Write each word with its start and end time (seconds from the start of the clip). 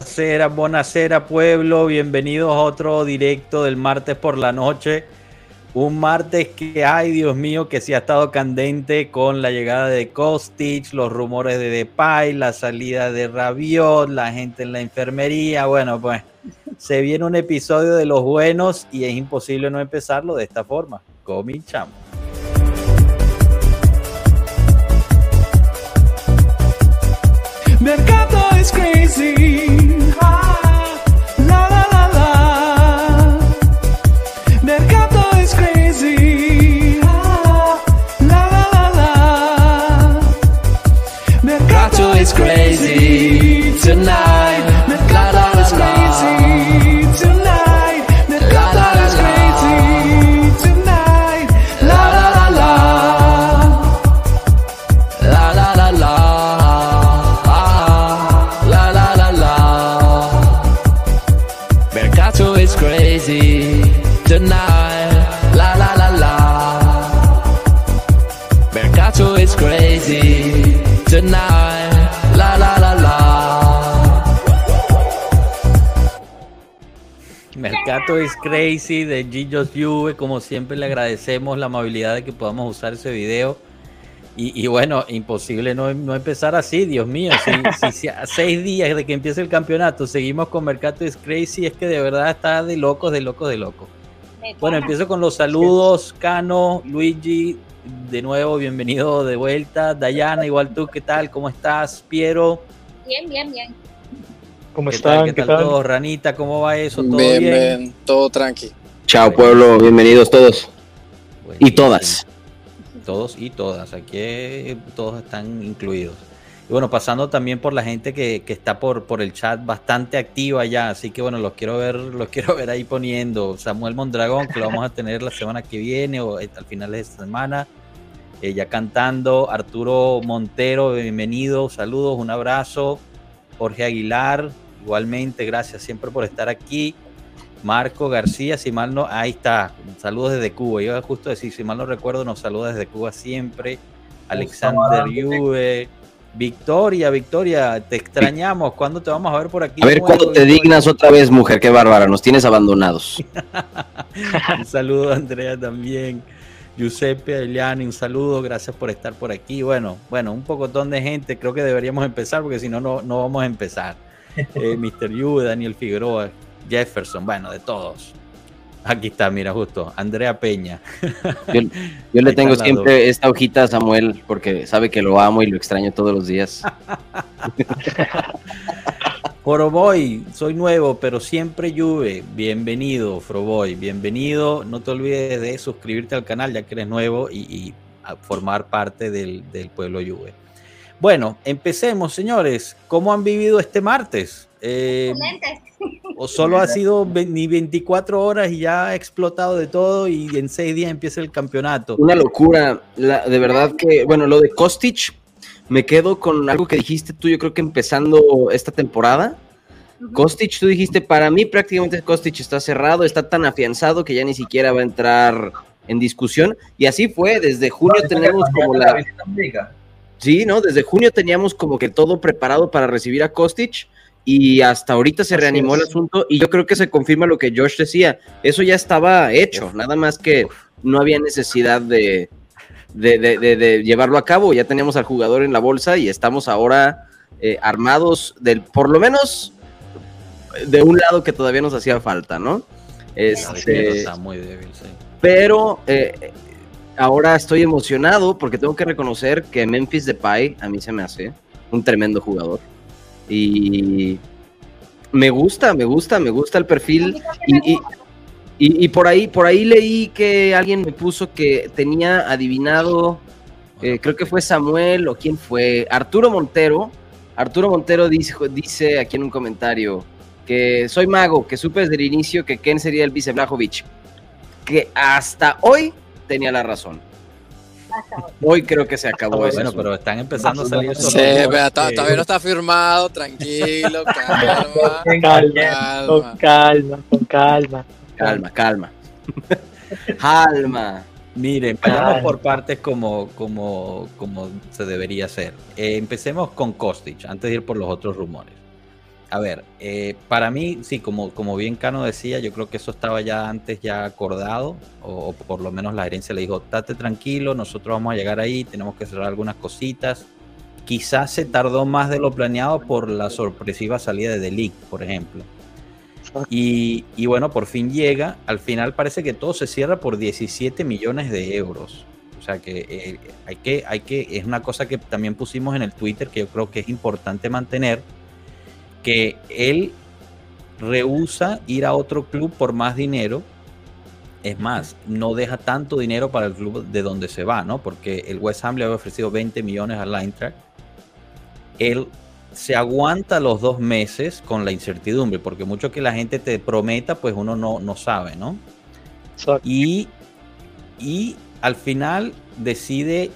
Buonasera, 0.00 0.48
buonasera 0.48 1.26
pueblo, 1.26 1.84
bienvenidos 1.84 2.50
a 2.50 2.60
otro 2.60 3.04
directo 3.04 3.64
del 3.64 3.76
martes 3.76 4.16
por 4.16 4.38
la 4.38 4.50
noche. 4.50 5.04
Un 5.74 6.00
martes 6.00 6.48
que, 6.48 6.86
ay 6.86 7.10
Dios 7.10 7.36
mío, 7.36 7.68
que 7.68 7.82
sí 7.82 7.92
ha 7.92 7.98
estado 7.98 8.30
candente 8.30 9.10
con 9.10 9.42
la 9.42 9.50
llegada 9.50 9.88
de 9.88 10.08
Kostic, 10.08 10.94
los 10.94 11.12
rumores 11.12 11.58
de 11.58 11.68
Depay, 11.68 12.32
la 12.32 12.54
salida 12.54 13.12
de 13.12 13.28
Rabiot, 13.28 14.08
la 14.08 14.32
gente 14.32 14.62
en 14.62 14.72
la 14.72 14.80
enfermería. 14.80 15.66
Bueno, 15.66 16.00
pues 16.00 16.22
se 16.78 17.02
viene 17.02 17.26
un 17.26 17.36
episodio 17.36 17.94
de 17.94 18.06
los 18.06 18.22
buenos 18.22 18.86
y 18.90 19.04
es 19.04 19.12
imposible 19.12 19.70
no 19.70 19.80
empezarlo 19.80 20.34
de 20.34 20.44
esta 20.44 20.64
forma. 20.64 21.02
Cominchamos. 21.24 21.94
Mercato 27.80 28.56
is 28.58 28.70
crazy. 28.70 29.69
Tonight. 43.90 44.19
Mercato 78.00 78.18
is 78.18 78.34
crazy 78.36 79.04
de 79.04 79.24
Gillos 79.24 79.68
Juve. 79.74 80.16
Como 80.16 80.40
siempre, 80.40 80.74
le 80.74 80.86
agradecemos 80.86 81.58
la 81.58 81.66
amabilidad 81.66 82.14
de 82.14 82.24
que 82.24 82.32
podamos 82.32 82.74
usar 82.74 82.94
ese 82.94 83.10
video. 83.10 83.58
Y, 84.38 84.58
y 84.58 84.66
bueno, 84.68 85.04
imposible 85.08 85.74
no, 85.74 85.92
no 85.92 86.14
empezar 86.14 86.54
así, 86.54 86.86
Dios 86.86 87.06
mío. 87.06 87.32
Si, 87.44 87.62
si- 87.74 87.92
si 87.92 88.08
a 88.08 88.24
seis 88.26 88.64
días 88.64 88.96
de 88.96 89.04
que 89.04 89.12
empiece 89.12 89.42
el 89.42 89.50
campeonato 89.50 90.06
seguimos 90.06 90.48
con 90.48 90.64
Mercato 90.64 91.04
is 91.04 91.14
crazy, 91.14 91.66
es 91.66 91.74
que 91.74 91.86
de 91.88 92.00
verdad 92.00 92.30
está 92.30 92.62
de 92.64 92.78
locos, 92.78 93.12
de 93.12 93.20
locos, 93.20 93.50
de 93.50 93.58
locos. 93.58 93.86
Bueno, 94.58 94.78
empiezo 94.78 95.06
con 95.06 95.20
los 95.20 95.34
saludos. 95.36 96.14
Cano, 96.18 96.80
Luigi, 96.86 97.58
de 98.10 98.22
nuevo, 98.22 98.56
bienvenido 98.56 99.24
de 99.26 99.36
vuelta. 99.36 99.92
Dayana, 99.92 100.46
igual 100.46 100.72
tú, 100.72 100.86
¿qué 100.86 101.02
tal? 101.02 101.30
¿Cómo 101.30 101.50
estás? 101.50 102.02
Piero, 102.08 102.62
Bien, 103.06 103.28
bien, 103.28 103.52
bien. 103.52 103.74
¿Cómo 104.72 104.90
¿qué 104.90 104.98
tal? 104.98 105.12
están? 105.12 105.26
¿Qué 105.26 105.34
¿Qué 105.34 105.42
tal 105.42 105.56
tal? 105.56 105.64
todo? 105.64 105.82
Ranita, 105.82 106.34
¿cómo 106.36 106.60
va 106.60 106.76
eso? 106.76 107.02
¿Todo 107.02 107.16
bien, 107.16 107.40
bien? 107.40 107.52
bien, 107.52 107.94
todo 108.04 108.30
tranqui. 108.30 108.70
Chao 109.06 109.32
pueblo, 109.32 109.78
bienvenidos 109.78 110.30
todos 110.30 110.68
y 111.58 111.72
todas. 111.72 112.26
Todos 113.04 113.36
y 113.38 113.50
todas, 113.50 113.92
aquí 113.92 114.18
eh, 114.18 114.76
todos 114.94 115.22
están 115.22 115.64
incluidos. 115.64 116.14
Y 116.68 116.72
bueno, 116.72 116.88
pasando 116.88 117.28
también 117.28 117.58
por 117.58 117.72
la 117.72 117.82
gente 117.82 118.14
que, 118.14 118.42
que 118.46 118.52
está 118.52 118.78
por, 118.78 119.06
por 119.06 119.20
el 119.20 119.32
chat 119.32 119.64
bastante 119.66 120.16
activa 120.16 120.64
ya, 120.64 120.90
así 120.90 121.10
que 121.10 121.20
bueno, 121.20 121.38
los 121.38 121.54
quiero 121.54 121.76
ver, 121.78 121.96
los 121.96 122.28
quiero 122.30 122.54
ver 122.54 122.70
ahí 122.70 122.84
poniendo. 122.84 123.58
Samuel 123.58 123.96
Mondragón, 123.96 124.46
que 124.46 124.60
lo 124.60 124.66
vamos 124.66 124.84
a 124.84 124.90
tener 124.90 125.22
la 125.22 125.32
semana 125.32 125.62
que 125.62 125.78
viene 125.78 126.20
o 126.20 126.38
al 126.38 126.64
final 126.68 126.92
de 126.92 127.00
esta 127.00 127.24
semana, 127.24 127.66
eh, 128.40 128.54
ya 128.54 128.66
cantando. 128.66 129.50
Arturo 129.50 130.20
Montero, 130.24 130.92
bienvenido, 130.92 131.68
saludos, 131.68 132.16
un 132.16 132.30
abrazo. 132.30 133.00
Jorge 133.58 133.84
Aguilar, 133.84 134.50
igualmente, 134.82 135.44
gracias 135.44 135.82
siempre 135.82 136.10
por 136.10 136.24
estar 136.24 136.48
aquí. 136.48 136.94
Marco 137.62 138.08
García, 138.08 138.56
si 138.56 138.72
mal 138.72 138.94
no, 138.94 139.06
ahí 139.08 139.30
está, 139.30 139.72
saludos 139.98 140.32
desde 140.32 140.52
Cuba. 140.52 140.82
Yo 140.82 141.00
justo 141.02 141.28
decir, 141.28 141.52
si 141.52 141.62
mal 141.62 141.76
no 141.76 141.86
recuerdo, 141.86 142.24
nos 142.24 142.38
saluda 142.38 142.72
desde 142.72 142.86
Cuba 142.86 143.12
siempre. 143.12 143.78
Alexander 144.28 145.04
Juve, 145.04 145.88
Victoria, 146.34 147.10
Victoria, 147.10 147.80
te 147.80 147.96
extrañamos. 147.96 148.74
¿Cuándo 148.74 149.02
te 149.02 149.10
vamos 149.10 149.34
a 149.34 149.38
ver 149.38 149.48
por 149.48 149.64
aquí? 149.64 149.82
A 149.82 149.86
ver 149.86 150.00
cuándo 150.00 150.30
te 150.30 150.44
dignas 150.44 150.86
otra 150.86 151.10
vez, 151.10 151.30
mujer, 151.30 151.60
qué 151.60 151.70
bárbara, 151.70 152.06
nos 152.06 152.22
tienes 152.22 152.44
abandonados. 152.44 153.22
un 154.58 154.64
saludo, 154.64 155.12
Andrea, 155.12 155.56
también. 155.56 156.22
Giuseppe 156.76 157.34
Ailiani, 157.34 157.84
un 157.84 157.92
saludo, 157.92 158.40
gracias 158.40 158.74
por 158.74 158.88
estar 158.88 159.12
por 159.12 159.32
aquí. 159.32 159.62
Bueno, 159.62 159.98
bueno, 160.08 160.32
un 160.32 160.42
pocotón 160.42 160.88
de 160.88 161.02
gente, 161.02 161.38
creo 161.38 161.52
que 161.52 161.62
deberíamos 161.62 162.04
empezar 162.06 162.42
porque 162.42 162.58
si 162.58 162.68
no, 162.68 162.80
no 162.80 163.02
no 163.02 163.18
vamos 163.18 163.42
a 163.42 163.46
empezar. 163.46 163.96
Eh, 164.36 164.76
Mr. 164.76 165.10
Yu, 165.10 165.40
Daniel 165.40 165.74
Figueroa, 165.74 166.30
Jefferson, 166.68 167.26
bueno, 167.26 167.50
de 167.50 167.58
todos. 167.58 168.12
Aquí 168.82 169.08
está, 169.08 169.30
mira, 169.30 169.52
justo, 169.52 169.92
Andrea 169.94 170.40
Peña. 170.40 170.80
Yo, 171.52 171.60
yo 172.12 172.22
le 172.22 172.32
tengo 172.32 172.56
siempre 172.56 173.08
esta 173.10 173.28
hojita 173.28 173.64
a 173.64 173.68
Samuel 173.68 174.22
porque 174.26 174.66
sabe 174.66 174.88
que 174.88 175.02
lo 175.02 175.20
amo 175.20 175.42
y 175.42 175.46
lo 175.46 175.56
extraño 175.56 175.92
todos 175.92 176.14
los 176.14 176.26
días. 176.26 176.62
Foroboy, 179.44 180.24
soy 180.32 180.54
nuevo, 180.54 180.98
pero 180.98 181.18
siempre 181.20 181.74
Juve. 181.76 182.22
Bienvenido, 182.34 183.20
Foroboy, 183.20 183.74
bienvenido. 183.74 184.64
No 184.64 184.80
te 184.80 184.92
olvides 184.92 185.40
de 185.40 185.58
suscribirte 185.58 186.14
al 186.14 186.24
canal 186.24 186.52
ya 186.52 186.62
que 186.62 186.74
eres 186.74 186.88
nuevo 186.88 187.28
y, 187.30 187.74
formar 188.22 188.66
parte 188.66 189.10
del, 189.10 189.44
del 189.52 189.68
pueblo 189.68 190.00
Juve. 190.00 190.32
Bueno, 191.00 191.36
empecemos, 191.44 192.12
señores. 192.14 192.76
¿Cómo 192.88 193.12
han 193.12 193.24
vivido 193.24 193.58
este 193.58 193.80
martes? 193.80 194.48
Eh. 194.60 195.12
¿O 196.16 196.28
solo 196.28 196.58
ha 196.58 196.66
sido 196.68 197.06
ni 197.06 197.46
24 197.46 198.22
horas 198.22 198.50
y 198.52 198.58
ya 198.60 198.88
ha 198.88 198.94
explotado 198.94 199.56
de 199.56 199.66
todo 199.66 200.08
y 200.08 200.28
en 200.36 200.48
seis 200.48 200.74
días 200.74 200.90
empieza 200.90 201.20
el 201.22 201.30
campeonato? 201.30 201.96
Una 201.96 202.14
locura, 202.14 202.82
la- 202.96 203.26
de 203.26 203.38
verdad 203.38 203.74
que, 203.76 204.04
bueno, 204.04 204.26
lo 204.26 204.40
de 204.40 204.50
Kostic, 204.50 205.14
me 205.70 205.86
quedo 205.86 206.20
con 206.20 206.50
algo 206.50 206.66
que 206.68 206.76
dijiste 206.76 207.12
tú, 207.14 207.28
yo 207.28 207.38
creo 207.38 207.54
que 207.54 207.60
empezando 207.62 208.50
esta 208.52 208.70
temporada. 208.72 209.38
Kostic, 210.12 210.58
tú 210.58 210.66
dijiste, 210.66 211.00
para 211.00 211.30
mí 211.30 211.44
prácticamente 211.46 212.02
Kostic 212.02 212.40
está 212.40 212.58
cerrado, 212.60 213.04
está 213.04 213.28
tan 213.28 213.44
afianzado 213.44 214.04
que 214.04 214.14
ya 214.14 214.24
ni 214.24 214.34
siquiera 214.34 214.72
va 214.72 214.80
a 214.80 214.82
entrar 214.82 215.52
en 215.88 215.98
discusión. 215.98 216.56
Y 216.76 216.86
así 216.86 217.08
fue, 217.08 217.38
desde 217.40 217.70
junio 217.70 218.02
tenemos 218.08 218.48
como 218.52 218.74
la... 218.74 219.02
Sí, 220.20 220.44
¿no? 220.44 220.60
Desde 220.60 220.82
junio 220.82 221.10
teníamos 221.10 221.54
como 221.54 221.78
que 221.78 221.88
todo 221.88 222.20
preparado 222.20 222.70
para 222.70 222.86
recibir 222.86 223.22
a 223.22 223.32
Kostic 223.32 223.88
y 224.24 224.60
hasta 224.60 224.92
ahorita 224.92 225.24
se 225.24 225.36
reanimó 225.38 225.74
el 225.74 225.82
asunto 225.82 226.26
y 226.28 226.38
yo 226.38 226.50
creo 226.50 226.66
que 226.66 226.76
se 226.76 226.90
confirma 226.90 227.26
lo 227.26 227.38
que 227.38 227.52
Josh 227.56 227.76
decía. 227.78 228.18
Eso 228.42 228.62
ya 228.62 228.74
estaba 228.74 229.32
hecho, 229.32 229.72
nada 229.74 229.96
más 229.96 230.18
que 230.18 230.46
no 230.82 231.00
había 231.00 231.18
necesidad 231.18 231.80
de, 231.80 232.28
de, 232.92 233.18
de- 233.18 233.38
de- 233.38 233.56
de 233.56 233.82
llevarlo 233.82 234.18
a 234.18 234.24
cabo. 234.26 234.52
Ya 234.52 234.64
teníamos 234.64 234.96
al 234.96 235.04
jugador 235.04 235.42
en 235.42 235.54
la 235.54 235.58
bolsa 235.58 235.96
y 235.96 236.08
estamos 236.10 236.48
ahora 236.48 237.06
eh, 237.40 237.56
armados 237.62 238.34
del, 238.40 238.60
por 238.60 238.90
lo 238.90 239.00
menos 239.00 239.54
de 240.66 240.82
un 240.82 240.98
lado 240.98 241.24
que 241.24 241.32
todavía 241.32 241.62
nos 241.62 241.72
hacía 241.72 241.98
falta, 242.00 242.38
¿no? 242.38 242.62
Este, 243.16 243.98
está 244.00 244.16
muy 244.16 244.36
débil, 244.36 244.68
sí. 244.72 244.86
pero 245.20 245.80
eh, 245.86 246.32
ahora 247.00 247.34
estoy 247.34 247.62
emocionado 247.62 248.36
porque 248.36 248.58
tengo 248.58 248.76
que 248.76 248.84
reconocer 248.84 249.44
que 249.44 249.66
Memphis 249.66 250.04
Depay 250.04 250.56
a 250.60 250.68
mí 250.68 250.80
se 250.80 250.92
me 250.92 251.02
hace 251.02 251.32
un 251.70 251.82
tremendo 251.82 252.20
jugador. 252.20 252.60
Y 253.28 254.18
me 255.10 255.30
gusta, 255.30 255.72
me 255.72 255.84
gusta, 255.84 256.20
me 256.20 256.30
gusta 256.30 256.58
el 256.58 256.66
perfil. 256.66 257.22
Y, 257.46 257.72
y- 257.72 257.78
y- 258.58 258.84
y 258.84 258.88
por 258.88 259.08
ahí, 259.08 259.26
por 259.28 259.46
ahí 259.46 259.64
leí 259.64 260.08
que 260.08 260.54
alguien 260.54 260.82
me 260.82 260.92
puso 260.92 261.32
que 261.32 261.70
tenía 261.74 262.30
adivinado, 262.30 263.18
eh, 263.80 263.98
creo 263.98 264.14
que 264.14 264.26
fue 264.26 264.42
Samuel 264.42 265.08
o 265.08 265.14
quién 265.14 265.38
fue, 265.38 265.86
Arturo 265.90 266.30
Montero. 266.30 266.90
Arturo 267.34 267.70
Montero 267.70 268.10
dice, 268.10 268.34
dice 268.50 268.98
aquí 268.98 269.16
en 269.16 269.22
un 269.24 269.30
comentario 269.30 270.04
que 270.46 270.86
soy 270.90 271.06
mago, 271.06 271.46
que 271.46 271.56
supe 271.56 271.80
desde 271.80 271.94
el 271.94 272.02
inicio 272.02 272.44
que 272.44 272.58
Ken 272.58 272.78
sería 272.78 273.04
el 273.04 273.10
vice 273.10 273.32
Blajovic. 273.32 273.84
Que 274.66 274.88
hasta 274.94 275.56
hoy 275.62 275.94
tenía 276.30 276.52
la 276.52 276.62
razón. 276.62 277.00
Hoy 278.40 278.62
creo 278.62 278.86
que 278.86 278.96
se 278.96 279.08
acabó 279.08 279.44
eso. 279.46 279.56
Bueno, 279.56 279.72
pero 279.72 279.94
están 279.94 280.20
empezando 280.20 280.62
a 280.62 280.66
salir 280.66 280.92
esos 280.92 281.12
Sí, 281.12 281.18
vea, 281.18 281.70
todavía 281.72 282.14
no 282.14 282.22
está 282.22 282.38
firmado, 282.38 283.08
tranquilo, 283.08 284.04
calma, 284.14 285.02
Con 285.04 285.20
calma, 285.20 285.42
con 286.06 286.36
calma. 286.36 286.36
calma, 286.38 286.98
con 287.10 287.24
calma. 287.24 287.84
Calma, 288.16 288.50
calma. 288.52 288.90
calma. 290.18 291.02
Miren, 291.34 291.76
vayamos 291.82 292.14
Ay. 292.16 292.22
por 292.22 292.38
partes 292.38 292.78
como, 292.78 293.28
como, 293.34 294.08
como 294.16 294.50
se 294.70 294.84
debería 294.84 295.24
hacer. 295.24 295.52
Eh, 295.76 295.96
empecemos 295.96 296.50
con 296.52 296.72
Kostic, 296.74 297.24
antes 297.26 297.50
de 297.50 297.56
ir 297.56 297.66
por 297.66 297.76
los 297.76 297.88
otros 297.88 298.16
rumores. 298.16 298.54
A 299.30 299.38
ver, 299.38 299.64
eh, 299.78 300.16
para 300.28 300.50
mí, 300.50 300.80
sí, 300.82 300.98
como, 300.98 301.30
como 301.30 301.56
bien 301.56 301.76
Cano 301.76 302.02
decía, 302.02 302.40
yo 302.40 302.52
creo 302.52 302.68
que 302.68 302.78
eso 302.78 302.90
estaba 302.90 303.20
ya 303.20 303.48
antes 303.48 303.80
ya 303.80 304.04
acordado, 304.04 304.76
o, 305.02 305.28
o 305.28 305.32
por 305.32 305.60
lo 305.60 305.70
menos 305.70 305.94
la 305.94 306.04
gerencia 306.04 306.34
le 306.34 306.40
dijo, 306.40 306.62
date 306.70 306.94
tranquilo, 306.94 307.54
nosotros 307.54 307.94
vamos 307.94 308.12
a 308.12 308.16
llegar 308.16 308.40
ahí, 308.40 308.64
tenemos 308.64 308.96
que 308.96 309.06
cerrar 309.06 309.28
algunas 309.28 309.54
cositas. 309.54 310.26
Quizás 310.84 311.30
se 311.30 311.44
tardó 311.44 311.84
más 311.86 312.10
de 312.10 312.18
lo 312.18 312.32
planeado 312.32 312.80
por 312.80 313.08
la 313.08 313.30
sorpresiva 313.30 313.98
salida 314.00 314.36
de 314.36 314.50
League, 314.50 314.72
por 314.90 315.02
ejemplo. 315.02 315.44
Y, 316.48 317.04
y 317.16 317.26
bueno, 317.26 317.50
por 317.50 317.66
fin 317.66 317.92
llega. 317.92 318.36
Al 318.46 318.58
final 318.58 318.94
parece 318.94 319.22
que 319.22 319.32
todo 319.32 319.54
se 319.54 319.66
cierra 319.66 320.00
por 320.00 320.16
17 320.16 320.84
millones 320.84 321.30
de 321.30 321.56
euros. 321.56 322.04
O 322.38 322.42
sea 322.42 322.58
que 322.58 322.86
eh, 322.88 323.20
hay 323.46 323.56
que, 323.56 323.84
hay 323.86 324.00
que, 324.00 324.26
es 324.30 324.44
una 324.44 324.62
cosa 324.62 324.88
que 324.88 324.96
también 324.96 325.34
pusimos 325.34 325.76
en 325.76 325.82
el 325.82 325.92
Twitter 325.92 326.28
que 326.28 326.40
yo 326.40 326.48
creo 326.48 326.70
que 326.70 326.80
es 326.80 326.88
importante 326.88 327.50
mantener, 327.50 328.02
que 329.02 329.36
él 329.48 329.92
rehúsa 330.78 331.60
ir 331.66 331.84
a 331.84 331.94
otro 331.94 332.24
club 332.24 332.52
por 332.52 332.72
más 332.72 332.96
dinero. 332.96 333.42
Es 334.42 334.58
más, 334.58 334.96
no 335.06 335.34
deja 335.34 335.58
tanto 335.58 335.98
dinero 335.98 336.30
para 336.30 336.46
el 336.46 336.54
club 336.54 336.86
de 336.86 337.02
donde 337.02 337.28
se 337.28 337.44
va, 337.44 337.62
¿no? 337.62 337.78
Porque 337.78 338.24
el 338.28 338.38
West 338.38 338.64
Ham 338.64 338.76
le 338.76 338.84
había 338.84 338.96
ofrecido 338.96 339.30
20 339.30 339.62
millones 339.62 339.98
al 339.98 340.14
Eintracht. 340.14 340.56
Él 341.78 342.06
se 342.52 342.74
aguanta 342.74 343.38
los 343.38 343.60
dos 343.60 343.78
meses 343.78 344.42
con 344.44 344.64
la 344.64 344.72
incertidumbre, 344.72 345.38
porque 345.38 345.64
mucho 345.64 345.92
que 345.92 346.00
la 346.00 346.12
gente 346.12 346.38
te 346.38 346.58
prometa, 346.58 347.14
pues 347.14 347.34
uno 347.36 347.54
no, 347.54 347.80
no 347.80 347.96
sabe, 347.96 348.34
¿no? 348.36 348.56
Y, 349.62 350.08
y 350.98 351.36
al 351.60 351.76
final 351.76 352.32
decide 352.56 353.30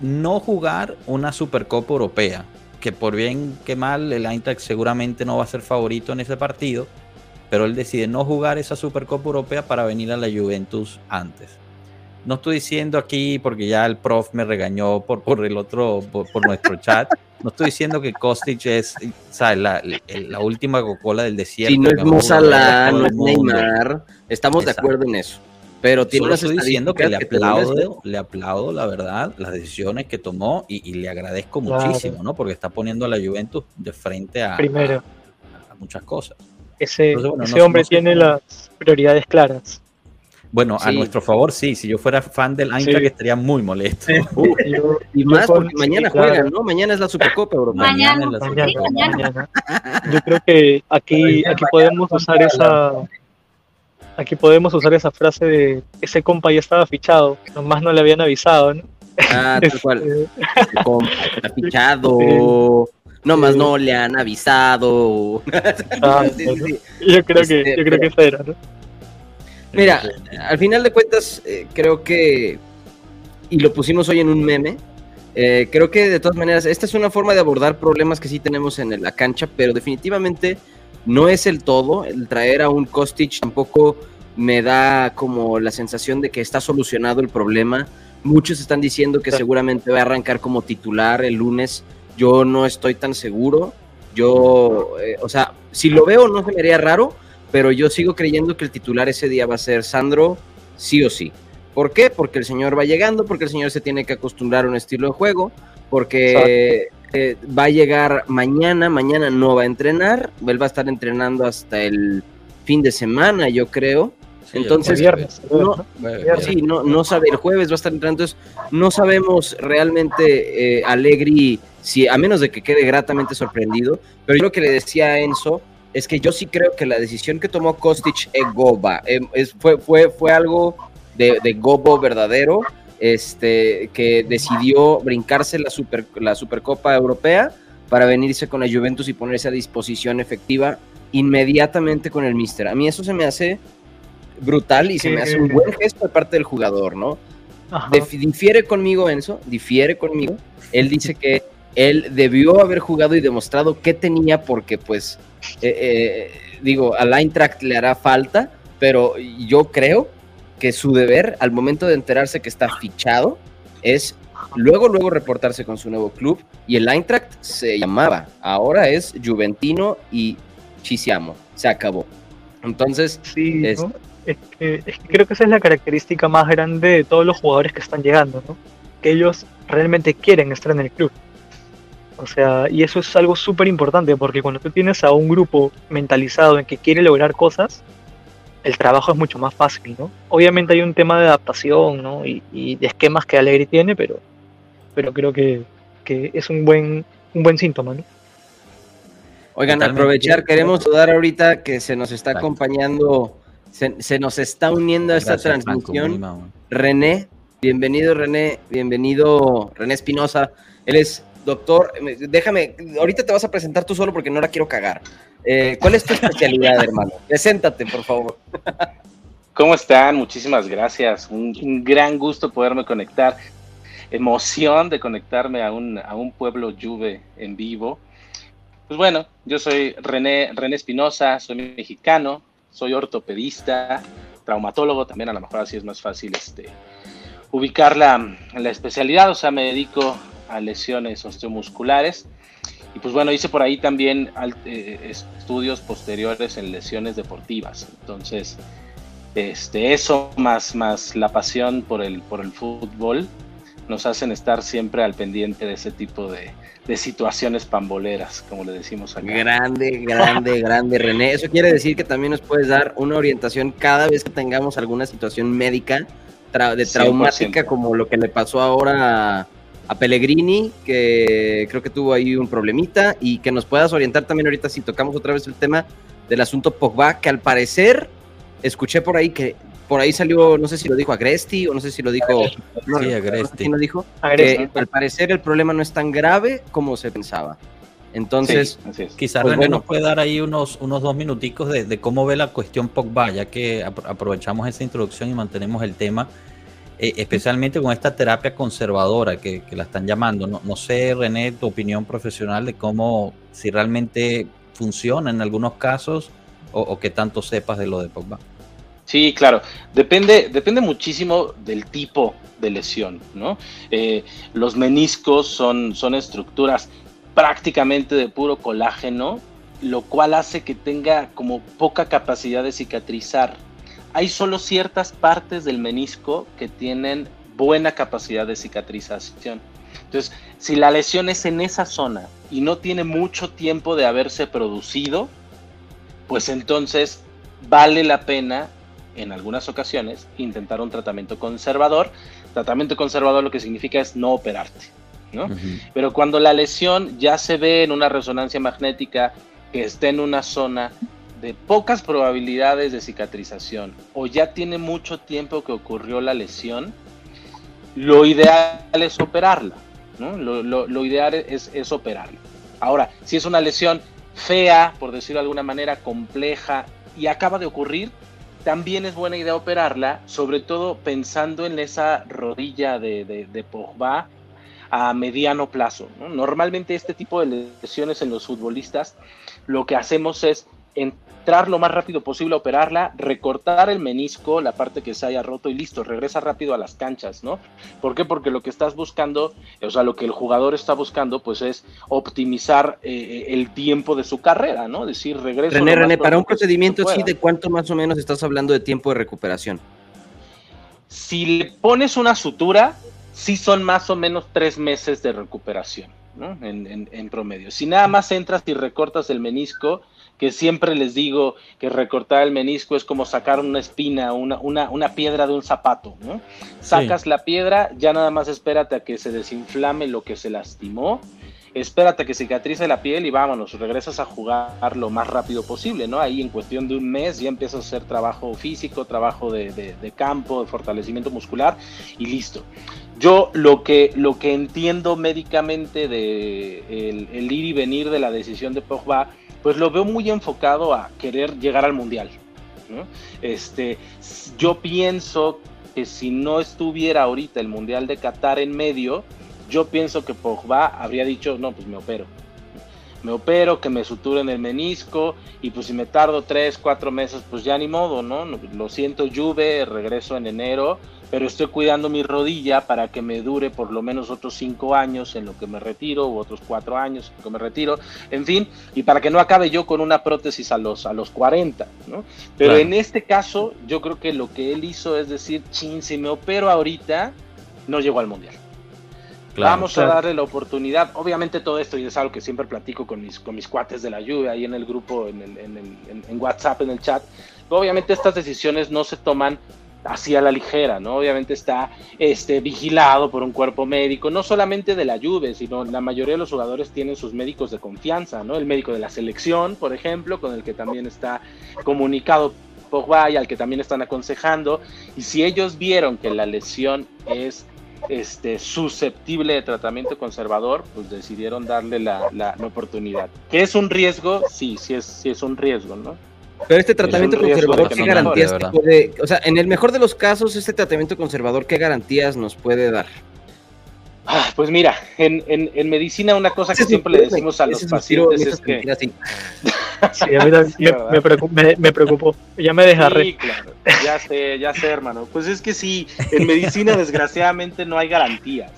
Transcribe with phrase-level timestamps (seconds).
[0.00, 2.44] no jugar una Supercopa Europea,
[2.80, 6.36] que por bien que mal el Eintracht seguramente no va a ser favorito en ese
[6.36, 6.86] partido,
[7.50, 11.50] pero él decide no jugar esa Supercopa Europea para venir a la Juventus antes.
[12.24, 16.30] No estoy diciendo aquí, porque ya el prof me regañó por, por el otro, por,
[16.30, 17.08] por nuestro chat,
[17.42, 18.94] no estoy diciendo que Kostic es
[19.30, 19.58] ¿sabes?
[19.58, 21.72] La, la, la última Coca-Cola del desierto.
[21.72, 23.14] Si no es todo no es.
[23.14, 25.38] Neymar, estamos de acuerdo en eso.
[25.80, 29.52] Pero tiene Solo estoy diciendo que le te duelen, aplaudo, le aplaudo la verdad, las
[29.52, 31.86] decisiones que tomó y, y le agradezco Claro.
[31.86, 32.34] muchísimo, ¿no?
[32.34, 35.02] Porque está poniendo a la Juventus de frente a, Primero,
[35.68, 36.36] a- a muchas cosas.
[36.80, 39.80] ese, Entonces, bueno, ese no- hombre no tiene cómo- las prioridades claras.
[40.50, 40.96] Bueno, a Sí.
[40.96, 41.74] nuestro favor, sí.
[41.74, 43.06] Si yo fuera fan del Eintracht Sí.
[43.06, 44.10] estaría muy molesto.
[44.34, 46.28] Uh, Yo- y más porque mañana claro.
[46.30, 46.62] juegan, ¿no?
[46.62, 47.82] Mañana es la Supercopa Europea.
[47.92, 48.48] Mañana es la Mañana.
[48.48, 48.90] Mañana, Supercopa.
[48.90, 49.48] mañana.
[49.68, 50.10] mañana.
[50.12, 52.92] Yo creo que aquí, aquí podemos usar esa
[54.18, 58.20] aquí podemos usar esa frase de ese compa ya estaba fichado, nomás no le habían
[58.20, 58.82] avisado, ¿no?
[59.30, 60.02] Ah, tal cual.
[60.02, 62.88] Este, Compa, está fichado.
[63.24, 65.42] No más no le han avisado.
[66.02, 66.78] Ah, Sí, sí, sí.
[67.06, 68.54] yo creo que, Este, yo creo que esa era, ¿no?
[69.72, 70.02] Mira,
[70.48, 72.58] al final de cuentas, eh, creo que,
[73.50, 74.76] y lo pusimos hoy en un meme,
[75.34, 78.38] eh, creo que de todas maneras, esta es una forma de abordar problemas que sí
[78.38, 80.56] tenemos en la cancha, pero definitivamente
[81.06, 82.04] no es el todo.
[82.04, 83.96] El traer a un Kostic tampoco
[84.36, 87.88] me da como la sensación de que está solucionado el problema.
[88.22, 91.82] Muchos están diciendo que seguramente va a arrancar como titular el lunes.
[92.16, 93.72] Yo no estoy tan seguro.
[94.14, 97.14] Yo, eh, o sea, si lo veo no se me haría raro,
[97.50, 100.36] pero yo sigo creyendo que el titular ese día va a ser Sandro,
[100.76, 101.32] sí o sí.
[101.74, 102.10] ¿Por qué?
[102.10, 105.08] Porque el señor va llegando, porque el señor se tiene que acostumbrar a un estilo
[105.08, 105.52] de juego,
[105.90, 110.88] porque eh, va a llegar mañana, mañana no va a entrenar, él va a estar
[110.88, 112.22] entrenando hasta el
[112.64, 114.12] fin de semana, yo creo.
[114.50, 115.42] Sí, entonces, viernes.
[115.50, 115.84] no.
[116.40, 118.36] Sí, no, no sabe, el jueves va a estar entrando, entonces
[118.70, 124.44] no sabemos realmente eh, Allegri, si, a menos de que quede gratamente sorprendido, pero yo
[124.44, 125.60] lo que le decía a Enzo
[125.92, 129.54] es que yo sí creo que la decisión que tomó Kostic es Goba, eh, es-
[129.58, 130.76] fue, fue, fue algo
[131.16, 132.60] de, de Gobo verdadero,
[133.00, 137.52] este, que decidió brincarse la, super, la Supercopa Europea
[137.88, 140.78] para venirse con la Juventus y ponerse a disposición efectiva
[141.12, 142.68] inmediatamente con el Mister.
[142.68, 143.58] A mí eso se me hace
[144.40, 147.18] brutal y se me hace un buen gesto de parte del jugador, ¿no?
[147.70, 147.90] Ajá.
[147.90, 150.36] Difiere conmigo Enzo, difiere conmigo.
[150.72, 151.42] Él dice que
[151.74, 155.18] él debió haber jugado y demostrado qué tenía porque pues,
[155.62, 156.30] eh, eh,
[156.62, 160.08] digo, al Eintracht le hará falta, pero yo creo
[160.58, 163.38] que su deber al momento de enterarse que está fichado
[163.82, 164.14] es
[164.56, 169.96] luego, luego reportarse con su nuevo club y el Eintracht se llamaba, ahora es Juventino
[170.10, 170.36] y
[170.82, 172.06] Chisiamo, se acabó.
[172.62, 173.92] Entonces, Sí, Es- ¿no?
[174.26, 177.40] Es que, es que creo que esa es la característica más grande de todos los
[177.40, 178.56] jugadores que están llegando, ¿no?
[179.00, 181.10] Que ellos realmente quieren estar en el club.
[182.18, 185.72] O sea, y eso es algo súper importante porque cuando tú tienes a un grupo
[185.88, 187.82] mentalizado en que quiere lograr cosas,
[188.68, 190.10] el trabajo es mucho más fácil, ¿no?
[190.28, 192.26] Obviamente hay un tema de adaptación, ¿no?
[192.26, 194.20] Y, y de esquemas que Alegri tiene, pero,
[194.94, 195.62] pero creo que,
[196.04, 198.04] que es un buen, un buen síntoma, ¿no?
[199.54, 200.02] Oigan, Totalmente.
[200.02, 202.46] aprovechar, queremos saludar ahorita que se nos está Exacto.
[202.46, 203.38] acompañando,
[203.70, 206.52] se, se nos está uniendo a esta Gracias, transmisión.
[206.68, 207.26] René,
[207.62, 210.52] bienvenido René, bienvenido René Espinosa.
[210.84, 211.92] Él es doctor,
[212.28, 215.00] déjame, ahorita te vas a presentar tú solo porque no la quiero cagar.
[215.44, 217.12] Eh, ¿Cuál es tu especialidad, hermano?
[217.26, 218.38] Preséntate, por favor.
[219.54, 220.16] ¿Cómo están?
[220.16, 221.26] Muchísimas gracias.
[221.30, 223.38] Un, gran gusto poderme conectar.
[224.10, 227.98] Emoción de conectarme a un, a un pueblo Juve en vivo.
[228.86, 234.02] Pues bueno, yo soy René, René Espinosa, soy mexicano, soy ortopedista,
[234.44, 236.68] traumatólogo, también a lo mejor así es más fácil este,
[237.50, 240.16] ubicar la, la especialidad, o sea, me dedico
[240.48, 242.26] a lesiones osteomusculares.
[242.94, 244.30] Y pues bueno, hice por ahí también
[244.64, 244.98] eh,
[245.38, 247.86] estudios posteriores en lesiones deportivas.
[248.00, 248.56] Entonces,
[249.34, 253.28] este, eso más, más la pasión por el, por el fútbol
[253.88, 256.50] nos hacen estar siempre al pendiente de ese tipo de,
[256.86, 259.26] de situaciones pamboleras, como le decimos acá.
[259.26, 261.32] Grande, grande, grande, René.
[261.32, 265.06] Eso quiere decir que también nos puedes dar una orientación cada vez que tengamos alguna
[265.06, 266.06] situación médica
[266.52, 266.92] tra- de 100%.
[266.92, 269.46] traumática, como lo que le pasó ahora
[269.88, 274.46] a, Pellegrini, que creo que tuvo ahí un problemita, y que nos puedas orientar también
[274.46, 275.86] ahorita si tocamos otra vez el tema
[276.28, 278.08] del asunto Pogba, que al parecer
[278.62, 279.56] escuché por ahí que
[279.88, 282.26] por ahí salió, no sé si lo dijo Agresti o no sé si lo dijo.
[282.86, 283.56] No, Sí, no Agresti.
[283.56, 284.04] quién lo dijo.
[284.36, 287.56] Que al parecer el problema no es tan grave como se pensaba.
[288.12, 289.06] Entonces, Sí.
[289.16, 289.76] Quizás Pues René bueno.
[289.78, 293.30] nos puede dar ahí unos, unos dos minuticos de, de cómo ve la cuestión Pogba,
[293.30, 296.28] ya que apro- aprovechamos esa introducción y mantenemos el tema,
[296.98, 300.46] eh, especialmente con esta terapia conservadora que, que la están llamando.
[300.46, 306.30] No, no sé, René, tu opinión profesional de cómo, si realmente funciona en algunos casos
[306.72, 308.38] o, o qué tanto sepas de lo de Pogba.
[309.04, 309.62] Sí, claro.
[309.94, 313.56] Depende, depende muchísimo del tipo de lesión, ¿no?
[313.90, 316.90] Eh, los meniscos son, son estructuras
[317.34, 319.40] prácticamente de puro colágeno,
[319.80, 323.56] lo cual hace que tenga como poca capacidad de cicatrizar.
[324.12, 329.60] Hay solo ciertas partes del menisco que tienen buena capacidad de cicatrización.
[330.04, 334.46] Entonces, si la lesión es en esa zona y no tiene mucho tiempo de haberse
[334.46, 335.28] producido,
[336.26, 337.20] pues entonces
[337.68, 338.68] vale la pena
[339.16, 342.10] en algunas ocasiones intentar un tratamiento conservador.
[342.54, 344.86] Tratamiento conservador lo que significa es no operarte,
[345.32, 345.48] ¿no?
[345.92, 349.32] Pero cuando la lesión ya se ve en una resonancia magnética
[349.72, 350.92] que esté en una zona
[351.40, 356.92] de pocas probabilidades de cicatrización o ya tiene mucho tiempo que ocurrió la lesión,
[357.94, 359.74] lo ideal es operarla,
[360.18, 360.36] ¿no?
[360.36, 362.38] Lo, lo- ideal es, es operarla.
[362.80, 364.00] Ahora, si es una lesión
[364.34, 368.10] fea, por decirlo de alguna manera, compleja y acaba de ocurrir,
[368.64, 374.28] también es buena idea operarla, sobre todo pensando en esa rodilla de, de, de Pogba
[374.90, 376.08] a mediano plazo.
[376.18, 376.28] ¿no?
[376.28, 379.16] Normalmente este tipo de lesiones en los futbolistas,
[379.66, 380.66] lo que hacemos es
[381.02, 385.42] entrar lo más rápido posible a operarla, recortar el menisco, la parte que se haya
[385.42, 387.58] roto y listo, regresa rápido a las canchas, ¿no?
[388.02, 388.26] ¿Por qué?
[388.26, 391.84] Porque lo que estás buscando, o sea, lo que el jugador está buscando, pues es
[392.10, 395.02] optimizar eh, el tiempo de su carrera, ¿no?
[395.02, 395.74] Es decir, regreso.
[395.78, 397.22] René, René, para un procedimiento así.
[397.22, 399.80] ¿de cuánto más o menos estás hablando de tiempo de recuperación?
[401.08, 402.94] Si le pones una sutura,
[403.32, 406.52] sí son más o menos tres meses de recuperación, ¿no?
[406.60, 407.70] En, en- en promedio.
[407.70, 410.02] Si nada más entras y recortas el menisco,
[410.38, 414.88] que siempre les digo que recortar el menisco es como sacar una espina, una, una,
[414.90, 416.40] una piedra de un zapato, ¿no?
[416.80, 421.20] Sacas la piedra, ya nada más espérate a que se desinflame lo que se lastimó,
[421.74, 426.08] espérate a que cicatrice la piel y vámonos, regresas a jugar lo más rápido posible,
[426.08, 426.18] ¿no?
[426.20, 429.94] Ahí en cuestión de un mes ya empiezas a hacer trabajo físico, trabajo de, de-
[429.96, 431.76] de campo, de fortalecimiento muscular
[432.18, 432.62] y listo.
[433.18, 436.84] Yo lo que, lo que entiendo médicamente de
[437.32, 439.30] el, ir y venir de la decisión de Pogba,
[439.62, 442.30] pues lo veo muy enfocado a querer llegar al mundial.
[443.42, 443.98] Este,
[444.56, 445.60] yo pienso
[445.94, 449.24] que si no estuviera ahorita el mundial de Qatar en medio,
[449.68, 452.24] yo pienso que Pogba habría dicho, no, pues me opero.
[453.22, 457.42] Me opero, que me suturen el menisco y pues si me tardo tres, cuatro meses,
[457.50, 458.44] pues ya ni modo, ¿no?
[458.44, 463.70] Lo siento, Juve, regreso en enero, pero estoy cuidando mi rodilla para que me dure
[463.70, 467.28] por lo menos otros cinco años en lo que me retiro, u otros cuatro años
[467.30, 467.98] en lo que me retiro,
[468.30, 471.30] en fin, y para que no acabe yo con una prótesis a los, a los
[471.30, 472.24] 40, ¿no?
[472.56, 472.76] Pero Claro.
[472.78, 476.28] en este caso, yo creo que lo que él hizo es decir, chin, si me
[476.28, 477.32] opero ahorita,
[477.86, 478.54] no llego al mundial.
[479.54, 479.72] Claro.
[479.72, 480.12] Vamos claro.
[480.12, 481.10] a darle la oportunidad.
[481.14, 484.10] Obviamente todo esto y es algo que siempre platico con mis, con mis cuates de
[484.10, 487.00] la lluvia ahí en el grupo, en, el- en el- en- en WhatsApp, en el
[487.00, 487.22] chat.
[487.68, 489.58] Obviamente estas decisiones no se toman
[490.04, 491.16] así a la ligera, ¿no?
[491.16, 496.00] Obviamente está este, vigilado por un cuerpo médico, no solamente de la Juve, sino la
[496.00, 498.56] mayoría de los jugadores tienen sus médicos de confianza, ¿no?
[498.56, 501.40] El médico de la selección, por ejemplo, con el que también está
[501.84, 502.54] comunicado
[502.90, 504.80] Pogba y al que también están aconsejando.
[505.16, 507.66] Y si ellos vieron que la lesión es
[508.08, 513.28] este, susceptible de tratamiento conservador, pues decidieron darle la, la- la oportunidad.
[513.50, 514.42] ¿Que es un riesgo?
[514.48, 516.16] Sí, sí es, sí es un riesgo, ¿no?
[516.66, 519.98] Pero este tratamiento conservador, ¿qué garantías mejore, te puede, o sea, en el mejor de
[519.98, 523.06] los casos, este tratamiento conservador, ¿qué garantías nos puede dar?
[524.30, 527.82] Ah, pues mira, en, en- en medicina una cosa que siempre le decimos a los
[527.84, 528.82] pacientes es que...
[530.12, 532.36] Sí, a mí también Sí, me, me preocu- me- me preocupó.
[532.56, 533.24] Ya me desgarré.
[533.24, 533.72] Sí, claro,
[534.04, 535.26] ya sé, ya sé, hermano.
[535.32, 538.70] Pues es que sí, en medicina desgraciadamente no hay garantías.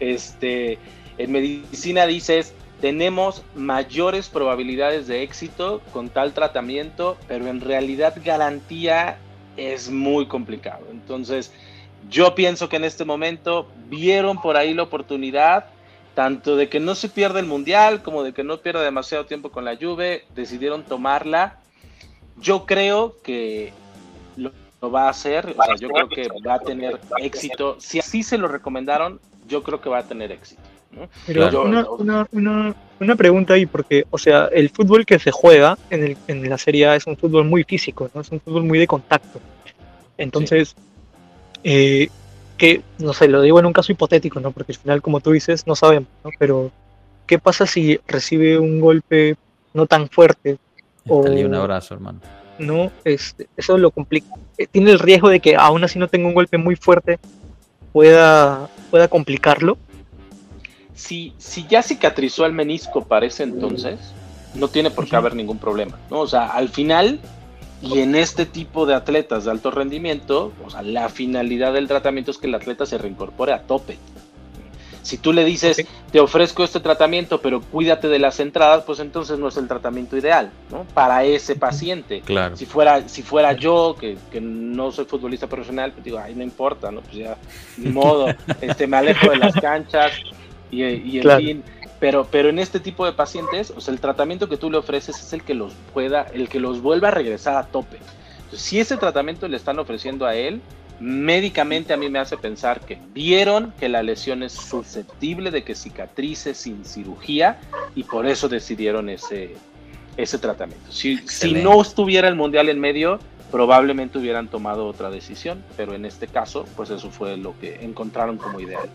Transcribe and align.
Este, 0.00 0.76
en 1.16 1.32
medicina 1.32 2.06
dices, 2.06 2.52
tenemos 2.84 3.42
mayores 3.54 4.28
probabilidades 4.28 5.06
de 5.06 5.22
éxito 5.22 5.80
con 5.90 6.10
tal 6.10 6.34
tratamiento, 6.34 7.16
pero 7.26 7.46
en 7.46 7.62
realidad 7.62 8.14
garantía 8.22 9.16
es 9.56 9.88
muy 9.88 10.26
complicado. 10.26 10.84
Entonces, 10.90 11.50
yo 12.10 12.34
pienso 12.34 12.68
que 12.68 12.76
en 12.76 12.84
este 12.84 13.06
momento 13.06 13.66
vieron 13.88 14.38
por 14.38 14.58
ahí 14.58 14.74
la 14.74 14.82
oportunidad, 14.82 15.64
tanto 16.14 16.56
de 16.56 16.68
que 16.68 16.78
no 16.78 16.94
se 16.94 17.08
pierda 17.08 17.40
el 17.40 17.46
mundial 17.46 18.02
como 18.02 18.22
de 18.22 18.34
que 18.34 18.44
no 18.44 18.58
pierda 18.58 18.82
demasiado 18.82 19.24
tiempo 19.24 19.50
con 19.50 19.64
la 19.64 19.78
Juve, 19.78 20.26
decidieron 20.34 20.82
tomarla. 20.82 21.60
Yo 22.38 22.66
creo 22.66 23.16
que 23.22 23.72
lo, 24.36 24.52
va 24.90 25.06
a 25.06 25.08
hacer, 25.08 25.54
o 25.56 25.64
sea, 25.64 25.76
yo 25.76 25.88
creo 25.88 26.08
que 26.10 26.28
va 26.46 26.56
a 26.56 26.60
tener 26.60 27.00
éxito. 27.16 27.76
Si 27.80 27.98
así 27.98 28.22
se 28.22 28.36
lo 28.36 28.46
recomendaron, 28.46 29.20
yo 29.48 29.62
creo 29.62 29.80
que 29.80 29.88
va 29.88 30.00
a 30.00 30.06
tener 30.06 30.32
éxito. 30.32 30.60
¿No? 30.94 31.08
Pero 31.26 31.62
una, 31.62 31.88
una, 31.90 32.26
una, 32.32 32.74
una 33.00 33.16
pregunta 33.16 33.54
ahí, 33.54 33.66
porque, 33.66 34.04
o 34.10 34.18
sea, 34.18 34.46
el 34.52 34.70
fútbol 34.70 35.04
que 35.04 35.18
se 35.18 35.30
juega 35.30 35.76
en, 35.90 36.04
el, 36.04 36.16
en 36.28 36.48
la 36.48 36.58
Serie 36.58 36.86
A 36.86 36.96
es 36.96 37.06
un 37.06 37.16
fútbol 37.16 37.44
muy 37.44 37.64
físico, 37.64 38.10
¿no? 38.14 38.20
Es 38.20 38.30
un 38.30 38.40
fútbol 38.40 38.64
muy 38.64 38.78
de 38.78 38.86
contacto. 38.86 39.40
Entonces, 40.16 40.74
eh, 41.64 42.08
que, 42.56 42.82
no 42.98 43.12
sé, 43.12 43.28
lo 43.28 43.42
digo 43.42 43.58
en 43.58 43.66
un 43.66 43.72
caso 43.72 43.90
hipotético, 43.92 44.38
¿no? 44.40 44.52
Porque 44.52 44.72
al 44.72 44.78
final, 44.78 45.02
como 45.02 45.20
tú 45.20 45.32
dices, 45.32 45.66
no 45.66 45.74
sabemos, 45.74 46.08
¿no? 46.22 46.30
Pero, 46.38 46.70
¿qué 47.26 47.38
pasa 47.38 47.66
si 47.66 47.98
recibe 48.06 48.58
un 48.58 48.80
golpe 48.80 49.36
no 49.72 49.86
tan 49.86 50.08
fuerte? 50.08 50.58
O, 51.08 51.24
Dale 51.24 51.44
un 51.44 51.54
abrazo, 51.54 51.94
hermano. 51.94 52.20
no, 52.58 52.90
este, 53.04 53.48
eso 53.56 53.76
lo 53.76 53.90
complica. 53.90 54.28
eh, 54.56 54.66
Tiene 54.70 54.92
el 54.92 54.98
riesgo 55.00 55.28
de 55.28 55.40
que 55.40 55.56
aún 55.56 55.82
así 55.84 55.98
no 55.98 56.08
tenga 56.08 56.28
un 56.28 56.34
golpe 56.34 56.56
muy 56.58 56.76
fuerte, 56.76 57.18
pueda, 57.92 58.68
pueda 58.90 59.08
complicarlo. 59.08 59.76
Si, 60.94 61.34
si 61.38 61.66
ya 61.66 61.82
cicatrizó 61.82 62.46
el 62.46 62.52
menisco 62.52 63.04
para 63.04 63.26
ese 63.26 63.42
entonces, 63.42 63.98
no 64.54 64.68
tiene 64.68 64.90
por 64.90 65.08
qué 65.08 65.16
haber 65.16 65.34
ningún 65.34 65.58
problema, 65.58 65.98
¿no? 66.10 66.20
O 66.20 66.26
sea, 66.26 66.46
al 66.46 66.68
final, 66.68 67.18
y 67.82 67.98
en 67.98 68.14
este 68.14 68.46
tipo 68.46 68.86
de 68.86 68.94
atletas 68.94 69.44
de 69.44 69.50
alto 69.50 69.70
rendimiento, 69.70 70.52
o 70.64 70.70
sea, 70.70 70.82
la 70.82 71.08
finalidad 71.08 71.72
del 71.72 71.88
tratamiento 71.88 72.30
es 72.30 72.38
que 72.38 72.46
el 72.46 72.54
atleta 72.54 72.86
se 72.86 72.98
reincorpore 72.98 73.52
a 73.52 73.62
tope. 73.62 73.98
Si 75.02 75.18
tú 75.18 75.34
le 75.34 75.44
dices, 75.44 75.86
te 76.12 76.18
ofrezco 76.18 76.64
este 76.64 76.80
tratamiento, 76.80 77.42
pero 77.42 77.60
cuídate 77.60 78.08
de 78.08 78.18
las 78.18 78.40
entradas, 78.40 78.84
pues 78.84 79.00
entonces 79.00 79.38
no 79.38 79.48
es 79.48 79.56
el 79.58 79.68
tratamiento 79.68 80.16
ideal, 80.16 80.50
¿no? 80.70 80.84
Para 80.94 81.24
ese 81.24 81.56
paciente. 81.56 82.22
Claro. 82.22 82.56
Si 82.56 82.64
fuera, 82.64 83.06
si 83.06 83.22
fuera 83.22 83.52
yo, 83.52 83.96
que, 84.00 84.16
que 84.32 84.40
no 84.40 84.92
soy 84.92 85.04
futbolista 85.04 85.46
profesional, 85.46 85.92
pues 85.92 86.04
digo, 86.04 86.18
ay, 86.18 86.34
no 86.34 86.42
importa, 86.42 86.90
¿no? 86.90 87.02
Pues 87.02 87.16
ya, 87.16 87.36
ni 87.76 87.90
modo, 87.90 88.28
este, 88.62 88.86
me 88.86 88.96
alejo 88.96 89.28
de 89.28 89.36
las 89.36 89.52
canchas 89.54 90.12
y, 90.82 91.02
y 91.04 91.16
en 91.18 91.22
Claro. 91.22 91.40
fin. 91.40 91.62
Pero, 92.00 92.26
pero 92.30 92.48
en 92.50 92.58
este 92.58 92.80
tipo 92.80 93.06
de 93.06 93.12
pacientes, 93.12 93.72
o 93.74 93.80
sea, 93.80 93.94
el 93.94 94.00
tratamiento 94.00 94.48
que 94.48 94.56
tú 94.56 94.70
le 94.70 94.76
ofreces 94.76 95.18
es 95.18 95.32
el 95.32 95.42
que 95.42 95.54
los 95.54 95.72
pueda, 95.94 96.26
el 96.34 96.48
que 96.48 96.60
los 96.60 96.82
vuelva 96.82 97.08
a 97.08 97.10
regresar 97.12 97.56
a 97.56 97.64
tope. 97.66 97.98
Entonces, 98.38 98.60
si 98.60 98.78
ese 98.78 98.96
tratamiento 98.98 99.48
le 99.48 99.56
están 99.56 99.78
ofreciendo 99.78 100.26
a 100.26 100.34
él, 100.34 100.60
médicamente 101.00 101.92
a 101.92 101.96
mí 101.96 102.08
me 102.08 102.18
hace 102.18 102.36
pensar 102.36 102.80
que 102.80 102.98
vieron 103.14 103.72
que 103.80 103.88
la 103.88 104.02
lesión 104.02 104.42
es 104.42 104.52
susceptible 104.52 105.50
de 105.50 105.64
que 105.64 105.74
cicatrice 105.74 106.54
sin 106.54 106.84
cirugía 106.84 107.58
y 107.94 108.04
por 108.04 108.26
eso 108.26 108.48
decidieron 108.48 109.08
ese, 109.08 109.54
ese 110.16 110.38
tratamiento. 110.38 110.92
Si, 110.92 111.18
si 111.26 111.52
no 111.54 111.80
estuviera 111.80 112.28
el 112.28 112.34
mundial 112.36 112.68
en 112.68 112.80
medio, 112.80 113.18
probablemente 113.50 114.18
hubieran 114.18 114.48
tomado 114.48 114.86
otra 114.86 115.10
decisión, 115.10 115.64
pero 115.76 115.94
en 115.94 116.04
este 116.04 116.26
caso, 116.26 116.66
pues 116.76 116.90
eso 116.90 117.10
fue 117.10 117.36
lo 117.36 117.58
que 117.60 117.76
encontraron 117.84 118.36
como 118.36 118.60
ideal. 118.60 118.88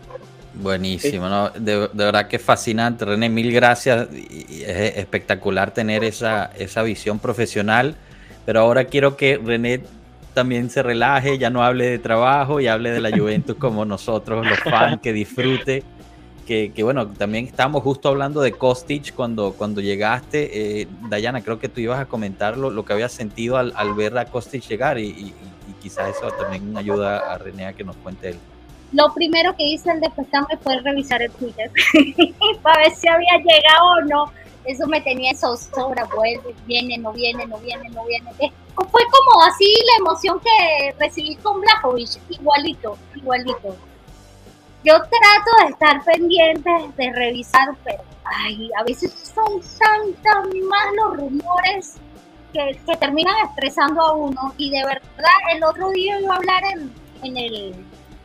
Buenísimo, 0.54 1.28
¿no? 1.28 1.50
de, 1.50 1.88
de 1.92 2.04
verdad 2.04 2.26
que 2.26 2.38
fascinante, 2.38 3.04
René, 3.04 3.28
mil 3.28 3.52
gracias. 3.52 4.08
Es 4.12 4.96
espectacular 4.96 5.72
tener 5.72 6.02
esa, 6.04 6.46
esa 6.58 6.82
visión 6.82 7.18
profesional, 7.20 7.94
pero 8.44 8.60
ahora 8.60 8.84
quiero 8.84 9.16
que 9.16 9.38
René 9.42 9.82
también 10.34 10.68
se 10.70 10.82
relaje, 10.82 11.38
ya 11.38 11.50
no 11.50 11.62
hable 11.62 11.86
de 11.88 11.98
trabajo 11.98 12.60
y 12.60 12.66
hable 12.68 12.90
de 12.90 13.00
la 13.00 13.10
Juventus 13.16 13.56
como 13.58 13.84
nosotros, 13.84 14.46
los 14.46 14.58
fans, 14.58 15.00
que 15.00 15.12
disfrute. 15.12 15.82
Que, 16.46 16.72
que, 16.72 16.82
bueno, 16.82 17.06
también 17.06 17.44
estábamos 17.46 17.84
justo 17.84 18.08
hablando 18.08 18.40
de 18.40 18.50
Kostic 18.50 19.14
cuando, 19.14 19.52
cuando 19.52 19.80
llegaste. 19.80 20.80
Eh, 20.80 20.88
Dayana, 21.08 21.42
creo 21.42 21.60
que 21.60 21.68
tú 21.68 21.80
ibas 21.80 22.00
a 22.00 22.06
comentar 22.06 22.56
lo, 22.58 22.70
lo 22.70 22.84
que 22.84 22.92
habías 22.92 23.12
sentido 23.12 23.56
al, 23.56 23.72
al 23.76 23.94
ver 23.94 24.18
a 24.18 24.24
Kostic 24.24 24.66
llegar 24.66 24.98
y, 24.98 25.06
y- 25.10 25.34
y 25.68 25.72
quizás 25.80 26.16
eso 26.16 26.28
también 26.32 26.76
ayuda 26.76 27.32
a 27.32 27.38
René 27.38 27.66
a 27.66 27.72
que 27.72 27.84
nos 27.84 27.94
cuente 27.98 28.30
él. 28.30 28.36
Lo 28.92 29.12
primero 29.14 29.54
que 29.56 29.64
hice 29.64 29.90
al 29.90 30.00
despertarme 30.00 30.56
fue 30.62 30.80
revisar 30.80 31.22
el 31.22 31.30
Twitter 31.32 31.70
para 32.62 32.82
ver 32.82 32.92
si 32.92 33.08
había 33.08 33.36
llegado 33.38 33.86
o 33.98 34.00
no. 34.02 34.32
Eso 34.64 34.86
me 34.86 35.00
tenía 35.00 35.34
zozobra, 35.34 36.04
vuelve, 36.14 36.54
viene, 36.66 36.98
no 36.98 37.12
viene, 37.12 37.46
no 37.46 37.56
viene, 37.58 37.88
no 37.90 38.04
viene. 38.04 38.30
Es- 38.38 38.52
Fue 38.74 39.02
como 39.10 39.42
así 39.44 39.64
la 39.64 40.04
emoción 40.04 40.40
que 40.40 40.94
recibí 40.98 41.36
con 41.36 41.60
Blajovic, 41.60 42.18
igualito, 42.30 42.96
igualito. 43.14 43.76
Yo 44.84 44.94
trato 44.94 45.64
de 45.64 45.70
estar 45.72 46.04
pendiente, 46.04 46.70
de 46.96 47.12
revisar, 47.12 47.68
pero 47.84 48.02
ay, 48.24 48.70
a 48.78 48.82
veces 48.84 49.12
son 49.34 49.60
tantas 49.78 50.54
más 50.64 50.86
los 50.96 51.16
rumores 51.18 51.94
que, 52.52 52.78
que 52.86 52.96
terminan 52.96 53.34
estresando 53.48 54.00
a 54.00 54.12
uno. 54.14 54.54
Y 54.56 54.70
de 54.70 54.84
verdad, 54.84 55.36
el 55.54 55.62
otro 55.64 55.90
día 55.90 56.18
iba 56.20 56.34
a 56.34 56.36
hablar 56.38 56.62
en, 56.74 56.92
en 57.22 57.36
el 57.36 57.74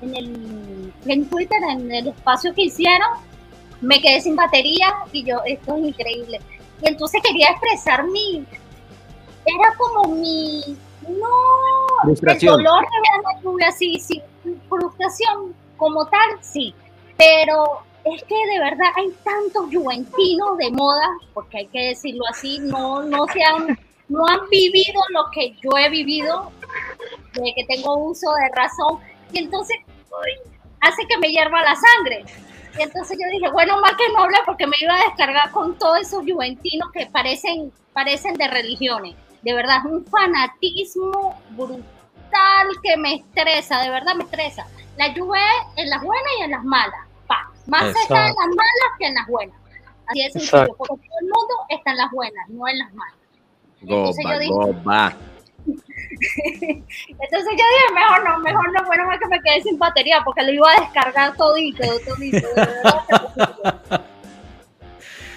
en 0.01 0.15
el 0.15 0.93
en 1.05 1.25
Twitter, 1.29 1.59
en 1.69 1.91
el 1.91 2.07
espacio 2.07 2.53
que 2.53 2.63
hicieron, 2.63 3.09
me 3.81 4.01
quedé 4.01 4.21
sin 4.21 4.35
batería 4.35 4.93
y 5.11 5.23
yo, 5.23 5.37
esto 5.45 5.75
es 5.75 5.83
increíble. 5.85 6.39
Y 6.81 6.87
entonces 6.87 7.21
quería 7.23 7.49
expresar 7.49 8.05
mi, 8.07 8.45
era 9.45 9.75
como 9.77 10.15
mi, 10.15 10.61
no, 11.07 12.11
el 12.11 12.39
dolor 12.39 12.81
de 12.81 13.23
la 13.23 13.41
lluvia, 13.41 13.71
sí, 13.71 13.99
sí, 13.99 14.21
frustración 14.67 15.55
como 15.77 16.05
tal, 16.07 16.29
sí, 16.41 16.73
pero 17.17 17.81
es 18.03 18.23
que 18.23 18.35
de 18.35 18.59
verdad 18.59 18.87
hay 18.95 19.11
tantos 19.23 19.65
juventinos 19.73 20.57
de 20.57 20.71
moda, 20.71 21.09
porque 21.33 21.59
hay 21.59 21.67
que 21.67 21.87
decirlo 21.89 22.23
así, 22.29 22.59
no, 22.59 23.03
no 23.03 23.25
se 23.27 23.43
han, 23.43 23.77
no 24.09 24.25
han 24.27 24.49
vivido 24.49 25.01
lo 25.09 25.25
que 25.31 25.55
yo 25.63 25.77
he 25.77 25.89
vivido, 25.89 26.51
de 27.33 27.53
que 27.55 27.65
tengo 27.65 27.95
uso 27.97 28.27
de 28.33 28.49
razón, 28.55 28.99
y 29.35 29.39
entonces 29.39 29.77
uy, 29.85 30.53
hace 30.79 31.05
que 31.07 31.17
me 31.17 31.27
hierva 31.27 31.61
la 31.61 31.75
sangre. 31.75 32.25
Y 32.77 32.81
entonces 32.81 33.17
yo 33.21 33.29
dije, 33.31 33.51
bueno, 33.51 33.79
más 33.81 33.93
que 33.95 34.11
no 34.13 34.23
habla 34.23 34.39
porque 34.45 34.65
me 34.65 34.75
iba 34.79 34.95
a 34.95 35.05
descargar 35.05 35.51
con 35.51 35.77
todos 35.77 35.99
esos 35.99 36.23
juventinos 36.23 36.89
que 36.91 37.05
parecen, 37.07 37.71
parecen 37.93 38.35
de 38.35 38.47
religiones. 38.47 39.15
De 39.43 39.53
verdad, 39.53 39.79
es 39.85 39.91
un 39.91 40.05
fanatismo 40.05 41.39
brutal 41.51 42.67
que 42.81 42.97
me 42.97 43.15
estresa, 43.15 43.81
de 43.81 43.89
verdad 43.89 44.15
me 44.15 44.23
estresa. 44.23 44.65
La 44.97 45.13
Juve 45.13 45.39
en 45.75 45.89
las 45.89 46.01
buenas 46.01 46.31
y 46.39 46.43
en 46.43 46.51
las 46.51 46.63
malas. 46.63 46.99
Pa. 47.27 47.51
Más 47.67 47.83
Exacto. 47.83 48.13
está 48.13 48.27
en 48.27 48.35
las 48.35 48.47
malas 48.47 48.91
que 48.97 49.05
en 49.05 49.13
las 49.15 49.27
buenas. 49.27 49.57
Así 50.07 50.21
es 50.21 50.33
sencillo, 50.33 50.75
porque 50.77 51.07
todo 51.07 51.19
el 51.19 51.25
mundo 51.25 51.53
está 51.69 51.91
en 51.91 51.97
las 51.97 52.11
buenas, 52.11 52.49
no 52.49 52.67
en 52.67 52.77
las 52.79 52.93
malas. 52.93 53.15
Entonces 53.81 54.25
yo 54.25 54.53
Goba, 54.53 55.09
dije-. 55.09 55.34
Entonces 55.67 57.49
yo 57.51 57.65
dije, 57.65 57.93
mejor 57.93 58.23
no, 58.23 58.39
mejor 58.39 58.71
no, 58.73 58.85
bueno, 58.85 59.05
más 59.07 59.19
que 59.19 59.27
me 59.27 59.41
quedé 59.41 59.61
sin 59.63 59.77
batería 59.77 60.21
porque 60.23 60.43
lo 60.43 60.51
iba 60.53 60.67
a 60.71 60.81
descargar 60.81 61.35
todito, 61.35 61.83
todito. 62.05 62.47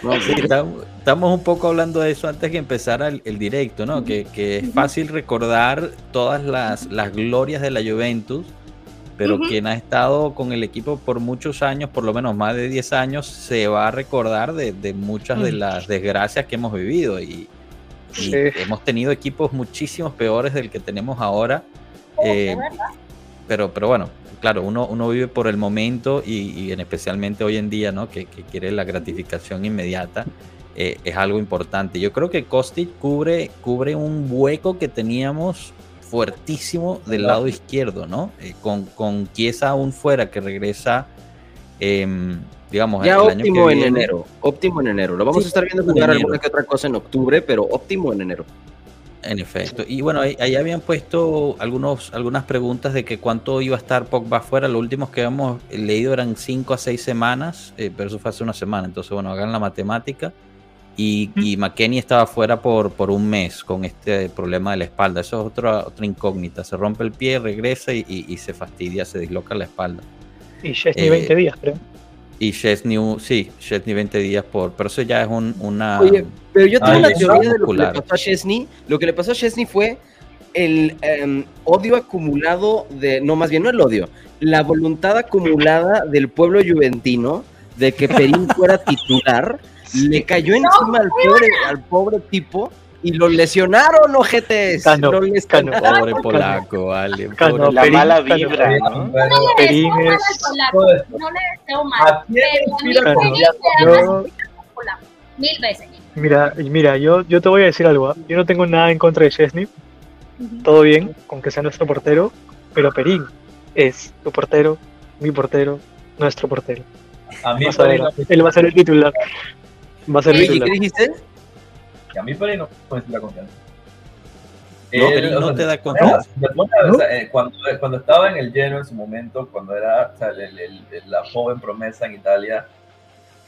No, 0.02 0.12
Sí, 0.20 0.32
estamos, 0.36 1.34
un 1.34 1.42
poco 1.42 1.68
hablando 1.68 1.98
de 2.00 2.12
eso 2.12 2.28
antes 2.28 2.50
que 2.52 2.58
empezara 2.58 3.08
el, 3.08 3.20
el 3.24 3.36
directo, 3.38 3.84
¿no? 3.84 4.04
Que, 4.04 4.24
que 4.32 4.58
es 4.58 4.72
fácil 4.72 5.08
recordar 5.08 5.90
todas 6.12 6.44
las, 6.44 6.86
las 6.86 7.12
glorias 7.12 7.60
de 7.60 7.72
la 7.72 7.80
Juventus, 7.80 8.46
pero 9.16 9.34
Ujú. 9.34 9.48
quien 9.48 9.66
ha 9.66 9.74
estado 9.74 10.34
con 10.36 10.52
el 10.52 10.62
equipo 10.62 10.98
por 11.00 11.18
muchos 11.18 11.62
años, 11.64 11.90
por 11.90 12.04
lo 12.04 12.14
menos 12.14 12.36
más 12.36 12.54
de 12.54 12.68
10 12.68 12.92
años, 12.92 13.26
se 13.26 13.66
va 13.66 13.88
a 13.88 13.90
recordar 13.90 14.52
de, 14.52 14.72
de 14.72 14.92
muchas 14.94 15.40
de 15.42 15.50
Mm. 15.50 15.56
las 15.56 15.88
desgracias 15.88 16.46
que 16.46 16.54
hemos 16.54 16.72
vivido 16.72 17.18
y, 17.20 17.48
y 18.16 18.30
Sí. 18.30 18.32
hemos 18.56 18.84
tenido 18.84 19.10
equipos 19.12 19.52
muchísimos 19.52 20.12
peores 20.14 20.54
del 20.54 20.70
que 20.70 20.80
tenemos 20.80 21.20
ahora. 21.20 21.62
Oh, 22.16 22.22
Eh, 22.24 22.56
pero, 23.46 23.72
pero 23.72 23.88
bueno, 23.88 24.10
claro, 24.40 24.62
uno, 24.62 24.86
uno 24.86 25.08
vive 25.08 25.28
por 25.28 25.46
el 25.46 25.56
momento 25.56 26.22
y, 26.24 26.50
y 26.50 26.72
en 26.72 26.80
especialmente 26.80 27.44
hoy 27.44 27.56
en 27.56 27.70
día, 27.70 27.92
¿no? 27.92 28.08
Que, 28.10 28.24
que 28.26 28.42
quiere 28.42 28.70
la 28.72 28.84
gratificación 28.84 29.64
inmediata, 29.64 30.26
eh, 30.76 30.98
es 31.04 31.16
algo 31.16 31.38
importante. 31.38 31.98
Yo 31.98 32.12
creo 32.12 32.30
que 32.30 32.44
Kostic 32.44 32.98
cubre, 32.98 33.50
cubre 33.62 33.94
un 33.94 34.26
hueco 34.30 34.78
que 34.78 34.88
teníamos 34.88 35.72
fuertísimo 36.02 37.00
del 37.06 37.24
lado 37.26 37.48
izquierdo, 37.48 38.06
¿no? 38.06 38.30
Eh, 38.40 38.54
con, 38.62 38.84
con 38.84 39.30
Chiesa 39.32 39.68
aún 39.70 39.92
fuera 39.92 40.30
que 40.30 40.40
regresa, 40.40 41.06
em, 41.80 42.40
digamos, 42.70 43.04
Ya 43.04 43.14
el 43.14 43.20
año 43.20 43.38
óptimo 43.38 43.66
que 43.66 43.72
en 43.72 43.78
viene. 43.78 43.98
enero. 44.00 44.26
Óptimo 44.40 44.80
en 44.80 44.86
enero. 44.88 45.16
Lo 45.16 45.24
vamos 45.24 45.42
Sí, 45.42 45.46
a 45.46 45.48
estar 45.48 45.64
viendo 45.64 45.82
en 45.82 45.88
jugar 45.92 46.10
alguna 46.10 46.38
que 46.38 46.46
otra 46.48 46.62
cosa 46.64 46.86
en 46.86 46.96
octubre, 46.96 47.42
pero 47.42 47.62
óptimo 47.64 48.12
en 48.12 48.20
enero. 48.22 48.44
En 49.22 49.40
efecto. 49.40 49.84
Y 49.86 50.00
bueno, 50.00 50.20
ahí, 50.20 50.36
ahí 50.40 50.54
habían 50.54 50.80
puesto 50.80 51.56
algunos, 51.58 52.14
algunas 52.14 52.44
preguntas 52.44 52.94
de 52.94 53.04
que 53.04 53.18
cuánto 53.18 53.60
iba 53.60 53.74
a 53.74 53.78
estar 53.78 54.04
Pogba 54.06 54.40
fuera. 54.40 54.68
Los 54.68 54.80
últimos 54.80 55.10
que 55.10 55.22
hemos 55.22 55.60
leído 55.70 56.12
eran 56.12 56.36
5 56.36 56.72
a 56.74 56.78
6 56.78 57.02
semanas, 57.02 57.74
eh, 57.76 57.90
pero 57.94 58.08
eso 58.08 58.18
fue 58.20 58.28
hace 58.30 58.44
una 58.44 58.52
semana. 58.54 58.86
Entonces, 58.86 59.10
bueno, 59.12 59.30
hagan 59.30 59.50
la 59.50 59.58
matemática. 59.58 60.32
Y, 60.96 61.30
y 61.36 61.56
McKenny 61.56 61.98
estaba 61.98 62.26
fuera 62.26 62.60
por, 62.60 62.90
por 62.90 63.10
un 63.10 63.28
mes 63.28 63.62
con 63.62 63.84
este 63.84 64.28
problema 64.30 64.72
de 64.72 64.78
la 64.78 64.84
espalda. 64.84 65.20
Eso 65.20 65.40
es 65.40 65.46
otra, 65.46 65.80
otra 65.86 66.04
incógnita. 66.06 66.64
Se 66.64 66.76
rompe 66.76 67.04
el 67.04 67.12
pie, 67.12 67.38
regresa 67.38 67.92
y, 67.92 68.04
y- 68.08 68.24
y 68.28 68.36
se 68.36 68.52
fastidia, 68.52 69.04
se 69.04 69.18
disloca 69.20 69.54
la 69.54 69.64
espalda. 69.64 70.02
Y 70.62 70.72
Chesney 70.72 71.06
Eh, 71.06 71.10
20 71.10 71.34
días, 71.36 71.54
creo. 71.60 71.74
Y 72.40 72.52
Chesney, 72.52 72.98
sí, 73.18 73.50
Chesney 73.58 73.94
20 73.94 74.18
días 74.18 74.44
por. 74.44 74.72
Pero 74.72 74.86
eso 74.86 75.02
ya 75.02 75.22
es 75.22 75.28
un, 75.28 75.54
una. 75.60 76.00
Oye, 76.00 76.24
pero 76.52 76.66
yo 76.66 76.80
tengo 76.80 76.98
una 76.98 77.10
teoría 77.10 77.52
de 77.52 77.58
lo 77.58 77.66
que 77.66 77.76
le 77.76 77.86
pasó 77.86 78.14
a 78.14 78.18
Chesney. 78.18 78.68
Lo 78.86 78.98
que 78.98 79.06
le 79.06 79.12
pasó 79.12 79.32
a 79.32 79.34
Chesney 79.34 79.66
fue 79.66 79.98
el 80.54 80.96
em, 81.02 81.44
odio 81.64 81.96
acumulado 81.96 82.86
de, 82.90 83.20
no, 83.20 83.36
más 83.36 83.50
bien 83.50 83.62
no 83.62 83.70
el 83.70 83.80
odio, 83.80 84.08
la 84.40 84.62
voluntad 84.62 85.16
acumulada 85.16 86.04
del 86.04 86.28
pueblo 86.28 86.60
juventino 86.60 87.44
de 87.76 87.92
que 87.92 88.08
Perín 88.08 88.48
fuera 88.56 88.78
titular, 88.78 89.58
le 89.94 90.22
cayó 90.24 90.54
encima 90.54 90.98
al 90.98 91.08
pobre, 91.08 91.46
al 91.66 91.80
pobre 91.80 92.18
tipo 92.30 92.70
y 93.02 93.12
lo 93.12 93.28
lesionaron, 93.28 94.14
ojetes. 94.16 94.82
Cano, 94.82 95.12
lo 95.12 95.20
lesionaron. 95.22 96.00
Pobre 96.00 96.14
polaco, 96.22 96.86
vale. 96.86 97.28
Cano, 97.36 97.56
pobre- 97.56 97.72
La 97.72 97.80
Perín, 97.82 97.98
mala 97.98 98.14
Cano. 98.24 98.34
vibra, 98.36 98.78
¿no? 98.78 98.90
No 98.90 99.06
le 99.06 99.54
Perín 99.56 99.90
deseo 99.96 100.04
mal 100.04 100.14
es- 100.14 100.44
al 100.44 100.48
polaco, 100.72 101.18
no 101.18 101.30
le 101.30 101.38
deseo 101.58 101.84
mal. 101.84 102.08
¿A 102.08 102.24
quién 102.26 102.44
Pero 103.04 103.10
a 103.10 104.22
mí 104.22 104.30
polaco. 104.74 104.98
Mil 105.36 105.58
veces. 105.60 105.88
Mira, 106.16 106.52
mira, 106.56 106.96
yo, 106.96 107.22
yo 107.22 107.40
te 107.40 107.48
voy 107.48 107.62
a 107.62 107.66
decir 107.66 107.86
algo. 107.86 108.08
¿ah? 108.08 108.16
Yo 108.28 108.36
no 108.36 108.44
tengo 108.44 108.66
nada 108.66 108.90
en 108.90 108.98
contra 108.98 109.22
de 109.24 109.30
Chesney. 109.30 109.68
Todo 110.64 110.80
bien, 110.82 111.14
con 111.28 111.40
que 111.42 111.50
sea 111.52 111.62
nuestro 111.62 111.86
portero. 111.86 112.32
Pero 112.74 112.92
Perín 112.92 113.24
es 113.74 114.12
tu 114.24 114.32
portero, 114.32 114.78
mi 115.20 115.30
portero, 115.30 115.78
nuestro 116.18 116.48
portero. 116.48 116.82
a 117.44 117.54
mí 117.54 117.66
a 117.66 117.82
ver, 117.84 118.00
él 118.28 118.44
va 118.44 118.48
a 118.48 118.52
ser 118.52 118.66
el 118.66 118.74
titular. 118.74 119.12
Va 120.12 120.20
a 120.20 120.22
ser 120.24 120.34
el 120.36 120.42
¿Y 120.42 120.60
qué 120.60 120.70
titular. 120.70 121.10
Dijiste? 122.08 122.18
a 122.18 122.22
mí 122.22 122.34
Perín 122.34 122.58
no 122.60 122.68
me 122.90 122.96
inspira 122.98 123.20
confianza. 123.20 123.52
No, 124.90 125.08
Él, 125.10 125.36
o 125.36 125.40
no 125.40 125.46
sea, 125.48 125.56
te 125.56 125.64
da 125.66 125.78
confianza. 125.78 126.16
a- 126.40 126.90
o 126.90 126.94
sea, 126.94 127.16
eh, 127.16 127.28
cuando, 127.30 127.58
cuando 127.78 127.98
estaba 127.98 128.30
en 128.30 128.38
el 128.38 128.52
lleno 128.52 128.78
en 128.78 128.84
su 128.86 128.94
momento, 128.94 129.46
cuando 129.52 129.76
era 129.76 130.12
o 130.14 130.18
sea, 130.18 130.28
el- 130.30 130.58
el- 130.58 130.82
el- 130.90 131.10
la 131.10 131.24
joven 131.30 131.60
promesa 131.60 132.06
en 132.06 132.14
Italia, 132.14 132.66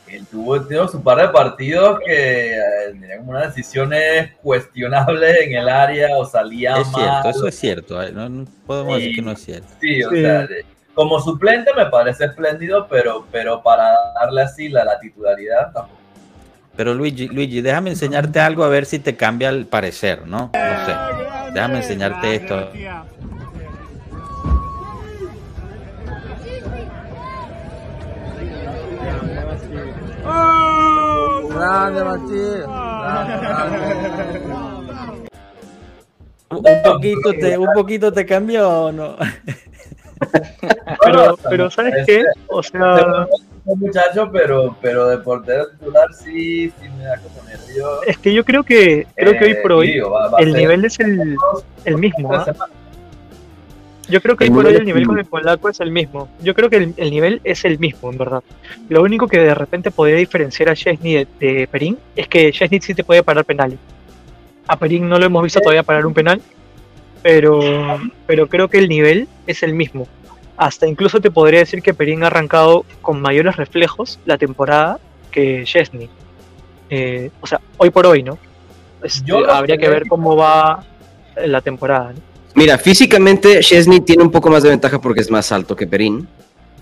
él 0.06 0.26
tuvo, 0.30 0.60
tuvo 0.60 0.86
su 0.88 1.02
par 1.02 1.18
de 1.18 1.28
partidos 1.28 2.00
que 2.04 2.52
eh, 2.56 2.60
tenían 2.92 3.20
como 3.20 3.30
unas 3.30 3.54
decisiones 3.54 4.32
cuestionables 4.42 5.40
en 5.46 5.54
el 5.56 5.68
área 5.68 6.16
o 6.18 6.26
salía 6.26 6.76
Es 6.76 6.90
mal. 6.90 7.02
cierto, 7.22 7.30
eso 7.30 7.46
es 7.48 7.58
cierto. 7.58 8.02
eh, 8.02 8.12
No, 8.12 8.28
no 8.28 8.44
podemos 8.66 8.96
decir 8.96 9.14
que 9.14 9.22
no 9.22 9.30
es 9.32 9.40
cierto. 9.42 9.68
Sí, 9.80 10.02
o 10.04 10.10
Sí. 10.10 10.20
sea, 10.20 10.46
como 10.94 11.20
suplente 11.20 11.72
me 11.74 11.86
parece 11.86 12.26
espléndido, 12.26 12.86
pero, 12.88 13.24
pero 13.32 13.62
para 13.62 13.94
darle 14.20 14.42
así 14.42 14.68
la, 14.68 14.84
la 14.84 14.98
titularidad 15.00 15.72
tampoco. 15.72 15.99
Pero 16.80 16.94
Luigi, 16.94 17.28
Luigi, 17.28 17.60
déjame 17.60 17.90
enseñarte 17.90 18.40
algo 18.40 18.64
a 18.64 18.70
ver 18.70 18.86
si 18.86 19.00
te 19.00 19.14
cambia 19.14 19.50
el 19.50 19.66
parecer, 19.66 20.26
¿no? 20.26 20.50
No 20.54 20.86
sé. 20.86 20.94
Déjame 21.52 21.76
enseñarte 21.76 22.36
esto. 22.36 22.70
Grande, 31.50 32.02
Matías. 32.02 32.66
Un 36.48 36.82
poquito 36.82 37.32
te, 37.38 37.58
un 37.58 37.68
poquito 37.74 38.10
te 38.10 38.24
cambió 38.24 38.84
o 38.84 38.90
no. 38.90 39.16
Pero, 41.04 41.36
pero 41.50 41.70
¿sabes 41.70 42.06
qué? 42.06 42.24
O 42.48 42.62
sea, 42.62 43.26
muchacho, 43.64 44.30
pero, 44.32 44.76
pero 44.80 45.06
de 45.08 45.18
portero 45.18 45.68
titular 45.68 46.08
sí, 46.12 46.70
sí 46.80 46.88
me 46.96 47.04
da 47.04 47.18
como 47.18 47.42
nervio. 47.48 48.02
es 48.06 48.18
que 48.18 48.32
yo 48.32 48.44
creo 48.44 48.62
que 48.64 49.06
creo 49.14 49.32
que 49.38 49.44
hoy 49.44 49.54
por 49.62 49.70
Eh, 49.72 49.74
hoy 49.74 49.92
digo, 49.92 50.10
va- 50.10 50.28
va 50.30 50.38
a 50.38 50.42
el 50.42 50.52
nivel 50.52 50.84
es 50.84 50.98
el, 51.00 51.36
el 51.84 51.96
mismo. 51.98 52.32
¿ah? 52.34 52.46
Yo 54.08 54.20
creo 54.20 54.36
que 54.36 54.44
El 54.44 54.50
hoy 54.50 54.56
por 54.56 54.66
hoy 54.66 54.74
el 54.74 54.84
nivel 54.84 55.06
con 55.06 55.18
el 55.20 55.24
polaco 55.24 55.68
es 55.68 55.78
el 55.78 55.92
mismo. 55.92 56.28
Yo 56.42 56.52
creo 56.54 56.68
que 56.68 56.76
el, 56.78 56.94
el 56.96 57.10
nivel 57.10 57.40
es 57.44 57.64
el 57.64 57.78
mismo, 57.78 58.10
en 58.10 58.18
verdad. 58.18 58.42
Lo 58.88 59.02
único 59.02 59.28
que 59.28 59.38
de 59.38 59.54
repente 59.54 59.90
podría 59.92 60.16
diferenciar 60.16 60.68
a 60.68 60.74
Chesney 60.74 61.14
de, 61.14 61.26
de 61.38 61.68
Perín 61.68 61.96
es 62.16 62.26
que 62.26 62.50
Chesney 62.50 62.80
sí 62.80 62.92
te 62.94 63.04
puede 63.04 63.22
parar 63.22 63.44
penales. 63.44 63.78
A 64.66 64.76
Perín 64.76 65.08
no 65.08 65.18
lo 65.18 65.26
hemos 65.26 65.42
visto 65.44 65.60
todavía 65.60 65.82
parar 65.84 66.06
un 66.06 66.14
penal, 66.14 66.40
pero, 67.22 67.60
pero 68.26 68.48
creo 68.48 68.68
que 68.68 68.78
el 68.78 68.88
nivel 68.88 69.28
es 69.46 69.62
el 69.62 69.74
mismo. 69.74 70.08
Hasta 70.60 70.86
incluso 70.86 71.22
te 71.22 71.30
podría 71.30 71.60
decir 71.60 71.80
que 71.80 71.94
Perín 71.94 72.22
ha 72.22 72.26
arrancado 72.26 72.84
con 73.00 73.18
mayores 73.22 73.56
reflejos 73.56 74.18
la 74.26 74.36
temporada 74.36 75.00
que 75.30 75.64
Chesney. 75.64 76.10
Eh, 76.90 77.30
o 77.40 77.46
sea, 77.46 77.62
hoy 77.78 77.88
por 77.88 78.04
hoy, 78.04 78.22
¿no? 78.22 78.36
Este, 79.02 79.24
Yo 79.24 79.50
habría 79.50 79.78
que 79.78 79.88
ver 79.88 80.06
cómo 80.06 80.36
va 80.36 80.84
la 81.46 81.62
temporada. 81.62 82.12
¿no? 82.12 82.20
Mira, 82.54 82.76
físicamente 82.76 83.60
Chesney 83.60 84.00
tiene 84.00 84.22
un 84.22 84.30
poco 84.30 84.50
más 84.50 84.62
de 84.62 84.68
ventaja 84.68 85.00
porque 85.00 85.22
es 85.22 85.30
más 85.30 85.50
alto 85.50 85.74
que 85.74 85.86
Perín. 85.86 86.28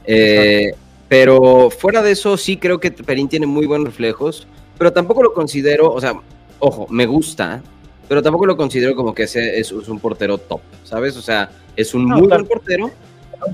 Eh, 0.05 0.73
pero 1.07 1.71
fuera 1.71 2.03
de 2.03 2.11
eso, 2.11 2.37
sí 2.37 2.57
creo 2.57 2.81
que 2.81 2.91
Perín 2.91 3.29
tiene 3.29 3.47
muy 3.47 3.67
buenos 3.67 3.87
reflejos. 3.87 4.49
Pero 4.77 4.93
tampoco 4.93 5.23
lo 5.23 5.33
considero, 5.33 5.89
o 5.93 6.01
sea, 6.01 6.15
ojo, 6.59 6.89
me 6.91 7.07
gusta, 7.07 7.63
pero 8.09 8.25
tampoco 8.25 8.45
lo 8.45 8.57
considero 8.57 8.97
como 8.97 9.15
que 9.15 9.23
ese 9.23 9.61
es, 9.61 9.71
es 9.71 9.89
un 9.89 10.01
portero 10.01 10.37
top, 10.37 10.63
¿sabes? 10.83 11.17
O 11.17 11.23
sea, 11.23 11.49
es 11.77 11.95
un 11.95 12.09
No, 12.09 12.17
muy 12.17 12.27
claro. 12.27 12.43
buen 12.43 12.59
portero. 12.59 12.91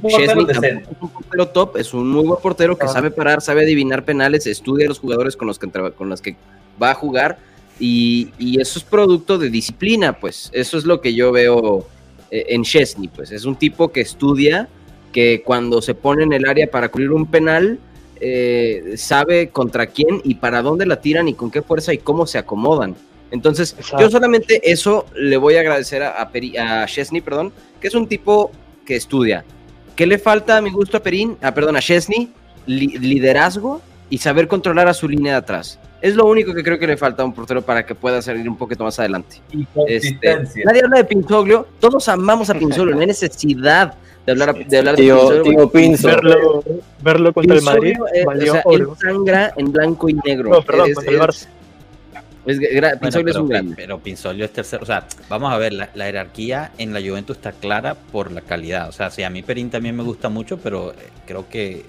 Chesney 0.09 0.47
es 0.51 0.89
un 1.01 1.09
portero 1.11 1.49
top, 1.49 1.77
es 1.77 1.95
un 1.95 2.11
muy 2.11 2.25
buen 2.27 2.41
portero 2.41 2.77
que 2.77 2.87
Ah. 2.87 2.89
sabe 2.89 3.11
parar, 3.11 3.41
sabe 3.43 3.63
adivinar 3.63 4.05
penales, 4.05 4.47
estudia 4.47 4.87
a 4.87 4.89
los 4.89 4.99
jugadores 4.99 5.37
con 5.37 5.47
los 5.49 5.59
que, 5.59 5.69
con 5.71 6.09
los 6.09 6.21
que 6.21 6.37
va 6.83 6.91
a 6.93 6.95
jugar. 6.95 7.39
Y, 7.79 8.31
y 8.39 8.61
eso 8.61 8.79
es 8.79 8.85
producto 8.85 9.37
de 9.37 9.51
disciplina, 9.51 10.13
pues. 10.19 10.49
Eso 10.53 10.79
es 10.79 10.85
lo 10.85 11.01
que 11.01 11.13
yo 11.15 11.33
veo 11.33 11.87
eh, 12.31 12.47
en 12.51 12.63
Chesney, 12.63 13.09
pues. 13.09 13.33
Es 13.33 13.45
un 13.45 13.57
tipo 13.57 13.89
que 13.91 14.01
estudia, 14.01 14.69
que 15.13 15.43
cuando 15.45 15.83
se 15.83 15.95
pone 15.95 16.23
en 16.23 16.33
el 16.33 16.47
área 16.47 16.69
para 16.71 16.89
cubrir 16.89 17.11
un 17.11 17.27
penal, 17.27 17.79
eh, 18.21 18.95
sabe 18.97 19.49
contra 19.49 19.87
quién 19.89 20.21
y 20.25 20.37
para 20.37 20.63
dónde 20.63 20.87
la 20.87 21.01
tiran 21.01 21.27
y 21.29 21.35
con 21.35 21.51
qué 21.51 21.63
fuerza 21.63 21.93
y 21.93 21.99
cómo 21.99 22.27
se 22.27 22.39
acomodan. 22.39 22.95
Entonces, 23.33 23.75
Exacto. 23.77 24.05
yo 24.05 24.11
solamente 24.11 24.61
eso 24.71 25.07
le 25.17 25.37
voy 25.37 25.57
a 25.57 25.61
agradecer 25.61 26.03
a, 26.05 26.23
a, 26.23 26.33
Peri- 26.33 26.57
a 26.57 26.87
Chesney, 26.87 27.21
perdón, 27.21 27.53
que 27.81 27.89
es 27.89 27.95
un 27.95 28.07
tipo 28.07 28.53
que 28.87 28.95
estudia. 28.95 29.45
¿Qué 29.97 30.07
le 30.07 30.19
falta 30.19 30.57
a 30.57 30.61
mi 30.61 30.71
gusto 30.71 30.97
a 30.97 31.01
Perín? 31.01 31.37
Ah, 31.41 31.53
perdón, 31.55 31.77
a 31.77 31.81
Chesney, 31.81 32.31
Li- 32.67 32.99
liderazgo 32.99 33.81
y 34.11 34.19
saber 34.19 34.49
controlar 34.49 34.89
a 34.89 34.95
su 34.95 35.09
línea 35.09 35.33
de 35.33 35.39
atrás. 35.39 35.79
Es 36.01 36.15
lo 36.17 36.27
único 36.27 36.53
que 36.53 36.63
creo 36.63 36.79
que 36.79 36.87
le 36.87 36.97
falta 36.97 37.23
a 37.23 37.27
un 37.27 37.33
portero 37.33 37.63
para 37.63 37.85
que 37.87 37.95
pueda 37.95 38.21
salir 38.21 38.49
un 38.49 38.57
poquito 38.57 38.85
más 38.85 38.99
adelante. 38.99 39.41
Este, 39.87 40.37
nadie 40.65 40.83
habla 40.85 40.99
de 40.99 41.05
Pinzoglio, 41.05 41.67
todos 41.81 42.09
amamos 42.09 42.51
a 42.51 42.55
Pinzoglio, 42.55 42.95
no 42.95 43.01
hay 43.01 43.07
necesidad 43.07 43.95
de 44.27 44.33
hablar, 44.33 44.55
de, 44.67 44.79
hablar 44.79 44.97
de 44.97 45.03
Tío, 45.03 45.19
Pinzoglio. 45.19 45.43
tío 45.43 45.71
Pinzo. 45.71 46.09
verlo, 46.09 46.65
verlo 47.03 47.33
contra 47.33 47.57
el 47.57 47.63
Madrid 47.63 47.93
Pinzoglio, 47.93 48.15
eh, 48.15 48.25
valió 48.25 48.53
o 48.53 48.55
sea, 48.55 48.63
él 48.73 48.87
sangra 49.01 49.53
en 49.57 49.73
blanco 49.73 50.09
y 50.09 50.15
negro. 50.25 50.51
No, 50.51 50.63
perdón, 50.63 50.89
Es- 50.91 50.95
contra 50.97 51.11
el 51.13 51.17
es- 51.19 51.23
Barça. 51.23 51.47
Es 52.47 52.59
Bueno, 53.01 53.31
es 53.31 53.37
un 53.37 53.49
grande. 53.49 53.75
pero 53.77 53.99
Pinzolio 53.99 54.45
es 54.45 54.53
tercero. 54.53 54.83
O 54.83 54.87
sea, 54.87 55.07
vamos 55.29 55.53
a 55.53 55.57
ver, 55.59 55.73
la, 55.73 55.91
la 55.95 56.05
jerarquía 56.07 56.73
en 56.79 56.93
la 56.93 57.01
Juventus 57.01 57.37
está 57.37 57.53
clara 57.53 57.95
por 57.95 58.31
la 58.33 58.41
calidad. 58.43 58.89
O 58.89 58.93
sea, 58.93 59.11
sí, 59.11 59.23
a 59.23 59.31
mí 59.31 59.43
Perín 59.43 59.71
también 59.71 59.97
me 59.97 60.03
gusta 60.03 60.29
mucho, 60.29 60.59
pero 60.59 60.93
eh, 60.93 60.97
creo 61.27 61.49
que 61.49 61.85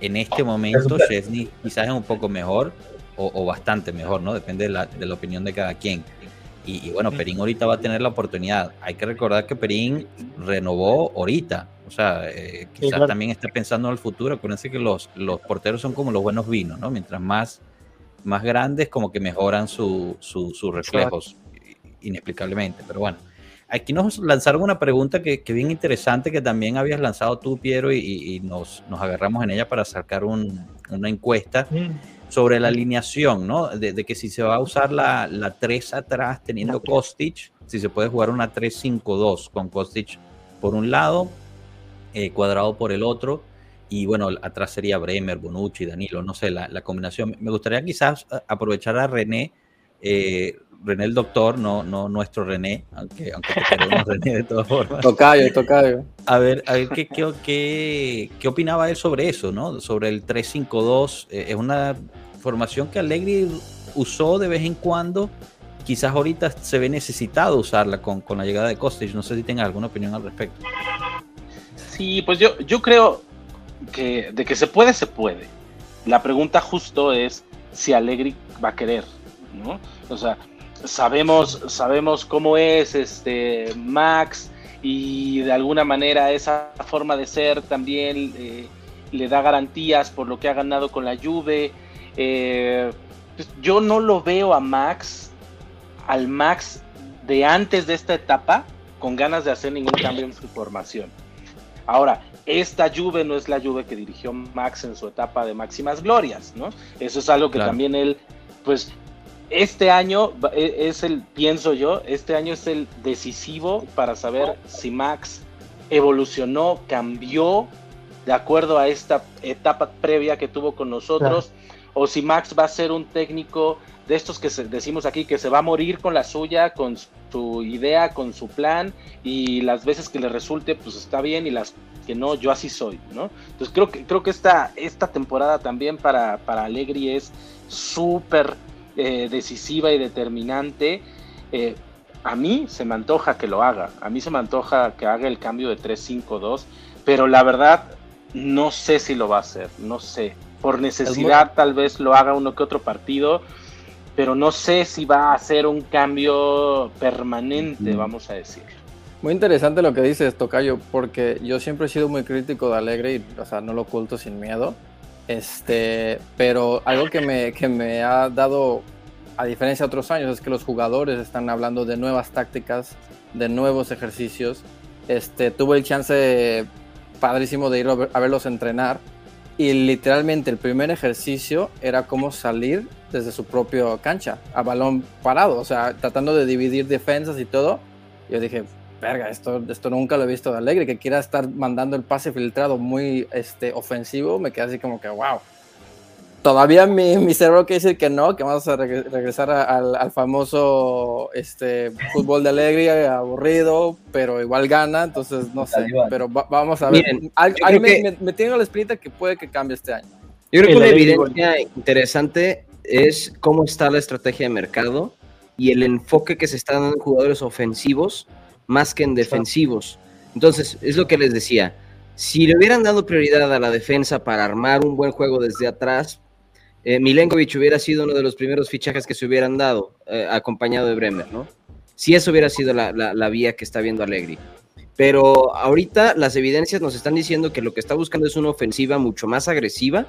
en 0.00 0.16
este 0.16 0.44
momento 0.44 0.96
Eso- 0.96 1.06
Chesney 1.08 1.48
quizás 1.62 1.86
es 1.86 1.92
un 1.92 2.02
poco 2.02 2.28
mejor 2.28 2.72
o, 3.16 3.30
o 3.32 3.44
bastante 3.44 3.92
mejor, 3.92 4.20
¿no? 4.20 4.34
Depende 4.34 4.64
de 4.64 4.70
la, 4.70 4.86
de 4.86 5.06
la 5.06 5.14
opinión 5.14 5.44
de 5.44 5.52
cada 5.52 5.74
quien. 5.74 6.04
Y, 6.66 6.88
y 6.88 6.90
bueno, 6.92 7.12
Perín 7.12 7.38
ahorita 7.38 7.66
va 7.66 7.74
a 7.74 7.80
tener 7.80 8.00
la 8.00 8.08
oportunidad. 8.08 8.72
Hay 8.80 8.94
que 8.94 9.04
recordar 9.06 9.46
que 9.46 9.54
Perín 9.54 10.06
renovó 10.38 11.12
ahorita. 11.14 11.68
O 11.86 11.90
sea, 11.90 12.28
eh, 12.30 12.68
quizás 12.72 12.90
claro. 12.92 13.06
también 13.06 13.30
está 13.30 13.48
pensando 13.48 13.88
en 13.88 13.92
el 13.92 13.98
futuro. 13.98 14.34
Acuérdense 14.36 14.70
que 14.70 14.78
los, 14.78 15.10
los 15.14 15.40
porteros 15.40 15.82
son 15.82 15.92
como 15.92 16.10
los 16.10 16.22
buenos 16.22 16.48
vinos, 16.48 16.78
¿no? 16.78 16.90
Mientras 16.90 17.20
más, 17.20 17.60
más 18.24 18.42
grandes, 18.42 18.88
como 18.88 19.10
que 19.12 19.20
mejoran 19.20 19.68
su- 19.68 20.16
su- 20.20 20.50
sus 20.52 20.74
reflejos 20.74 21.36
inexplicablemente. 22.00 22.82
Pero 22.86 23.00
bueno, 23.00 23.18
aquí 23.68 23.92
nos 23.92 24.18
lanzaron 24.18 24.62
una 24.62 24.78
pregunta 24.78 25.22
que, 25.22 25.42
que 25.42 25.52
bien 25.52 25.70
interesante 25.70 26.30
que 26.30 26.40
también 26.42 26.76
habías 26.76 27.00
lanzado 27.00 27.38
tú, 27.38 27.56
Piero, 27.58 27.92
y, 27.92 27.98
y 27.98 28.40
nos, 28.40 28.82
nos 28.88 29.00
agarramos 29.00 29.42
en 29.44 29.50
ella 29.50 29.68
para 29.68 29.84
sacar 29.84 30.24
un- 30.24 30.66
una 30.90 31.08
encuesta 31.08 31.66
Mm, 31.70 32.30
sobre 32.30 32.58
la 32.60 32.68
alineación, 32.68 33.46
¿no? 33.46 33.68
De, 33.68 33.92
de 33.92 34.04
que 34.04 34.14
si 34.14 34.28
se 34.28 34.42
va 34.42 34.56
a 34.56 34.60
usar 34.60 34.92
la, 34.92 35.26
la 35.28 35.52
3 35.52 35.94
atrás 35.94 36.42
teniendo 36.44 36.82
Kostic, 36.82 37.52
si 37.66 37.78
se 37.80 37.88
puede 37.88 38.08
jugar 38.08 38.28
una 38.30 38.52
3-5-2 38.52 39.48
con 39.50 39.68
Kostic 39.68 40.18
por 40.60 40.74
un 40.74 40.90
lado, 40.90 41.28
eh, 42.12 42.30
cuadrado 42.32 42.76
por 42.76 42.92
el 42.92 43.02
otro, 43.02 43.42
y 44.02 44.06
bueno, 44.06 44.28
atrás 44.42 44.72
sería 44.72 44.98
Bremer, 44.98 45.38
Bonucci, 45.38 45.86
Danilo, 45.86 46.20
no 46.22 46.34
sé, 46.34 46.50
la, 46.50 46.66
la 46.68 46.80
combinación. 46.82 47.36
Me 47.38 47.50
gustaría 47.52 47.84
quizás 47.84 48.26
a- 48.30 48.42
aprovechar 48.48 48.98
a 48.98 49.06
René, 49.06 49.52
eh, 50.02 50.56
René 50.84 51.04
el 51.04 51.14
doctor, 51.14 51.58
no, 51.58 51.82
no 51.84 52.08
nuestro 52.08 52.44
René, 52.44 52.84
aunque, 52.92 53.32
aunque 53.32 53.54
te 53.54 53.62
queremos 53.70 54.04
René 54.04 54.34
de 54.38 54.42
todas 54.42 54.66
formas. 54.66 55.00
Tocayo, 55.00 55.52
tocayo. 55.52 56.04
A 56.26 56.38
ver, 56.38 56.64
a 56.66 56.72
ver 56.74 56.88
qué, 56.88 57.06
qué, 57.06 57.32
qué, 57.44 58.30
qué 58.40 58.48
opinaba 58.48 58.90
él 58.90 58.96
sobre 58.96 59.28
eso, 59.28 59.52
¿no? 59.52 59.80
Sobre 59.80 60.08
el 60.08 60.24
352. 60.24 61.28
Eh, 61.30 61.46
es 61.50 61.54
una 61.54 61.94
formación 62.40 62.88
que 62.88 62.98
Allegri 62.98 63.48
usó 63.94 64.38
de 64.40 64.48
vez 64.48 64.62
en 64.62 64.74
cuando. 64.74 65.30
Quizás 65.84 66.12
ahorita 66.12 66.50
se 66.50 66.78
ve 66.78 66.88
necesitado 66.88 67.56
usarla 67.58 68.02
con, 68.02 68.20
con 68.20 68.38
la 68.38 68.44
llegada 68.44 68.68
de 68.68 68.76
Kostic. 68.76 69.14
No 69.14 69.22
sé 69.22 69.36
si 69.36 69.42
tenga 69.44 69.64
alguna 69.64 69.86
opinión 69.86 70.14
al 70.14 70.22
respecto. 70.24 70.66
Sí, 71.76 72.22
pues 72.22 72.38
yo, 72.40 72.58
yo 72.60 72.82
creo 72.82 73.22
que 73.86 74.30
de 74.32 74.44
que 74.44 74.56
se 74.56 74.66
puede, 74.66 74.92
se 74.92 75.06
puede. 75.06 75.46
La 76.06 76.22
pregunta 76.22 76.60
justo 76.60 77.12
es 77.12 77.44
si 77.72 77.92
Allegri 77.92 78.34
va 78.62 78.70
a 78.70 78.76
querer, 78.76 79.04
¿no? 79.52 79.80
O 80.08 80.16
sea, 80.16 80.36
sabemos, 80.84 81.62
sabemos 81.68 82.24
cómo 82.24 82.56
es 82.56 82.94
este 82.94 83.72
Max 83.76 84.50
y 84.82 85.40
de 85.40 85.52
alguna 85.52 85.84
manera 85.84 86.30
esa 86.30 86.72
forma 86.86 87.16
de 87.16 87.26
ser 87.26 87.62
también 87.62 88.34
eh, 88.36 88.68
le 89.12 89.28
da 89.28 89.40
garantías 89.40 90.10
por 90.10 90.28
lo 90.28 90.38
que 90.38 90.48
ha 90.48 90.54
ganado 90.54 90.90
con 90.90 91.04
la 91.04 91.16
Juve. 91.16 91.72
Eh, 92.16 92.92
pues 93.36 93.48
yo 93.62 93.80
no 93.80 93.98
lo 93.98 94.22
veo 94.22 94.54
a 94.54 94.60
Max, 94.60 95.30
al 96.06 96.28
Max 96.28 96.82
de 97.26 97.44
antes 97.44 97.86
de 97.86 97.94
esta 97.94 98.14
etapa, 98.14 98.64
con 98.98 99.16
ganas 99.16 99.44
de 99.44 99.50
hacer 99.50 99.72
ningún 99.72 99.94
cambio 100.00 100.24
en 100.24 100.32
su 100.32 100.46
formación. 100.48 101.10
Ahora, 101.86 102.22
esta 102.46 102.90
Juve 102.94 103.24
no 103.24 103.36
es 103.36 103.48
la 103.48 103.60
Juve 103.60 103.84
que 103.84 103.96
dirigió 103.96 104.32
Max 104.32 104.84
en 104.84 104.96
su 104.96 105.08
etapa 105.08 105.44
de 105.44 105.54
máximas 105.54 106.02
glorias, 106.02 106.52
¿no? 106.56 106.70
Eso 107.00 107.18
es 107.18 107.28
algo 107.28 107.50
que 107.50 107.58
Claro. 107.58 107.70
también 107.70 107.94
él, 107.94 108.16
pues, 108.64 108.92
este 109.50 109.90
año 109.90 110.32
e- 110.54 110.88
es 110.88 111.02
el, 111.02 111.20
pienso 111.22 111.74
yo, 111.74 112.00
este 112.06 112.34
año 112.34 112.54
es 112.54 112.66
el 112.66 112.88
decisivo 113.02 113.84
para 113.94 114.16
saber 114.16 114.56
si 114.66 114.90
Max 114.90 115.42
evolucionó, 115.90 116.80
cambió 116.88 117.68
de 118.26 118.32
acuerdo 118.32 118.78
a 118.78 118.88
esta 118.88 119.22
etapa 119.42 119.90
previa 120.00 120.38
que 120.38 120.48
tuvo 120.48 120.72
con 120.74 120.88
nosotros, 120.90 121.50
o 121.92 122.06
si 122.06 122.22
Max 122.22 122.54
va 122.58 122.64
a 122.64 122.68
ser 122.68 122.90
un 122.90 123.04
técnico 123.04 123.78
de 124.08 124.14
estos 124.16 124.38
que 124.38 124.48
se- 124.50 124.64
decimos 124.64 125.04
aquí 125.06 125.24
que 125.26 125.38
se 125.38 125.48
va 125.50 125.58
a 125.58 125.62
morir 125.62 125.98
con 125.98 126.14
la 126.14 126.24
suya, 126.24 126.70
con 126.70 126.96
su 127.34 127.64
idea, 127.64 128.14
con 128.14 128.32
su 128.32 128.46
plan, 128.46 128.92
y 129.24 129.62
las 129.62 129.84
veces 129.84 130.08
que 130.08 130.20
le 130.20 130.28
resulte, 130.28 130.76
pues 130.76 130.94
está 130.94 131.20
bien, 131.20 131.48
y 131.48 131.50
las 131.50 131.74
que 132.06 132.14
no, 132.14 132.36
yo 132.36 132.52
así 132.52 132.68
soy, 132.68 133.00
¿no? 133.12 133.28
Entonces 133.50 133.70
creo 133.74 133.88
que, 133.88 134.04
creo 134.04 134.22
que 134.22 134.30
esta, 134.30 134.70
esta 134.76 135.08
temporada 135.08 135.58
también 135.58 135.96
para, 135.96 136.38
para 136.38 136.64
Allegri 136.64 137.10
es 137.10 137.32
súper 137.66 138.54
eh, 138.96 139.28
decisiva 139.28 139.90
y 139.90 139.98
determinante. 139.98 141.02
Eh, 141.50 141.74
a 142.22 142.36
mí 142.36 142.66
se 142.68 142.84
me 142.84 142.94
antoja 142.94 143.36
que 143.36 143.48
lo 143.48 143.64
haga, 143.64 143.90
a 144.00 144.10
mí 144.10 144.20
se 144.20 144.30
me 144.30 144.38
antoja 144.38 144.92
que 144.96 145.06
haga 145.06 145.26
el 145.26 145.38
cambio 145.40 145.70
de 145.70 145.76
3-5-2, 145.76 146.62
pero 147.04 147.26
la 147.26 147.42
verdad 147.42 147.84
no 148.32 148.70
sé 148.70 149.00
si 149.00 149.16
lo 149.16 149.28
va 149.28 149.38
a 149.38 149.40
hacer, 149.40 149.68
no 149.78 149.98
sé. 149.98 150.36
Por 150.62 150.80
necesidad 150.80 151.52
tal 151.54 151.74
vez 151.74 151.98
lo 151.98 152.14
haga 152.14 152.32
uno 152.32 152.54
que 152.54 152.62
otro 152.62 152.80
partido, 152.80 153.42
pero 154.16 154.34
no 154.34 154.52
sé 154.52 154.84
si 154.84 155.04
va 155.04 155.32
a 155.32 155.34
hacer 155.34 155.66
un 155.66 155.80
cambio 155.82 156.90
permanente, 157.00 157.94
vamos 157.94 158.30
a 158.30 158.34
decir. 158.34 158.62
Muy 159.22 159.32
interesante 159.32 159.82
lo 159.82 159.94
que 159.94 160.02
dices, 160.02 160.34
Tocayo, 160.36 160.78
porque 160.92 161.40
yo 161.42 161.58
siempre 161.58 161.86
he 161.86 161.88
sido 161.88 162.08
muy 162.08 162.24
crítico 162.24 162.68
de 162.70 162.76
Alegre 162.76 163.14
y, 163.14 163.24
o 163.40 163.44
sea, 163.46 163.60
no 163.60 163.72
lo 163.72 163.82
oculto 163.82 164.18
sin 164.18 164.38
miedo. 164.38 164.74
Este, 165.26 166.18
pero 166.36 166.82
algo 166.84 167.06
que 167.06 167.20
me, 167.20 167.52
que 167.52 167.66
me 167.66 168.02
ha 168.02 168.28
dado, 168.28 168.82
a 169.36 169.46
diferencia 169.46 169.84
de 169.84 169.88
otros 169.88 170.10
años, 170.10 170.30
es 170.30 170.40
que 170.40 170.50
los 170.50 170.62
jugadores 170.62 171.18
están 171.18 171.48
hablando 171.48 171.84
de 171.86 171.96
nuevas 171.96 172.30
tácticas, 172.30 172.96
de 173.32 173.48
nuevos 173.48 173.90
ejercicios. 173.90 174.62
Este, 175.08 175.50
tuve 175.50 175.78
el 175.78 175.84
chance 175.84 176.66
padrísimo 177.18 177.70
de 177.70 177.78
ir 177.80 177.88
a 177.88 178.20
verlos 178.20 178.46
entrenar 178.46 179.00
y 179.56 179.72
literalmente 179.72 180.50
el 180.50 180.56
primer 180.56 180.90
ejercicio 180.90 181.70
era 181.80 182.06
cómo 182.06 182.32
salir 182.32 182.88
desde 183.12 183.30
su 183.30 183.44
propio 183.44 183.98
cancha, 183.98 184.38
a 184.52 184.62
balón 184.62 185.04
parado, 185.22 185.58
o 185.58 185.64
sea, 185.64 185.94
tratando 185.94 186.34
de 186.34 186.46
dividir 186.46 186.86
defensas 186.86 187.38
y 187.38 187.44
todo. 187.44 187.78
Yo 188.28 188.40
dije, 188.40 188.64
verga, 189.00 189.28
esto, 189.28 189.62
esto 189.68 189.90
nunca 189.90 190.16
lo 190.16 190.24
he 190.24 190.26
visto 190.26 190.50
de 190.50 190.58
Alegre, 190.58 190.86
que 190.86 190.98
quiera 190.98 191.18
estar 191.18 191.48
mandando 191.48 191.94
el 191.94 192.02
pase 192.02 192.32
filtrado 192.32 192.78
muy 192.78 193.28
este, 193.32 193.72
ofensivo, 193.72 194.38
me 194.38 194.50
queda 194.50 194.66
así 194.66 194.78
como 194.78 195.00
que, 195.00 195.08
wow. 195.08 195.38
Todavía 196.44 196.86
mi, 196.86 197.16
mi 197.16 197.32
cerebro 197.32 197.64
quiere 197.64 197.82
decir 197.82 197.96
que 197.98 198.10
no, 198.10 198.36
que 198.36 198.44
vamos 198.44 198.68
a 198.68 198.76
reg- 198.76 199.04
regresar 199.10 199.50
a- 199.50 199.62
al, 199.64 199.96
al 199.96 200.12
famoso 200.12 201.30
este, 201.32 201.90
fútbol 202.12 202.42
de 202.42 202.50
Alegre, 202.50 203.08
aburrido, 203.08 203.96
pero 204.12 204.42
igual 204.42 204.68
gana, 204.68 205.04
entonces 205.04 205.54
no 205.54 205.66
sé, 205.66 205.86
pero 206.10 206.30
va- 206.30 206.46
vamos 206.50 206.82
a 206.82 206.90
ver. 206.90 207.02
Miren, 207.02 207.32
Al- 207.34 207.54
me, 207.80 207.94
que- 207.94 208.02
me- 208.02 208.16
me 208.20 208.32
tiene 208.34 208.56
la 208.58 208.62
espinita 208.62 208.96
que 208.96 209.08
puede 209.08 209.38
que 209.38 209.48
cambie 209.48 209.74
este 209.74 209.94
año. 209.94 210.06
Yo 210.52 210.60
creo 210.60 210.66
que 210.66 210.76
una 210.76 210.86
evidencia 210.88 211.60
interesante 211.62 212.66
es 212.84 213.32
cómo 213.40 213.64
está 213.64 213.90
la 213.90 213.96
estrategia 213.98 214.46
de 214.46 214.52
mercado 214.52 215.14
y 215.56 215.72
el 215.72 215.82
enfoque 215.82 216.36
que 216.36 216.46
se 216.46 216.56
está 216.56 216.74
dando 216.74 216.94
en 216.96 217.00
jugadores 217.00 217.40
ofensivos 217.40 218.28
más 218.66 218.94
que 218.94 219.04
en 219.04 219.14
defensivos. 219.14 219.98
Entonces, 220.34 220.76
es 220.82 220.96
lo 220.98 221.06
que 221.08 221.16
les 221.16 221.32
decía. 221.32 221.74
Si 222.16 222.46
le 222.46 222.54
hubieran 222.58 222.82
dado 222.82 223.06
prioridad 223.06 223.50
a 223.50 223.58
la 223.58 223.70
defensa 223.70 224.22
para 224.22 224.44
armar 224.44 224.84
un 224.84 224.94
buen 224.96 225.10
juego 225.10 225.38
desde 225.40 225.66
atrás, 225.66 226.20
eh, 226.84 227.00
Milenkovic 227.00 227.54
hubiera 227.56 227.78
sido 227.78 228.04
uno 228.04 228.14
de 228.14 228.22
los 228.22 228.34
primeros 228.36 228.68
fichajes 228.68 229.06
que 229.06 229.14
se 229.14 229.26
hubieran 229.26 229.56
dado, 229.58 229.94
eh, 230.06 230.26
acompañado 230.30 230.86
de 230.88 230.94
Bremer, 230.94 231.32
¿no? 231.32 231.46
Si 231.94 232.14
eso 232.14 232.30
hubiera 232.30 232.48
sido 232.50 232.72
la, 232.74 232.92
la- 232.92 233.14
la 233.14 233.28
vía 233.28 233.54
que 233.56 233.64
está 233.64 233.80
viendo 233.80 234.02
Allegri. 234.02 234.38
Pero 234.96 235.54
ahorita 235.56 236.14
las 236.16 236.36
evidencias 236.36 236.80
nos 236.80 236.94
están 236.94 237.14
diciendo 237.14 237.52
que 237.52 237.60
lo 237.62 237.74
que 237.74 237.80
está 237.80 237.94
buscando 237.94 238.26
es 238.26 238.36
una 238.36 238.50
ofensiva 238.50 238.98
mucho 238.98 239.26
más 239.26 239.48
agresiva, 239.48 240.06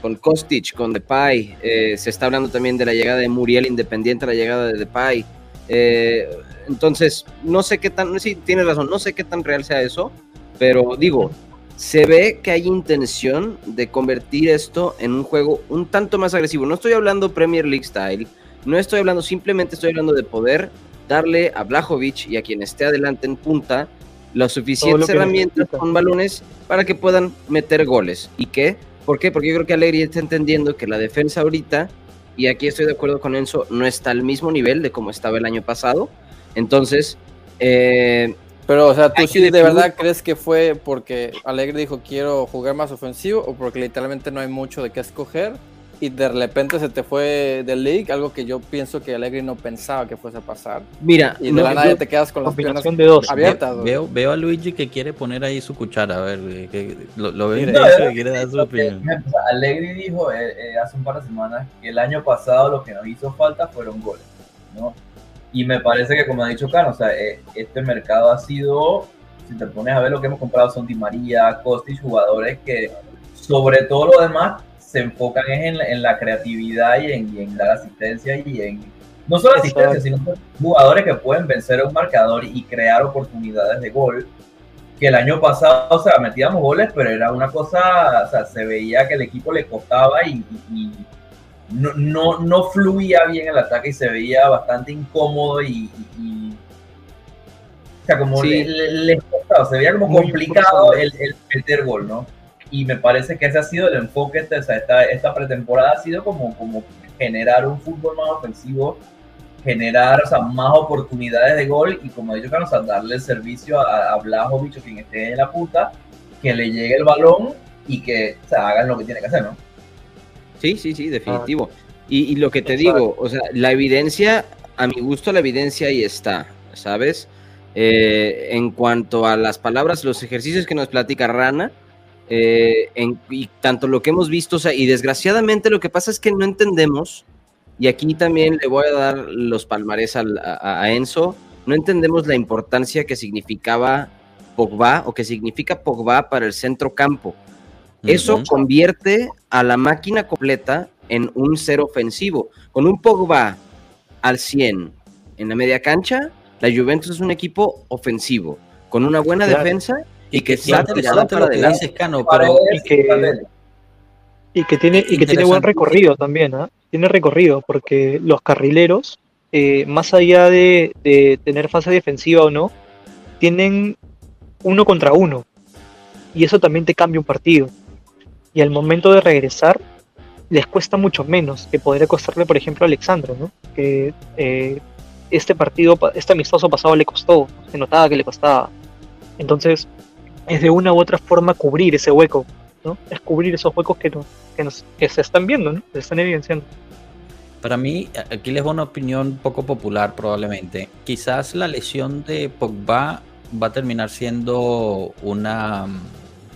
con 0.00 0.14
Kostic, 0.14 0.74
con 0.74 0.92
Depay. 0.92 1.56
eh, 1.62 1.96
se 1.96 2.10
está 2.10 2.26
hablando 2.26 2.48
también 2.48 2.76
de 2.78 2.84
la 2.86 2.92
llegada 2.94 3.18
de 3.18 3.28
Muriel 3.28 3.66
Independiente, 3.66 4.26
la 4.26 4.34
llegada 4.34 4.68
de 4.68 4.78
Depay. 4.78 5.24
Eh, 5.68 6.28
entonces, 6.68 7.24
no 7.42 7.62
sé 7.62 7.78
qué 7.78 7.90
tan, 7.90 8.18
sí, 8.20 8.36
tienes 8.36 8.64
razón, 8.66 8.88
no 8.88 8.98
sé 9.00 9.12
qué 9.12 9.24
tan 9.24 9.42
real 9.42 9.64
sea 9.64 9.82
eso, 9.82 10.12
pero 10.58 10.96
digo, 10.96 11.30
se 11.78 12.06
ve 12.06 12.40
que 12.42 12.50
hay 12.50 12.66
intención 12.66 13.56
de 13.64 13.86
convertir 13.86 14.50
esto 14.50 14.96
en 14.98 15.12
un 15.12 15.22
juego 15.22 15.62
un 15.68 15.86
tanto 15.86 16.18
más 16.18 16.34
agresivo. 16.34 16.66
No 16.66 16.74
estoy 16.74 16.92
hablando 16.92 17.32
Premier 17.32 17.64
League 17.64 17.84
style, 17.84 18.26
no 18.66 18.76
estoy 18.76 18.98
hablando, 18.98 19.22
simplemente 19.22 19.76
estoy 19.76 19.90
hablando 19.90 20.12
de 20.12 20.24
poder 20.24 20.70
darle 21.08 21.52
a 21.54 21.62
Blajovic 21.62 22.26
y 22.26 22.36
a 22.36 22.42
quien 22.42 22.64
esté 22.64 22.84
adelante 22.84 23.28
en 23.28 23.36
punta 23.36 23.86
las 24.34 24.52
suficientes 24.52 25.06
que 25.06 25.12
herramientas 25.12 25.56
necesita. 25.56 25.78
con 25.78 25.94
balones 25.94 26.42
para 26.66 26.82
que 26.82 26.96
puedan 26.96 27.32
meter 27.48 27.86
goles. 27.86 28.28
¿Y 28.36 28.46
qué? 28.46 28.76
¿Por 29.06 29.20
qué? 29.20 29.30
Porque 29.30 29.48
yo 29.48 29.54
creo 29.54 29.66
que 29.66 29.74
Alegri 29.74 30.02
está 30.02 30.18
entendiendo 30.18 30.76
que 30.76 30.88
la 30.88 30.98
defensa 30.98 31.42
ahorita, 31.42 31.88
y 32.36 32.48
aquí 32.48 32.66
estoy 32.66 32.86
de 32.86 32.92
acuerdo 32.92 33.20
con 33.20 33.36
Enzo, 33.36 33.68
no 33.70 33.86
está 33.86 34.10
al 34.10 34.24
mismo 34.24 34.50
nivel 34.50 34.82
de 34.82 34.90
como 34.90 35.10
estaba 35.10 35.38
el 35.38 35.44
año 35.44 35.62
pasado. 35.62 36.10
Entonces, 36.56 37.18
eh, 37.60 38.34
Pero, 38.68 38.86
o 38.86 38.94
sea, 38.94 39.08
¿tú 39.12 39.26
sí 39.26 39.40
que 39.40 39.50
de 39.50 39.62
verdad 39.62 39.94
crees 39.98 40.22
que 40.22 40.36
fue 40.36 40.78
porque 40.84 41.32
Alegre 41.44 41.80
dijo 41.80 42.00
quiero 42.06 42.46
jugar 42.46 42.74
más 42.74 42.92
ofensivo 42.92 43.42
o 43.44 43.54
porque 43.54 43.80
literalmente 43.80 44.30
no 44.30 44.38
hay 44.40 44.48
mucho 44.48 44.82
de 44.82 44.90
qué 44.90 45.00
escoger 45.00 45.54
y 46.00 46.10
de 46.10 46.28
repente 46.28 46.78
se 46.78 46.88
te 46.90 47.02
fue 47.02 47.64
del 47.66 47.82
league? 47.82 48.12
Algo 48.12 48.32
que 48.32 48.44
yo 48.44 48.60
pienso 48.60 49.02
que 49.02 49.14
Alegre 49.14 49.42
no 49.42 49.56
pensaba 49.56 50.06
que 50.06 50.16
fuese 50.18 50.36
a 50.38 50.40
pasar. 50.42 50.82
mira, 51.00 51.34
Y 51.40 51.46
de 51.46 51.52
no, 51.52 51.62
la 51.62 51.72
nada 51.74 51.96
te 51.96 52.06
quedas 52.06 52.30
con 52.30 52.44
las 52.44 52.54
piernas 52.54 52.84
Combinación 52.84 52.96
de 52.98 53.04
dos. 53.06 53.30
abiertas. 53.30 53.72
güey. 53.72 53.84
Veo, 53.86 54.06
veo 54.08 54.32
a 54.32 54.36
Luigi 54.36 54.72
que 54.72 54.86
quiere 54.88 55.12
poner 55.14 55.42
ahí 55.44 55.60
su 55.62 55.74
cuchara, 55.74 56.18
a 56.18 56.20
ver, 56.20 56.38
eh, 56.46 56.68
que 56.70 56.94
lo, 57.16 57.30
lo 57.32 57.56
intenso 57.56 57.98
no, 58.00 58.10
y 58.10 58.14
quiere 58.14 58.30
dar 58.32 58.44
su 58.44 58.52
que- 58.52 58.60
opinión. 58.60 59.02
Allegri 59.50 59.94
dijo 59.94 60.30
eh, 60.30 60.50
eh, 60.52 60.78
hace 60.78 60.94
un 60.96 61.04
par 61.04 61.20
de 61.22 61.26
semanas 61.26 61.66
que 61.80 61.88
el 61.88 61.98
año 61.98 62.22
pasado 62.22 62.68
lo 62.68 62.84
que 62.84 62.92
nos 62.92 63.06
hizo 63.06 63.32
falta 63.32 63.66
fueron 63.68 64.00
goles, 64.02 64.24
¿no? 64.78 64.94
Y 65.52 65.64
me 65.64 65.80
parece 65.80 66.14
que, 66.14 66.26
como 66.26 66.44
ha 66.44 66.48
dicho 66.48 66.68
Cano, 66.70 66.90
o 66.90 66.94
sea, 66.94 67.08
eh, 67.16 67.40
este 67.54 67.80
mercado 67.82 68.30
ha 68.30 68.38
sido, 68.38 69.06
si 69.48 69.56
te 69.56 69.66
pones 69.66 69.94
a 69.94 70.00
ver 70.00 70.10
lo 70.10 70.20
que 70.20 70.26
hemos 70.26 70.38
comprado, 70.38 70.70
son 70.70 70.86
Di 70.86 70.94
María, 70.94 71.60
Kostic, 71.62 72.00
jugadores 72.02 72.58
que 72.64 72.90
sobre 73.34 73.82
todo 73.84 74.12
lo 74.12 74.20
demás 74.20 74.62
se 74.78 75.00
enfocan 75.00 75.44
en, 75.50 75.78
la- 75.78 75.84
en 75.86 76.02
la 76.02 76.18
creatividad 76.18 77.00
y 77.00 77.12
en, 77.12 77.34
y 77.34 77.42
en 77.42 77.56
dar 77.56 77.70
asistencia 77.70 78.36
y 78.36 78.60
en, 78.62 78.80
no 79.26 79.38
solo 79.38 79.56
asistencia, 79.56 80.00
sino 80.00 80.18
jugadores 80.60 81.04
que 81.04 81.14
pueden 81.14 81.46
vencer 81.46 81.80
a 81.80 81.84
un 81.86 81.92
marcador 81.92 82.44
y 82.44 82.62
crear 82.64 83.02
oportunidades 83.02 83.80
de 83.80 83.90
gol 83.90 84.26
que 84.98 85.06
el 85.08 85.14
año 85.14 85.40
pasado, 85.40 85.86
o 85.90 86.02
sea, 86.02 86.18
metíamos 86.18 86.60
goles, 86.60 86.90
pero 86.94 87.08
era 87.10 87.30
una 87.32 87.48
cosa, 87.48 88.24
o 88.26 88.30
sea, 88.30 88.44
se 88.44 88.64
veía 88.66 89.06
que 89.06 89.14
el 89.14 89.22
equipo 89.22 89.52
le 89.52 89.64
costaba 89.66 90.26
y, 90.26 90.42
y- 90.72 90.74
y 90.74 91.06
no, 91.70 91.92
no, 91.94 92.38
no 92.38 92.64
fluía 92.70 93.24
bien 93.26 93.48
el 93.48 93.58
ataque 93.58 93.90
y 93.90 93.92
se 93.92 94.08
veía 94.08 94.48
bastante 94.48 94.92
incómodo 94.92 95.60
y, 95.62 95.90
y- 96.18 96.22
y- 96.22 96.56
o 98.02 98.06
sea, 98.06 98.18
como 98.18 98.40
Sí. 98.42 98.48
le, 98.48 98.64
le- 98.64 98.90
le 99.16 99.18
se 99.68 99.76
veía 99.76 99.92
como 99.92 100.08
Muy 100.08 100.22
complicado 100.22 100.94
el, 100.94 101.12
el 101.20 101.36
meter 101.54 101.84
gol, 101.84 102.08
¿no? 102.08 102.26
Y 102.70 102.84
me 102.84 102.96
parece 102.96 103.36
que 103.38 103.46
ese 103.46 103.58
ha 103.58 103.62
sido 103.62 103.88
el 103.88 103.96
enfoque, 103.96 104.40
o 104.42 104.62
sea, 104.62 104.76
esta, 104.76 105.04
esta 105.04 105.34
pretemporada 105.34 105.92
ha 105.92 106.02
sido 106.02 106.22
como, 106.24 106.56
como 106.56 106.82
generar 107.18 107.66
un 107.66 107.80
fútbol 107.80 108.16
más 108.16 108.30
ofensivo, 108.30 108.98
generar 109.64 110.22
o 110.24 110.28
sea, 110.28 110.38
más 110.40 110.70
oportunidades 110.74 111.56
de 111.56 111.66
gol 111.66 111.98
y 112.02 112.08
como 112.10 112.32
ha 112.32 112.36
dicho 112.36 112.50
o 112.54 112.66
sea, 112.66 112.80
darle 112.80 113.16
el 113.16 113.20
servicio 113.20 113.80
a, 113.80 114.12
a 114.12 114.16
Blajovic 114.18 114.78
o 114.78 114.80
quien 114.80 114.98
esté 114.98 115.32
en 115.32 115.36
la 115.38 115.50
punta, 115.50 115.92
que 116.40 116.54
le 116.54 116.70
llegue 116.70 116.94
el 116.96 117.04
balón 117.04 117.54
y 117.86 118.00
que 118.02 118.36
o 118.44 118.48
sea, 118.48 118.68
hagan 118.68 118.88
lo 118.88 118.96
que 118.96 119.04
tiene 119.04 119.20
que 119.20 119.26
hacer, 119.26 119.42
¿no? 119.42 119.56
Sí, 120.60 120.76
sí, 120.76 120.94
sí, 120.94 121.08
definitivo. 121.08 121.70
Y, 122.08 122.32
y 122.32 122.36
lo 122.36 122.50
que 122.50 122.62
te 122.62 122.76
digo, 122.76 123.14
o 123.18 123.28
sea, 123.28 123.40
la 123.52 123.70
evidencia, 123.72 124.44
a 124.76 124.86
mi 124.86 125.00
gusto 125.00 125.32
la 125.32 125.40
evidencia 125.40 125.88
ahí 125.88 126.02
está, 126.02 126.48
¿sabes? 126.74 127.28
Eh, 127.74 128.48
en 128.52 128.70
cuanto 128.70 129.26
a 129.26 129.36
las 129.36 129.58
palabras, 129.58 130.04
los 130.04 130.22
ejercicios 130.22 130.66
que 130.66 130.74
nos 130.74 130.88
platica 130.88 131.26
Rana, 131.26 131.70
eh, 132.30 132.88
en- 132.94 133.18
y 133.30 133.48
tanto 133.60 133.86
lo 133.88 134.02
que 134.02 134.10
hemos 134.10 134.28
visto, 134.28 134.56
o 134.56 134.58
sea, 134.58 134.72
y 134.74 134.86
desgraciadamente 134.86 135.70
lo 135.70 135.80
que 135.80 135.88
pasa 135.90 136.10
es 136.10 136.18
que 136.18 136.32
no 136.32 136.44
entendemos, 136.44 137.24
y 137.78 137.86
aquí 137.86 138.14
también 138.14 138.58
le 138.60 138.68
voy 138.68 138.84
a 138.86 138.92
dar 138.92 139.18
los 139.18 139.64
palmarés 139.66 140.16
al- 140.16 140.38
a, 140.38 140.82
a 140.82 140.92
Enzo, 140.92 141.36
no 141.66 141.74
entendemos 141.74 142.26
la 142.26 142.34
importancia 142.34 143.04
que 143.04 143.14
significaba 143.16 144.08
Pogba 144.56 145.04
o 145.06 145.12
que 145.14 145.24
significa 145.24 145.80
Pogba 145.82 146.28
para 146.30 146.46
el 146.46 146.52
centro 146.52 146.94
campo. 146.94 147.34
Eso 148.02 148.42
convierte 148.48 149.28
a 149.50 149.62
la 149.62 149.76
máquina 149.76 150.26
completa 150.26 150.88
en 151.08 151.30
un 151.34 151.56
ser 151.56 151.80
ofensivo. 151.80 152.50
Con 152.72 152.86
un 152.86 153.00
Pogba 153.00 153.56
al 154.22 154.38
100 154.38 154.92
en 155.38 155.48
la 155.48 155.54
media 155.54 155.80
cancha, 155.80 156.30
la 156.60 156.68
Juventus 156.70 157.10
es 157.12 157.20
un 157.20 157.30
equipo 157.30 157.84
ofensivo, 157.88 158.58
con 158.88 159.04
una 159.04 159.20
buena 159.20 159.46
Claro. 159.46 159.64
defensa 159.64 160.02
y 160.30 160.40
que 160.40 160.44
qué 160.44 160.52
está 160.54 160.84
tirada 160.84 161.26
para 161.26 161.40
lo 161.42 161.48
que 161.48 161.54
adelante. 161.54 161.78
dices, 161.86 161.96
Cano, 161.96 162.26
pero 162.30 162.56
Paredes 162.56 162.82
y 162.84 162.88
que-. 162.88 163.40
Y 164.54 164.64
que 164.64 164.76
tiene, 164.76 165.04
y 165.08 165.18
que 165.18 165.26
tiene 165.26 165.44
buen 165.44 165.62
recorrido 165.62 166.16
también, 166.16 166.54
¿ah? 166.54 166.68
Tiene 166.90 167.06
recorrido, 167.08 167.62
porque 167.66 168.18
los 168.22 168.40
carrileros, 168.42 169.18
eh, 169.52 169.84
más 169.86 170.14
allá 170.14 170.50
de, 170.50 170.92
de 171.04 171.38
tener 171.44 171.68
fase 171.68 171.90
defensiva 171.90 172.42
o 172.42 172.50
no, 172.50 172.72
tienen 173.38 173.96
uno 174.64 174.84
contra 174.84 175.12
uno. 175.12 175.44
Y 176.34 176.44
eso 176.44 176.58
también 176.58 176.84
te 176.84 176.94
cambia 176.94 177.20
un 177.20 177.24
partido. 177.24 177.68
Y 178.58 178.60
al 178.60 178.70
momento 178.70 179.12
de 179.12 179.20
regresar, 179.20 179.80
les 180.50 180.66
cuesta 180.66 180.96
mucho 180.96 181.22
menos 181.22 181.68
que 181.70 181.78
podría 181.78 182.08
costarle, 182.08 182.44
por 182.44 182.56
ejemplo, 182.56 182.84
a 182.84 182.88
Alexandro, 182.88 183.36
¿no? 183.38 183.52
Que 183.72 184.12
eh, 184.36 184.80
este 185.30 185.54
partido, 185.54 185.94
pa- 185.94 186.10
este 186.12 186.32
amistoso 186.32 186.68
pasado 186.68 186.96
le 186.96 187.04
costó, 187.04 187.46
se 187.70 187.78
notaba 187.78 188.08
que 188.08 188.16
le 188.16 188.24
costaba. 188.24 188.68
Entonces, 189.38 189.86
es 190.48 190.60
de 190.60 190.70
una 190.70 190.92
u 190.92 190.98
otra 190.98 191.18
forma 191.18 191.54
cubrir 191.54 191.94
ese 191.94 192.10
hueco, 192.10 192.44
¿no? 192.82 192.98
Es 193.08 193.20
cubrir 193.20 193.54
esos 193.54 193.72
huecos 193.76 193.96
que, 193.96 194.10
no- 194.10 194.24
que, 194.56 194.64
nos, 194.64 194.84
que 194.98 195.08
se 195.08 195.20
están 195.20 195.46
viendo, 195.46 195.72
¿no? 195.74 195.80
Se 195.92 196.00
están 196.00 196.18
evidenciando. 196.18 196.64
Para 197.62 197.76
mí, 197.76 198.08
aquí 198.28 198.50
les 198.50 198.64
voy 198.64 198.70
a 198.70 198.72
una 198.72 198.82
opinión 198.82 199.38
poco 199.40 199.62
popular 199.62 200.16
probablemente. 200.16 200.88
Quizás 201.04 201.54
la 201.54 201.68
lesión 201.68 202.24
de 202.24 202.48
Pogba 202.48 203.22
va 203.62 203.66
a 203.68 203.72
terminar 203.72 204.10
siendo 204.10 205.14
una, 205.22 205.86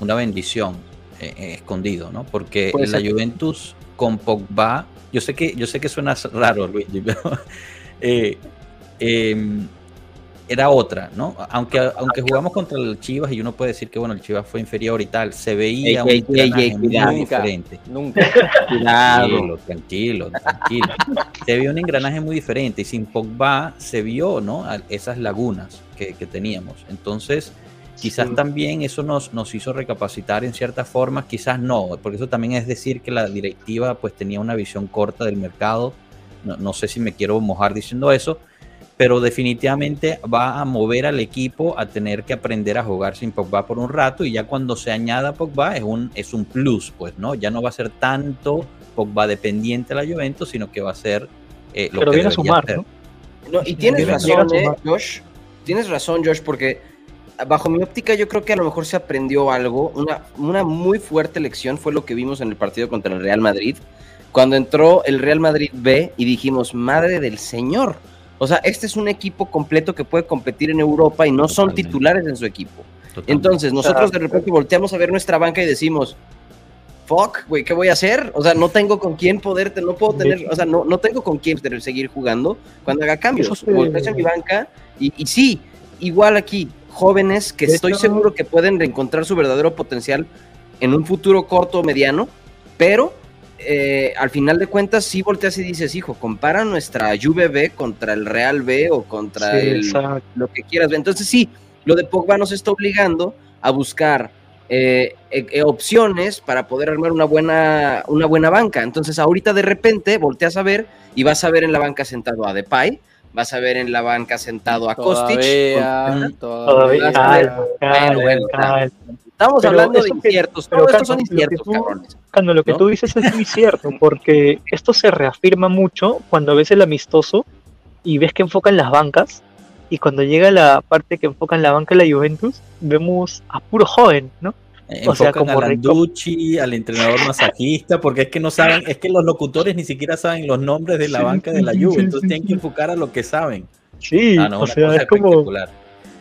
una 0.00 0.14
bendición 0.16 0.90
eh, 1.22 1.35
eh, 1.38 1.54
escondido, 1.54 2.11
¿no? 2.11 2.24
Porque 2.24 2.70
Puede 2.72 2.88
la. 2.88 2.98
Juventus 2.98 3.76
con 3.94 4.18
Pogba, 4.18 4.87
yo 5.12 5.20
sé 5.20 5.35
que, 5.35 5.54
yo 5.54 5.68
sé 5.68 5.78
que 5.78 5.88
suena 5.88 6.16
raro, 6.32 6.66
Luigi, 6.66 7.00
pero 7.04 7.20
eh, 8.00 8.37
em, 8.98 9.68
era 10.48 10.68
otra, 10.68 11.11
¿no? 11.14 11.37
Aunque, 11.50 11.78
aunque 11.78 12.22
jugamos 12.22 12.52
contra 12.52 12.76
el 12.76 12.98
Chivas 12.98 13.30
y 13.30 13.40
uno 13.40 13.52
puede 13.52 13.68
decir 13.68 13.88
que 13.88 14.00
bueno, 14.00 14.14
el 14.14 14.20
Chivas 14.20 14.44
fue 14.48 14.58
inferior 14.58 15.00
y 15.00 15.06
tal, 15.06 15.32
se 15.32 15.54
veía 15.54 16.02
Ey, 16.02 16.24
un 16.28 16.37
ey, 16.37 16.52
ey, 16.56 16.76
muy 16.76 17.14
diferente. 17.14 17.78
Nunca. 17.87 18.28
Tranquilo, 18.68 19.58
tranquilo, 19.58 20.30
tranquilo. 20.30 20.88
se 21.46 21.56
vio 21.56 21.70
un 21.70 21.78
engranaje 21.78 22.20
muy 22.20 22.35
diferente 22.35 22.82
y 22.82 22.85
sin 22.85 23.06
Pogba 23.06 23.74
se 23.78 24.02
vio, 24.02 24.40
¿no? 24.40 24.66
Esas 24.88 25.18
lagunas 25.18 25.82
que, 25.96 26.14
que 26.14 26.26
teníamos. 26.26 26.85
Entonces, 26.90 27.52
quizás 28.02 28.28
Sí. 28.28 28.34
también 28.34 28.82
eso 28.82 29.02
nos, 29.02 29.32
nos 29.32 29.54
hizo 29.54 29.72
recapacitar 29.72 30.44
en 30.44 30.52
ciertas 30.52 30.88
formas, 30.88 31.26
quizás 31.26 31.60
no, 31.60 31.98
porque 32.02 32.16
eso 32.16 32.28
también 32.28 32.54
es 32.54 32.66
decir 32.66 33.00
que 33.00 33.10
la 33.12 33.28
directiva 33.28 33.94
pues 33.94 34.12
tenía 34.14 34.40
una 34.40 34.54
visión 34.56 34.88
corta 34.88 35.24
del 35.24 35.36
mercado. 35.36 35.94
No, 36.44 36.56
no 36.56 36.72
sé 36.72 36.88
si 36.88 36.98
me 36.98 37.12
quiero 37.12 37.38
mojar 37.40 37.72
diciendo 37.72 38.10
eso, 38.10 38.38
pero 38.96 39.20
definitivamente 39.20 40.18
va 40.32 40.60
a 40.60 40.64
mover 40.64 41.06
al 41.06 41.20
equipo 41.20 41.78
a 41.78 41.86
tener 41.86 42.24
que 42.24 42.32
aprender 42.32 42.76
a 42.78 42.82
jugar 42.84 43.16
sin 43.16 43.30
Pogba 43.30 43.64
por 43.66 43.78
un 43.78 43.88
rato 43.88 44.24
y 44.24 44.32
ya 44.32 44.44
cuando 44.44 44.74
se 44.74 44.90
añada 44.90 45.34
Pogba 45.34 45.76
es 45.76 45.82
un, 45.84 46.10
es 46.14 46.34
un 46.34 46.44
plus, 46.44 46.92
pues, 46.98 47.16
¿no? 47.18 47.34
Ya 47.36 47.50
no 47.50 47.62
va 47.62 47.68
a 47.68 47.72
ser 47.72 47.90
tanto 47.90 48.66
Pogba 48.96 49.28
dependiente 49.28 49.94
de 49.94 50.04
la 50.04 50.12
Juventus, 50.12 50.48
sino 50.48 50.70
que 50.72 50.80
va 50.80 50.90
a 50.90 50.96
ser 50.96 51.28
eh, 51.74 51.88
lo 51.92 52.00
Pero 52.00 52.10
que 52.10 52.16
viene 52.16 52.28
a 52.28 52.32
sumar. 52.32 52.76
¿no? 52.76 52.84
No, 53.50 53.60
y 53.64 53.74
tienes 53.74 54.06
razón, 54.06 54.54
eh. 54.54 54.68
Josh. 54.84 55.20
Tienes 55.64 55.88
razón, 55.88 56.24
Josh, 56.24 56.40
porque 56.40 56.80
bajo 57.46 57.68
mi 57.68 57.83
óptica 57.83 58.14
yo 58.14 58.28
creo 58.28 58.44
que 58.44 58.52
a 58.52 58.57
lo 58.57 58.64
mejor 58.64 58.87
se 58.87 58.96
aprendió 58.96 59.50
algo. 59.50 59.90
Una, 59.94 60.22
una 60.38 60.64
muy 60.64 60.98
fuerte 60.98 61.40
lección 61.40 61.78
fue 61.78 61.92
lo 61.92 62.05
que 62.05 62.14
vimos 62.14 62.40
en 62.40 62.48
el 62.48 62.57
partido 62.57 62.88
contra 62.88 63.12
el 63.14 63.20
Real 63.20 63.40
Madrid. 63.40 63.76
Cuando 64.33 64.57
entró 64.57 65.05
el 65.05 65.18
Real 65.18 65.40
Madrid 65.40 65.70
B 65.72 66.12
y 66.16 66.24
dijimos, 66.24 66.74
madre 66.74 67.20
del 67.20 67.38
Señor. 67.38 67.96
O 68.38 68.46
sea, 68.46 68.57
este 68.64 68.87
es 68.87 68.96
un 68.96 69.07
equipo 69.09 69.50
completo 69.50 69.94
que 69.94 70.05
puede 70.05 70.24
competir 70.24 70.70
en 70.70 70.81
Europa 70.81 71.26
y 71.26 71.31
no 71.31 71.46
son 71.48 71.66
Totalmente. 71.68 71.83
titulares 71.83 72.26
en 72.26 72.37
su 72.37 72.44
equipo. 72.46 72.83
Totalmente. 73.14 73.33
Entonces, 73.33 73.72
nosotros 73.72 74.11
de 74.11 74.18
repente 74.18 74.50
volteamos 74.50 74.92
a 74.92 74.96
ver 74.96 75.11
nuestra 75.11 75.37
banca 75.38 75.62
y 75.62 75.66
decimos, 75.66 76.16
fuck, 77.07 77.40
güey, 77.46 77.62
¿qué 77.62 77.74
voy 77.74 77.88
a 77.88 77.92
hacer? 77.92 78.33
O 78.35 78.42
sea, 78.42 78.55
no 78.55 78.68
tengo 78.70 78.98
con 78.98 79.16
quién 79.16 79.38
poder, 79.38 79.72
no 79.85 79.94
puedo 79.94 80.14
tener, 80.14 80.46
o 80.50 80.57
sea, 80.57 80.64
no, 80.64 80.85
no 80.85 80.98
tengo 80.98 81.22
con 81.22 81.38
quién 81.38 81.59
seguir 81.81 82.07
jugando 82.09 82.57
cuando 82.85 83.05
haga 83.05 83.18
cambios. 83.18 83.46
Eso 83.48 83.55
se- 83.55 83.70
Volteas 83.70 84.07
a 84.07 84.12
mi 84.12 84.22
banca 84.22 84.66
y, 84.98 85.12
y 85.16 85.26
sí, 85.26 85.61
igual 86.00 86.37
aquí, 86.37 86.68
jóvenes 86.92 87.52
que 87.52 87.64
estoy 87.64 87.94
seguro 87.94 88.35
que 88.35 88.44
pueden 88.44 88.78
reencontrar 88.78 89.24
su 89.24 89.35
verdadero 89.35 89.74
potencial 89.74 90.26
en 90.81 90.94
un 90.94 91.07
futuro 91.07 91.46
corto 91.46 91.81
o 91.81 91.83
mediano, 91.83 92.28
pero 92.76 93.12
eh, 93.59 94.14
al 94.18 94.31
final 94.31 94.59
de 94.59 94.66
cuentas 94.66 95.05
sí 95.05 95.22
volteas 95.22 95.57
y 95.59 95.62
dices, 95.62 95.94
hijo, 95.94 96.14
compara 96.14 96.64
nuestra 96.64 97.11
Juve 97.20 97.48
B 97.48 97.70
contra 97.70 98.12
el 98.12 98.26
Real 98.26 98.62
B 98.62 98.90
o 98.90 99.05
contra 99.05 99.61
Sí, 99.61 99.68
el 99.68 99.92
lo 100.35 100.48
que 100.48 100.62
quieras. 100.62 100.92
Entonces 100.92 101.26
sí, 101.26 101.48
lo 101.85 101.94
de 101.94 102.05
Pogba 102.05 102.38
nos 102.38 102.52
está 102.52 102.70
obligando 102.70 103.35
a 103.61 103.70
buscar 103.70 104.31
eh, 104.68 105.16
eh, 105.31 105.46
eh, 105.50 105.62
opciones 105.62 106.40
para 106.40 106.66
poder 106.66 106.88
armar 106.88 107.12
una 107.12 107.24
buena, 107.24 108.05
una 108.09 108.24
buena 108.26 108.48
banca. 108.48 108.83
Entonces 108.83 109.18
ahorita 109.18 109.52
de 109.52 109.61
repente 109.61 110.16
volteas 110.16 110.57
a 110.57 110.62
ver 110.62 110.87
y 111.14 111.24
vas 111.24 111.44
a 111.44 111.50
ver 111.50 111.64
en 111.64 111.72
la 111.72 111.78
banca 111.78 112.05
sentado 112.05 112.46
a 112.46 112.55
Depay, 112.55 112.98
vas 113.33 113.53
a 113.53 113.61
ver 113.61 113.77
en 113.77 113.92
la 113.92 114.03
banca 114.03 114.38
sentado 114.38 114.90
a 114.90 114.95
Kostic. 114.95 115.40
Todavía, 115.40 116.07
con- 116.21 116.33
Todavía, 116.35 117.05
Vas 117.05 117.16
a 117.16 117.31
ver. 117.38 117.47
calma, 117.49 117.64
calma, 117.81 118.23
bueno, 118.23 118.47
calma. 118.53 118.83
Estamos 118.85 119.61
Pero 119.62 119.71
hablando 119.71 120.01
de 120.03 120.11
que- 120.11 120.16
inciertos, 120.16 120.68
pero, 120.68 120.83
son 120.83 120.90
Carlos, 120.92 121.09
lo 121.09 121.16
que 121.16 121.23
inciertos, 121.23 121.62
tú- 121.64 121.73
cabrones. 121.73 122.16
Cuando 122.33 122.55
lo 122.55 122.62
que 122.62 122.73
¿no? 122.73 122.77
tú 122.79 122.87
dices 122.88 123.16
es 123.16 123.35
muy 123.35 123.45
cierto, 123.45 123.90
porque 123.99 124.61
esto 124.71 124.92
se 124.92 125.11
reafirma 125.11 125.68
mucho 125.68 126.21
cuando 126.31 126.55
ves 126.55 126.71
el 126.71 126.83
amistoso 126.83 127.45
y 128.05 128.18
ves 128.18 128.33
que 128.33 128.42
enfocan 128.42 128.77
las 128.77 128.90
bancas, 128.90 129.42
y 129.90 129.99
cuando 129.99 130.23
llega 130.23 130.51
la 130.51 130.81
parte 130.87 131.18
que 131.18 131.27
enfocan 131.27 131.61
la 131.61 131.73
banca 131.73 131.95
de 131.95 132.07
la 132.07 132.14
Juventus, 132.14 132.61
vemos 132.81 133.42
a 133.49 133.61
puro 133.61 133.85
joven, 133.85 134.31
¿no? 134.40 134.55
Eh, 134.96 135.09
o 135.09 135.14
sea, 135.14 135.28
enfocan 135.28 135.46
como 135.46 135.61
a. 135.61 135.68
Landucci, 135.68 136.59
al 136.59 136.74
entrenador 136.74 137.18
masajista, 137.26 138.00
porque 138.00 138.22
es 138.22 138.28
que 138.28 138.40
no 138.40 138.50
saben, 138.50 138.85
es 138.87 138.98
que 138.98 139.09
los 139.09 139.24
locutores 139.24 139.74
ni 139.74 139.85
siquiera 139.85 140.16
saben 140.16 140.46
los 140.46 140.61
nombres 140.61 140.98
de 140.98 141.09
la 141.09 141.20
Sí, 141.20 141.24
banca 141.24 141.52
de 141.52 141.62
la 141.62 141.72
Juve, 141.72 141.94
sí, 141.94 142.00
entonces 142.00 142.20
sí, 142.22 142.28
tienen 142.28 142.46
que 142.46 142.52
enfocar 142.55 142.90
a 142.90 142.96
lo 142.96 143.12
que 143.12 143.22
saben. 143.22 143.66
Sí, 143.98 144.37
Ah, 144.38 144.48
no, 144.48 144.61
o 144.62 144.66
sea, 144.66 144.96
es 144.96 145.07
como... 145.07 145.44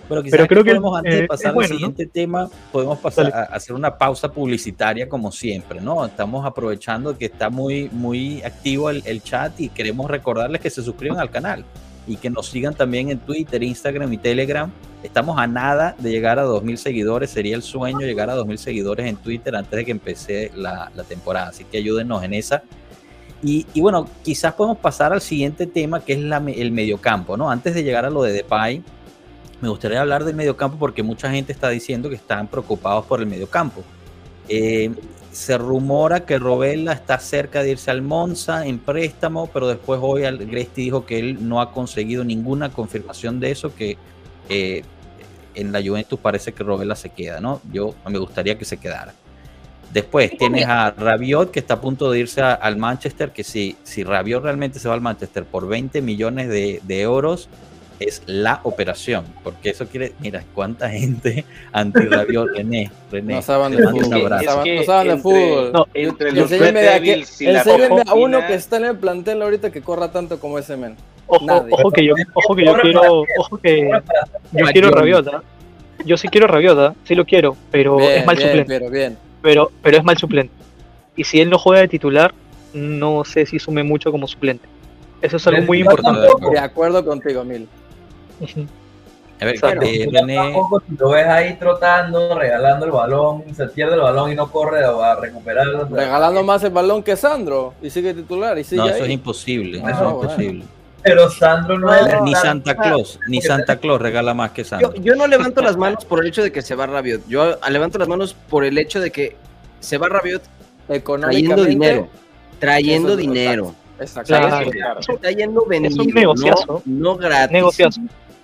Pero 0.10 0.24
quizás 0.24 0.38
Pero 0.40 0.48
creo 0.48 0.64
que, 0.66 0.72
podemos, 0.72 0.98
antes 0.98 1.14
eh, 1.14 1.18
de 1.18 1.24
es 1.24 1.30
pasar 1.30 1.54
bueno, 1.54 1.68
al 1.68 1.72
¿no? 1.72 1.78
siguiente 1.78 2.06
tema, 2.06 2.50
podemos 2.72 3.00
pasar 3.00 3.34
a 3.34 3.44
hacer 3.44 3.74
una 3.74 3.98
pausa 3.98 4.30
publicitaria 4.30 5.08
como 5.08 5.32
siempre, 5.32 5.80
¿no? 5.80 6.06
Estamos 6.06 6.46
aprovechando 6.46 7.18
que 7.18 7.26
está 7.26 7.50
muy, 7.50 7.90
muy 7.94 8.44
activo 8.44 8.90
el, 8.90 9.02
el 9.06 9.24
chat 9.24 9.58
y 9.58 9.70
queremos 9.70 10.12
recordarles 10.12 10.60
que 10.60 10.70
se 10.70 10.84
suscriban 10.84 11.20
al 11.20 11.30
canal 11.30 11.64
y 12.08 12.18
que 12.18 12.30
nos 12.30 12.48
sigan 12.48 12.74
también 12.74 13.10
en 13.10 13.20
Twitter, 13.20 13.64
Instagram 13.64 14.12
y 14.12 14.18
Telegram. 14.18 14.70
Estamos 15.04 15.40
a 15.40 15.48
nada 15.48 15.96
de 15.98 16.12
llegar 16.12 16.38
a 16.38 16.46
2.000 16.46 16.76
seguidores. 16.76 17.32
Sería 17.32 17.56
el 17.56 17.64
sueño 17.64 18.02
llegar 18.02 18.30
a 18.30 18.36
2.000 18.36 18.58
seguidores 18.58 19.08
en 19.08 19.16
Twitter 19.18 19.56
antes 19.56 19.72
de 19.72 19.86
que 19.86 19.92
empiece 19.92 20.52
la, 20.56 20.92
la 20.96 21.04
temporada. 21.04 21.50
Así 21.50 21.64
que 21.64 21.80
ayúdenos 21.80 22.24
en 22.24 22.34
esa. 22.34 22.64
Y, 23.44 23.66
y 23.74 23.82
bueno, 23.82 24.08
quizás 24.24 24.54
podemos 24.54 24.78
pasar 24.78 25.14
al 25.14 25.22
siguiente 25.22 25.66
tema 25.66 26.04
que 26.06 26.14
es 26.14 26.20
el 26.20 26.72
mediocampo, 26.72 27.36
¿no? 27.38 27.50
Antes 27.50 27.74
de 27.74 27.84
llegar 27.84 28.06
a 28.06 28.12
lo 28.12 28.22
de 28.22 28.34
Depay, 28.34 28.84
me 29.62 29.70
gustaría 29.70 30.02
hablar 30.02 30.24
del 30.24 30.36
mediocampo 30.36 30.78
porque 30.78 31.02
mucha 31.02 31.32
gente 31.32 31.52
está 31.52 31.70
diciendo 31.70 32.10
que 32.10 32.16
están 32.16 32.48
preocupados 32.48 33.06
por 33.06 33.20
el 33.20 33.26
mediocampo. 33.26 33.84
Eh, 34.48 34.92
se 35.32 35.58
rumora 35.58 36.26
que 36.26 36.38
Robella 36.38 36.92
está 36.92 37.18
cerca 37.20 37.64
de 37.64 37.72
irse 37.72 37.90
al 37.90 38.02
Monza 38.02 38.66
en 38.66 38.80
préstamo, 38.80 39.48
pero 39.48 39.68
después 39.68 40.00
hoy 40.04 40.24
Gresti 40.24 40.84
dijo 40.84 41.06
que 41.06 41.20
él 41.20 41.48
no 41.48 41.62
ha 41.62 41.72
conseguido 41.72 42.24
ninguna 42.24 42.70
confirmación 42.70 43.40
de 43.40 43.52
eso, 43.52 43.74
que 43.74 43.98
eh, 44.50 44.84
en 45.56 45.72
la 45.72 45.82
Juventus 45.82 46.20
parece 46.20 46.54
que 46.54 46.64
Robella 46.64 46.96
se 46.96 47.10
queda, 47.10 47.40
¿no? 47.42 47.62
Yo 47.72 47.94
me 48.08 48.18
gustaría 48.20 48.58
que 48.58 48.66
se 48.66 48.78
quedara. 48.78 49.14
Después 49.94 50.32
tienes 50.38 50.66
a 50.68 50.92
Rabiot 50.92 51.52
que 51.52 51.60
está 51.60 51.74
a 51.74 51.82
punto 51.82 52.10
de 52.10 52.20
irse 52.20 52.42
a- 52.42 52.54
al 52.54 52.78
Manchester, 52.78 53.32
que 53.32 53.44
si, 53.44 53.76
si 53.84 54.04
Rabiot 54.06 54.42
realmente 54.44 54.80
se 54.80 54.88
va 54.88 54.94
al 54.94 55.02
Manchester 55.02 55.44
por 55.44 55.68
20 55.68 56.02
millones 56.02 56.48
de, 56.48 56.80
de 56.84 57.02
euros, 57.02 57.50
es 58.02 58.22
la 58.26 58.60
operación. 58.64 59.26
Porque 59.44 59.70
eso 59.70 59.88
quiere, 59.88 60.14
mira, 60.20 60.44
cuánta 60.54 60.90
gente 60.90 61.46
anti-Rabiot, 61.72 62.50
René, 62.56 62.92
René. 63.12 63.36
No 63.36 63.42
saben 63.42 63.76
de 63.78 63.84
fútbol. 63.88 64.30
No 64.30 64.42
saben, 64.42 64.64
que 64.64 64.76
no 64.78 64.84
saben 64.84 65.08
de 65.08 65.14
entre- 65.14 65.22
fútbol. 65.22 65.72
No, 65.72 65.88
Entre 65.94 66.32
los 66.32 66.50
Red 66.50 66.76
Enséñame 67.06 68.02
a, 68.08 68.14
uno 68.14 68.40
que 68.48 68.54
está 68.56 68.78
en 68.78 68.86
el 68.86 68.98
plantel 68.98 69.42
ahorita 69.42 69.72
que 69.72 69.82
corra 69.82 70.12
tanto 70.12 70.40
como 70.40 70.58
ese 70.60 70.76
men. 70.78 70.96
Ojo, 71.28 71.46
ojo 71.72 71.92
que 71.92 72.06
yo, 72.06 72.14
ojo 72.34 72.56
que 72.56 72.66
yo 72.66 72.74
quiero, 72.82 73.24
ojo 73.38 73.58
que 73.58 73.90
yo 74.52 74.66
quiero. 74.74 74.92
Rabiota. 74.92 75.44
Yo 76.04 76.18
sí 76.18 76.28
quiero 76.28 76.48
Rabiota, 76.48 76.96
sí 77.04 77.16
lo 77.16 77.26
quiero, 77.26 77.56
pero 77.70 77.98
Bien, 77.98 78.12
es 78.20 78.26
mal 78.26 78.36
bien, 78.36 78.48
suplente. 78.50 78.80
pero 78.80 78.92
bien. 78.92 79.18
Pero, 79.42 79.72
pero 79.82 79.98
es 79.98 80.04
mal 80.04 80.18
suplente. 80.18 80.54
Y 81.16 81.24
si 81.24 81.40
él 81.40 81.50
no 81.50 81.58
juega 81.60 81.82
de 81.82 81.88
titular, 81.88 82.34
no 82.74 83.24
sé 83.24 83.46
si 83.46 83.60
sume 83.60 83.84
mucho 83.84 84.12
como 84.12 84.28
suplente. 84.28 84.68
Eso 85.22 85.38
es 85.38 85.48
algo 85.48 85.62
muy 85.64 85.80
importante. 85.82 86.28
De 86.52 86.60
acuerdo 86.60 87.06
contigo, 87.06 87.44
Mil. 87.44 87.68
A 89.42 89.46
ver, 89.46 89.56
eh, 89.84 90.06
Yo 90.06 90.12
René, 90.12 90.36
tampoco, 90.36 90.84
si 90.88 90.96
lo 90.98 91.10
ves 91.10 91.26
ahí 91.26 91.56
trotando, 91.58 92.38
regalando 92.38 92.86
el 92.86 92.92
balón, 92.92 93.44
se 93.56 93.66
pierde 93.68 93.96
el 93.96 94.02
balón 94.02 94.32
y 94.32 94.36
no 94.36 94.52
corre 94.52 94.86
a 94.86 95.16
recuperarlo. 95.16 95.84
o 95.84 95.88
sea, 95.88 95.98
Regalando 95.98 96.44
más 96.44 96.64
el 96.64 96.70
balón 96.70 97.02
que 97.02 97.16
Sandro. 97.16 97.74
Y 97.82 97.90
sigue 97.90 98.14
titular. 98.14 98.58
Y 98.60 98.64
sigue 98.64 98.82
no, 98.82 98.88
eso 98.88 99.04
es 99.04 99.10
imposible, 99.10 99.82
Ah, 99.84 99.90
eso 99.90 99.98
es 99.98 100.00
bueno. 100.14 100.22
imposible. 100.22 100.64
Pero 101.04 101.30
Sandro 101.32 101.80
no, 101.80 101.92
es 101.92 102.22
Ni 102.22 102.36
Santa 102.36 102.76
Claus, 102.78 103.20
ni 103.28 103.42
Santa 103.42 103.78
Claus 103.78 104.00
regala 104.00 104.36
más 104.36 104.52
que 104.52 104.64
Sandro. 104.64 104.94
yo 104.94 105.16
no 105.16 105.26
levanto 105.26 105.64
las 105.64 105.76
manos 105.76 106.06
por 106.06 106.20
el 106.22 106.28
hecho 106.28 106.44
de 106.44 106.52
que 106.52 106.62
se 106.62 106.76
va 106.76 106.86
Rabiot. 106.86 107.28
Yo 107.28 107.58
levanto 107.68 107.98
las 107.98 108.08
manos 108.08 108.36
por 108.48 108.64
el 108.64 108.78
hecho 108.78 109.00
de 109.00 109.10
que 109.10 109.36
se 109.80 109.98
va 109.98 110.08
Rabiot 110.10 110.44
trayendo 110.88 111.64
dinero. 111.66 112.08
Trayendo 112.60 113.16
dinero. 113.16 113.74
Exacto. 114.00 114.28
Claro. 114.28 114.70
Claro. 114.70 115.00
Está 115.00 115.32
yendo 115.32 115.66
vendido. 115.66 116.04
negociazo. 116.04 116.84
No, 116.86 117.14
no 117.14 117.16
gratis. 117.18 117.52
Negociazo. 117.52 118.02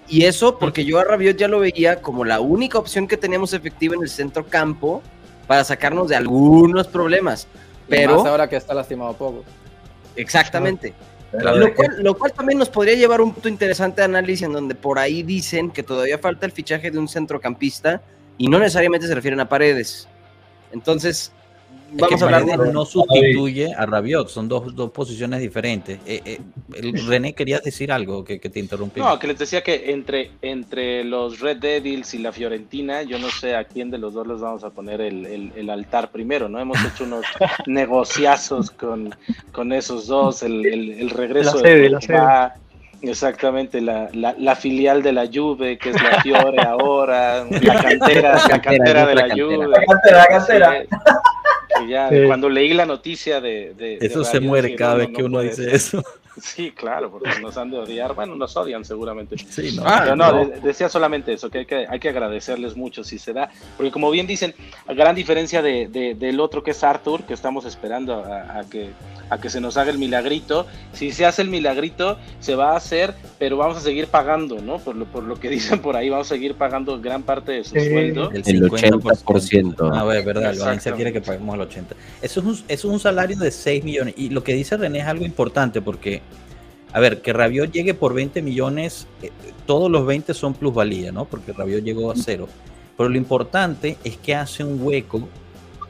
Y 0.07 0.25
eso 0.25 0.57
porque 0.57 0.85
yo 0.85 0.99
a 0.99 1.03
Rabiot 1.03 1.37
ya 1.37 1.47
lo 1.47 1.59
veía 1.59 2.01
como 2.01 2.23
la 2.23 2.39
única 2.39 2.77
opción 2.77 3.07
que 3.07 3.17
teníamos 3.17 3.53
efectiva 3.53 3.95
en 3.95 4.03
el 4.03 4.09
centro 4.09 4.45
campo 4.45 5.01
para 5.47 5.63
sacarnos 5.63 6.09
de 6.09 6.15
algunos 6.15 6.87
problemas. 6.87 7.47
Y 7.87 7.91
Pero, 7.91 8.17
Más 8.17 8.27
ahora 8.27 8.49
que 8.49 8.55
está 8.55 8.73
lastimado 8.73 9.13
poco. 9.13 9.43
exactamente. 10.15 10.93
Lo 11.33 11.73
cual, 11.75 11.95
lo 12.01 12.17
cual 12.17 12.31
también 12.31 12.57
nos 12.57 12.69
podría 12.69 12.95
llevar 12.95 13.19
a 13.19 13.23
un 13.23 13.33
punto 13.33 13.49
interesante 13.49 13.99
de 14.01 14.05
análisis 14.05 14.43
en 14.43 14.53
donde 14.53 14.75
por 14.75 14.97
ahí 14.97 15.23
dicen 15.23 15.71
que 15.71 15.83
todavía 15.83 16.17
falta 16.17 16.45
el 16.45 16.53
fichaje 16.53 16.89
de 16.89 16.97
un 16.97 17.07
centrocampista 17.09 18.01
y 18.37 18.47
no 18.47 18.59
necesariamente 18.59 19.07
se 19.07 19.15
refieren 19.15 19.39
a 19.41 19.49
paredes. 19.49 20.07
Entonces, 20.71 21.31
Es 21.31 21.36
vamos 21.93 22.07
que 22.19 22.23
a 22.23 22.25
hablar 22.25 22.45
de... 22.45 22.71
no 22.73 22.85
sustituye 22.85 23.73
a 23.73 23.85
Rabiot, 23.85 24.29
son 24.29 24.47
dos, 24.47 24.75
dos 24.75 24.91
posiciones 24.91 25.39
diferentes. 25.41 25.99
Eh, 26.05 26.21
eh, 26.25 26.39
el- 26.75 26.93
René, 27.07 27.33
querías 27.33 27.63
decir 27.63 27.91
algo 27.91 28.23
que, 28.23 28.39
que 28.39 28.49
te 28.49 28.59
interrumpí. 28.59 28.99
No, 28.99 29.17
que 29.19 29.27
les 29.27 29.37
decía 29.37 29.61
que 29.63 29.91
entre, 29.91 30.31
entre 30.41 31.03
los 31.03 31.39
Red 31.39 31.57
Devils 31.57 32.13
y 32.13 32.19
la 32.19 32.31
Fiorentina, 32.31 33.01
yo 33.03 33.19
no 33.19 33.29
sé 33.29 33.55
a 33.55 33.63
quién 33.63 33.89
de 33.91 33.97
los 33.97 34.13
dos 34.13 34.27
les 34.27 34.39
vamos 34.39 34.63
a 34.63 34.69
poner 34.69 35.01
el, 35.01 35.25
el- 35.25 35.51
el 35.55 35.69
altar 35.69 36.09
primero, 36.11 36.49
¿no? 36.49 36.59
Hemos 36.59 36.77
hecho 36.83 37.03
unos 37.03 37.25
negociazos 37.67 38.71
con, 38.71 39.15
con 39.51 39.71
esos 39.73 40.07
dos, 40.07 40.43
el, 40.43 40.65
el- 40.65 40.91
el 40.99 41.09
regreso 41.09 41.55
La 41.57 41.61
de 41.61 41.67
sede, 41.69 41.89
la 41.89 41.99
Pogba, 41.99 42.53
exactamente, 43.01 43.79
la, 43.81 44.09
la, 44.13 44.35
la 44.37 44.55
filial 44.55 45.03
de 45.03 45.13
la 45.13 45.27
Juve, 45.31 45.77
que 45.77 45.91
es 45.91 46.01
la 46.01 46.21
Fiore 46.23 46.61
ahora, 46.61 47.45
la 47.49 47.81
cantera, 47.81 48.33
la 48.49 48.61
cantera 48.61 49.05
de 49.05 49.15
la 49.15 49.21
la 49.21 49.27
cantera. 49.27 49.45
Juve. 49.45 49.67
La 49.67 49.85
cantera, 49.85 50.17
la 50.17 50.27
cantera. 50.27 50.85
Ya, 51.87 52.09
Sí. 52.09 52.15
cuando 52.25 52.49
leí 52.49 52.73
la 52.73 52.85
noticia 52.85 53.41
de... 53.41 53.73
de- 53.77 53.97
de 53.97 54.05
Eso 54.05 54.23
se 54.23 54.33
Rabiot, 54.33 54.43
muere 54.49 54.75
cada 54.75 54.95
vez 54.95 55.09
no 55.09 55.15
que 55.17 55.23
uno 55.23 55.39
dice 55.41 55.75
eso. 55.75 56.03
Sí, 56.41 56.71
claro, 56.71 57.09
porque 57.11 57.29
nos 57.41 57.57
han 57.57 57.71
de 57.71 57.77
odiar. 57.79 58.13
Bueno, 58.13 58.35
nos 58.35 58.55
odian 58.57 58.85
seguramente. 58.85 59.37
Sí, 59.37 59.75
¿no? 59.75 59.83
Ah, 59.85 60.01
Pero 60.03 60.15
no, 60.15 60.31
no. 60.31 60.45
de- 60.45 60.59
decía 60.61 60.87
solamente 60.89 61.33
eso, 61.33 61.49
que 61.49 61.59
hay, 61.59 61.65
que 61.65 61.85
hay 61.89 61.99
que 61.99 62.09
agradecerles 62.09 62.75
mucho 62.75 63.03
si 63.03 63.17
se 63.17 63.33
da, 63.33 63.49
porque 63.75 63.91
como 63.91 64.11
bien 64.11 64.27
dicen, 64.27 64.53
a 64.87 64.93
gran 64.93 65.15
diferencia 65.15 65.61
de, 65.61 65.87
de- 65.87 66.15
del 66.15 66.39
otro 66.39 66.63
que 66.63 66.71
es 66.71 66.83
Arthur, 66.83 67.23
que 67.23 67.33
estamos 67.33 67.65
esperando 67.65 68.23
a, 68.23 68.59
a 68.59 68.63
que, 68.69 68.89
a 69.29 69.39
que 69.39 69.49
se 69.49 69.59
nos 69.61 69.77
haga 69.77 69.91
el 69.91 69.97
milagrito, 69.97 70.67
si 70.93 71.11
se 71.11 71.25
hace 71.25 71.41
el 71.41 71.49
milagrito, 71.49 72.17
se 72.39 72.55
va 72.55 72.73
a 72.73 72.77
hacer, 72.77 73.13
pero 73.39 73.57
vamos 73.57 73.77
a 73.77 73.81
seguir 73.81 74.07
pagando, 74.07 74.59
¿no? 74.61 74.77
Por 74.79 74.95
lo, 74.95 75.05
por 75.05 75.23
lo 75.23 75.39
que 75.39 75.49
dicen 75.49 75.79
por 75.81 75.95
ahí, 75.95 76.09
vamos 76.09 76.27
a 76.27 76.35
seguir 76.35 76.55
pagando 76.55 76.99
gran 77.01 77.23
parte 77.23 77.51
de 77.53 77.63
su 77.63 77.75
Sí. 77.75 77.89
sueldo. 77.89 78.29
El 78.31 78.37
El 78.37 78.43
50%. 78.43 79.01
80%. 79.01 79.91
Ah, 79.93 80.15
es 80.17 80.25
verdad, 80.25 80.43
el 80.43 80.49
Exacto. 80.49 80.65
Valencia 80.65 80.91
quiere 80.93 81.13
que 81.13 81.21
paguemos 81.21 81.55
el 81.55 81.61
80%. 81.61 81.95
Eso 82.21 82.39
es, 82.39 82.45
un, 82.45 82.53
eso 82.53 82.63
es 82.67 82.85
un 82.85 82.99
salario 82.99 83.37
de 83.37 83.51
6 83.51 83.83
millones. 83.83 84.13
Y 84.17 84.29
lo 84.29 84.43
que 84.43 84.53
dice 84.53 84.77
René 84.77 84.99
es 84.99 85.05
algo 85.07 85.25
importante 85.25 85.81
porque, 85.81 86.21
a 86.93 86.99
ver, 86.99 87.21
que 87.21 87.33
Rabiot 87.33 87.71
llegue 87.71 87.93
por 87.93 88.13
20 88.13 88.41
millones, 88.41 89.07
eh, 89.21 89.31
todos 89.65 89.91
los 89.91 90.05
20 90.05 90.33
son 90.33 90.53
plusvalía, 90.53 91.11
¿no? 91.11 91.25
Porque 91.25 91.53
Rabiot 91.53 91.83
llegó 91.83 92.11
a 92.11 92.15
cero. 92.15 92.47
Pero 92.95 93.09
lo 93.09 93.17
importante 93.17 93.97
es 94.03 94.17
que 94.17 94.35
hace 94.35 94.63
un 94.63 94.81
hueco 94.81 95.27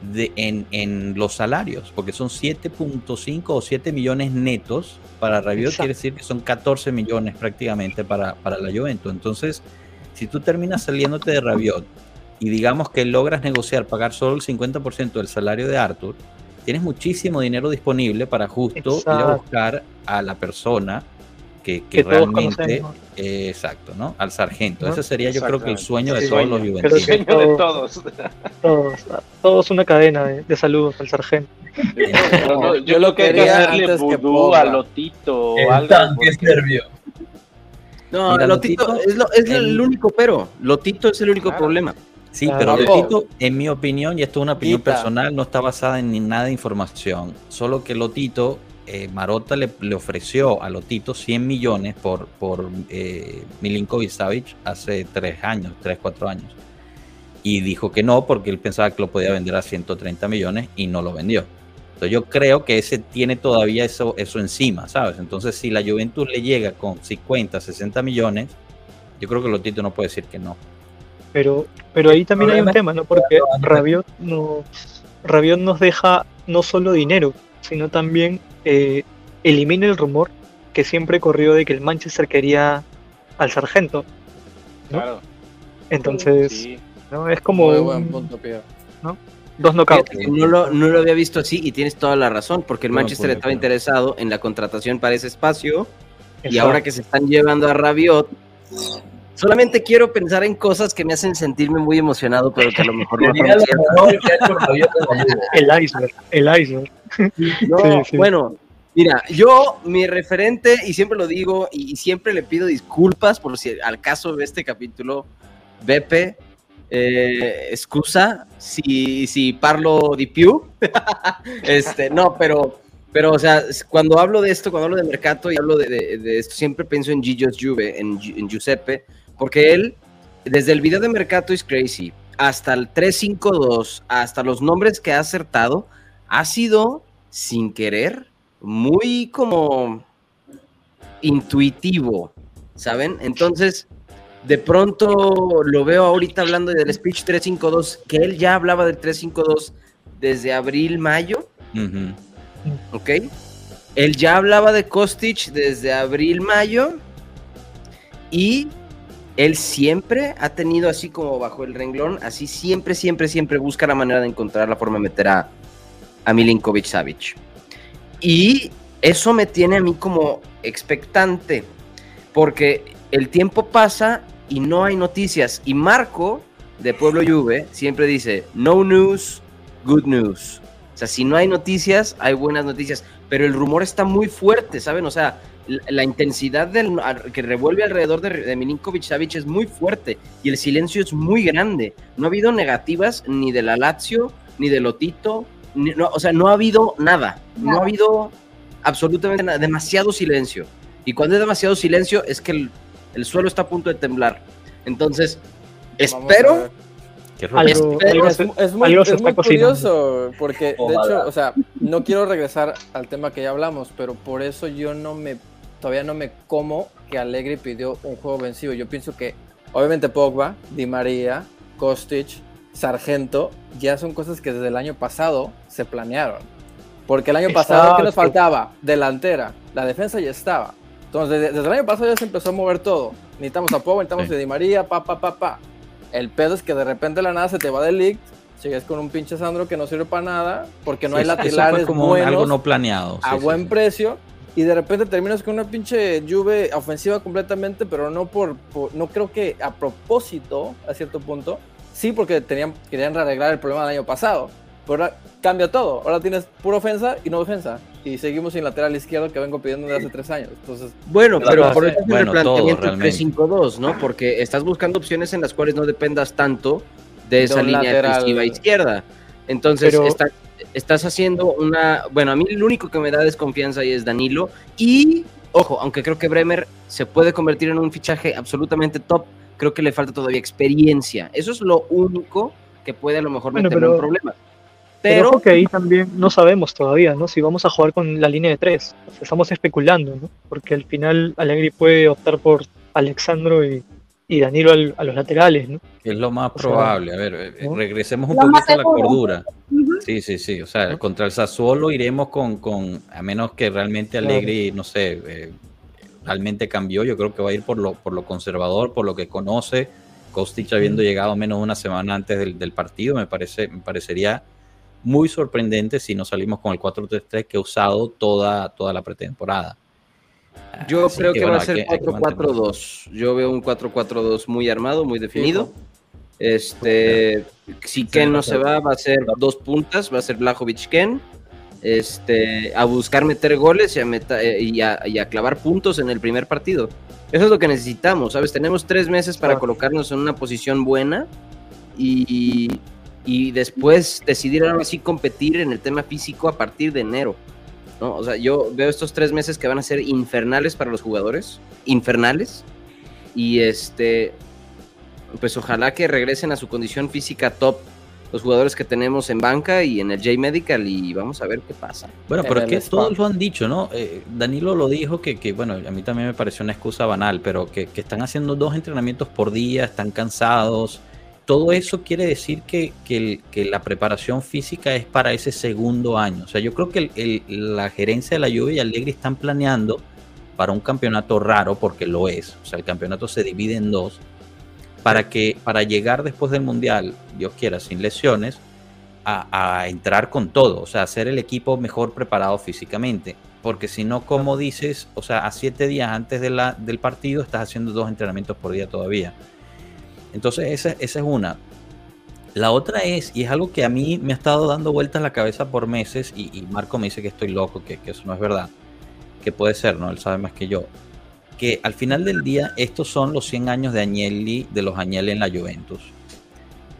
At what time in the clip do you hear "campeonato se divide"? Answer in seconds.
382.84-383.76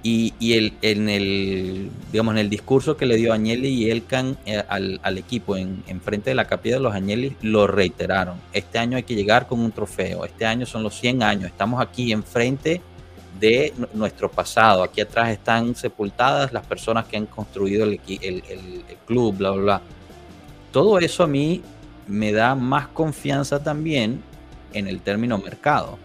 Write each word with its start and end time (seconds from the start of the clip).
Y, 0.05 0.33
y 0.39 0.53
el, 0.53 0.75
en 0.83 1.09
el 1.09 1.91
digamos 2.13 2.35
en 2.35 2.39
el 2.39 2.49
discurso 2.49 2.97
que 2.97 3.05
le 3.05 3.17
dio 3.17 3.33
Agnelli 3.33 3.69
y 3.69 3.91
Elkan 3.91 4.39
eh, 4.47 4.63
al, 4.69 5.01
al 5.03 5.19
equipo 5.19 5.57
en, 5.57 5.83
en 5.89 6.01
frente 6.01 6.31
de 6.31 6.37
la 6.37 6.47
capilla 6.47 6.77
de 6.77 6.83
los 6.83 6.95
Agnelli 6.95 7.37
lo 7.43 7.67
reiteraron. 7.67 8.37
Este 8.53 8.79
año 8.79 8.97
hay 8.97 9.03
que 9.03 9.17
llegar 9.17 9.49
con 9.49 9.59
un 9.59 9.73
trofeo. 9.73 10.25
Este 10.25 10.47
año 10.47 10.67
son 10.67 10.85
los 10.85 10.95
100 11.01 11.25
años. 11.25 11.47
Estamos 11.47 11.81
aquí 11.81 12.13
enfrente 12.13 12.81
de 13.41 13.73
nu- 13.77 13.89
nuestro 13.95 14.31
pasado. 14.31 14.83
Aquí 14.83 15.01
atrás 15.01 15.31
están 15.31 15.75
sepultadas 15.75 16.53
las 16.53 16.67
personas 16.67 17.07
que 17.07 17.17
han 17.17 17.27
construido 17.27 17.85
el, 17.85 18.01
equi- 18.01 18.19
el- 18.23 18.43
el- 18.49 18.85
el 18.89 18.97
club, 19.07 19.37
bla, 19.37 19.51
bla, 19.53 19.63
bla. 19.63 19.83
Todo 20.73 20.99
eso 20.99 21.23
a 21.25 21.27
mí 21.27 21.63
me 22.07 22.33
da 22.33 22.55
más 22.55 22.89
confianza 22.89 23.63
también 23.63 24.23
en 24.73 24.87
el 24.89 25.01
término 25.01 25.39
mercado. 25.39 25.99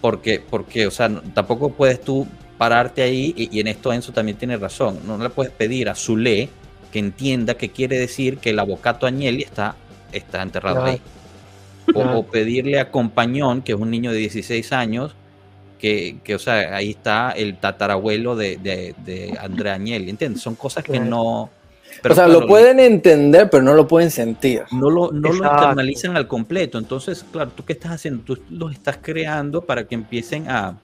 Porque, 0.00 0.40
porque 0.48 0.86
o 0.86 0.90
sea, 0.90 1.10
tampoco 1.34 1.70
puedes 1.70 2.00
tú 2.00 2.26
pararte 2.56 3.02
ahí, 3.02 3.34
y, 3.36 3.56
y 3.56 3.60
en 3.60 3.66
esto 3.68 3.92
Enzo 3.92 4.12
también 4.12 4.36
tiene 4.36 4.56
razón, 4.56 5.00
no 5.06 5.18
le 5.18 5.30
puedes 5.30 5.52
pedir 5.52 5.88
a 5.88 5.94
Zule 5.94 6.48
que 6.92 6.98
entienda 6.98 7.54
que 7.56 7.70
quiere 7.70 7.98
decir 7.98 8.38
que 8.38 8.50
el 8.50 8.58
avocato 8.58 9.06
Agnelli 9.06 9.42
está, 9.42 9.76
está 10.12 10.42
enterrado 10.42 10.84
ahí. 10.84 11.00
O, 11.94 12.00
o 12.18 12.26
pedirle 12.26 12.78
a 12.80 12.90
Compañón, 12.90 13.62
que 13.62 13.72
es 13.72 13.78
un 13.78 13.90
niño 13.90 14.12
de 14.12 14.18
16 14.18 14.72
años, 14.72 15.14
que, 15.78 16.18
que, 16.24 16.34
o 16.34 16.38
sea, 16.38 16.76
ahí 16.76 16.90
está 16.90 17.30
el 17.30 17.56
tatarabuelo 17.56 18.36
de, 18.36 18.56
de, 18.56 18.94
de 19.04 19.38
Andrea 19.40 19.74
Agnelli, 19.74 20.10
¿entiendes? 20.10 20.42
Son 20.42 20.54
cosas 20.54 20.84
que 20.84 20.98
no... 21.00 21.42
o 21.42 21.50
sea, 22.02 22.14
claro, 22.14 22.40
lo 22.40 22.46
pueden 22.46 22.80
entender, 22.80 23.48
pero 23.48 23.62
no 23.62 23.74
lo 23.74 23.86
pueden 23.86 24.10
sentir. 24.10 24.62
no 24.72 24.90
lo, 24.90 25.12
no 25.12 25.32
lo 25.32 25.34
internalizan 25.34 26.16
al 26.16 26.26
completo. 26.26 26.78
Entonces, 26.78 27.24
claro, 27.30 27.50
¿tú 27.54 27.64
qué 27.64 27.72
estás 27.72 27.92
haciendo? 27.92 28.22
Tú 28.24 28.38
los 28.50 28.72
estás 28.72 28.98
creando 29.00 29.62
para 29.62 29.86
que 29.86 29.94
empiecen 29.94 30.50
a 30.50 30.76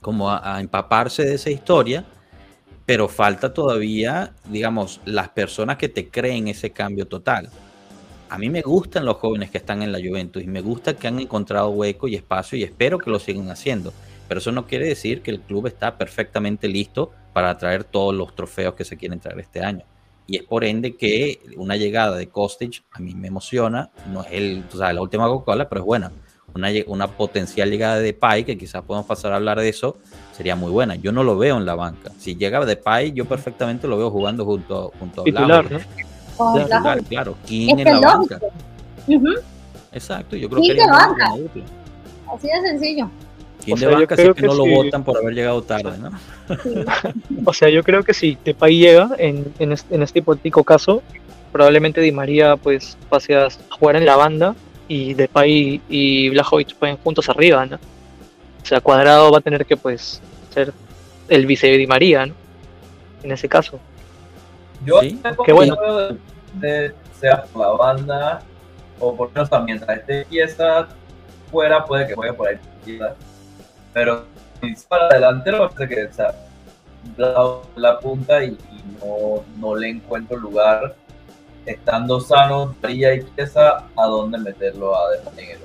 como 0.00 0.30
a, 0.30 0.56
a 0.56 0.60
empaparse 0.60 1.24
de 1.24 1.34
esa 1.34 1.50
historia, 1.50 2.04
pero 2.84 3.08
falta 3.08 3.52
todavía, 3.52 4.32
digamos, 4.48 5.00
las 5.04 5.28
personas 5.30 5.76
que 5.76 5.88
te 5.88 6.08
creen 6.08 6.48
ese 6.48 6.70
cambio 6.70 7.06
total. 7.06 7.50
A 8.28 8.38
mí 8.38 8.48
me 8.48 8.62
gustan 8.62 9.04
los 9.04 9.16
jóvenes 9.16 9.50
que 9.50 9.58
están 9.58 9.82
en 9.82 9.92
la 9.92 9.98
Juventus 9.98 10.42
y 10.42 10.46
me 10.46 10.60
gusta 10.60 10.94
que 10.94 11.08
han 11.08 11.18
encontrado 11.18 11.70
hueco 11.70 12.08
y 12.08 12.14
espacio 12.14 12.56
y 12.58 12.62
espero 12.62 12.98
que 12.98 13.10
lo 13.10 13.18
sigan 13.18 13.50
haciendo. 13.50 13.92
Pero 14.28 14.38
eso 14.38 14.52
no 14.52 14.66
quiere 14.66 14.86
decir 14.86 15.22
que 15.22 15.30
el 15.30 15.40
club 15.40 15.66
está 15.66 15.96
perfectamente 15.96 16.68
listo 16.68 17.12
para 17.32 17.56
traer 17.58 17.84
todos 17.84 18.14
los 18.14 18.34
trofeos 18.34 18.74
que 18.74 18.84
se 18.84 18.96
quieren 18.96 19.20
traer 19.20 19.40
este 19.40 19.60
año. 19.64 19.84
Y 20.26 20.36
es 20.38 20.42
por 20.42 20.64
ende 20.64 20.96
que 20.96 21.40
una 21.56 21.76
llegada 21.76 22.16
de 22.16 22.28
Kostic 22.28 22.82
a 22.92 22.98
mí 22.98 23.14
me 23.14 23.28
emociona. 23.28 23.90
No 24.12 24.22
es 24.22 24.28
el, 24.32 24.64
o 24.72 24.76
sea, 24.76 24.92
la 24.92 25.00
última 25.00 25.26
Coca-Cola, 25.28 25.68
pero 25.68 25.82
es 25.82 25.86
buena. 25.86 26.10
Una, 26.54 26.68
una 26.86 27.06
potencial 27.06 27.70
llegada 27.70 27.96
de 27.98 28.02
Depay, 28.02 28.44
que 28.44 28.56
quizás 28.58 28.82
podemos 28.82 29.06
pasar 29.06 29.32
a 29.32 29.36
hablar 29.36 29.60
de 29.60 29.68
eso, 29.68 29.98
sería 30.36 30.56
muy 30.56 30.72
buena. 30.72 30.96
Yo 30.96 31.12
no 31.12 31.22
lo 31.22 31.36
veo 31.36 31.56
en 31.58 31.66
la 31.66 31.74
banca. 31.74 32.10
Si 32.18 32.34
llega 32.34 32.64
Depay, 32.64 33.12
yo 33.12 33.26
perfectamente 33.26 33.86
lo 33.86 33.96
veo 33.98 34.10
jugando 34.10 34.44
junto, 34.44 34.92
junto 34.98 35.20
a 35.20 35.24
Titular, 35.24 35.68
Vlahovic. 35.68 35.88
¿no? 35.98 36.06
Con 36.36 36.52
Claro, 36.54 36.68
la- 36.68 36.80
Claro, 36.82 37.02
claro. 37.08 37.36
King 37.46 37.74
Es 37.78 37.86
en 37.86 38.00
la 38.00 38.00
banca. 38.00 38.40
Exacto, 39.92 40.36
yo 40.36 40.48
creo 40.48 40.60
King 40.62 40.68
que 40.70 40.74
de 40.74 40.86
banca. 40.86 41.30
Así 42.34 42.48
de 42.48 42.60
sencillo. 42.68 43.10
O 43.68 43.76
de 43.76 43.76
sea, 43.76 43.98
yo 43.98 44.06
creo 44.06 44.34
que 44.34 44.42
que 44.42 44.46
no 44.46 44.54
lo 44.54 44.64
sí. 44.64 44.74
votan 44.74 45.04
por 45.04 45.16
haber 45.16 45.34
llegado 45.34 45.62
tarde, 45.62 45.98
¿no? 45.98 46.10
O 47.44 47.52
sea, 47.52 47.68
yo 47.68 47.82
creo 47.82 48.02
que 48.04 48.14
si 48.14 48.38
Depay 48.44 48.78
llega 48.78 49.10
en, 49.18 49.52
en, 49.58 49.72
este, 49.72 49.94
en 49.94 50.02
este 50.02 50.20
hipotético 50.20 50.62
caso, 50.64 51.02
probablemente 51.52 52.00
Di 52.00 52.12
María 52.12 52.56
pues 52.56 52.96
pase 53.08 53.34
a 53.34 53.48
jugar 53.70 53.96
en 53.96 54.06
la 54.06 54.16
banda 54.16 54.54
y 54.88 55.14
Depay 55.14 55.80
y 55.88 56.28
Blajovic 56.30 56.78
jueguen 56.78 56.98
juntos 56.98 57.28
arriba, 57.28 57.66
¿no? 57.66 57.76
O 57.76 58.66
sea, 58.66 58.80
Cuadrado 58.80 59.30
va 59.30 59.38
a 59.38 59.40
tener 59.40 59.64
que 59.64 59.76
pues 59.76 60.20
ser 60.52 60.72
el 61.28 61.46
vice 61.46 61.68
de 61.68 61.78
Di 61.78 61.86
María, 61.86 62.26
¿no? 62.26 62.34
En 63.22 63.32
ese 63.32 63.48
caso. 63.48 63.80
Yo 64.84 65.00
Sí, 65.00 65.20
qué 65.44 65.52
bueno. 65.52 65.76
de, 66.54 66.94
sea 67.18 67.44
por 67.44 67.62
la 67.62 67.72
banda 67.72 68.42
o 69.00 69.14
por 69.14 69.28
lo 69.28 69.34
menos 69.34 69.50
también 69.50 69.78
mientras 69.78 69.98
esté 69.98 70.24
pieza 70.26 70.88
fuera 71.50 71.84
puede 71.84 72.06
que 72.06 72.14
juegue 72.14 72.32
por 72.32 72.48
ahí. 72.48 72.58
Pero 73.96 74.26
si 74.60 74.74
para 74.86 75.08
delantero 75.08 75.70
parece 75.70 75.94
que 75.94 76.04
o 76.04 76.12
sea, 76.12 76.34
la, 77.16 77.58
la 77.76 77.98
punta 77.98 78.44
y, 78.44 78.48
y 78.48 78.84
no, 79.02 79.42
no 79.58 79.74
le 79.74 79.88
encuentro 79.88 80.36
lugar 80.36 80.94
estando 81.64 82.20
sano 82.20 82.76
María 82.82 83.14
y 83.14 83.22
pieza 83.22 83.84
a 83.96 84.06
dónde 84.06 84.36
meterlo 84.36 84.94
a 84.94 85.12
Depay 85.12 85.44
en 85.46 85.50
el. 85.52 85.58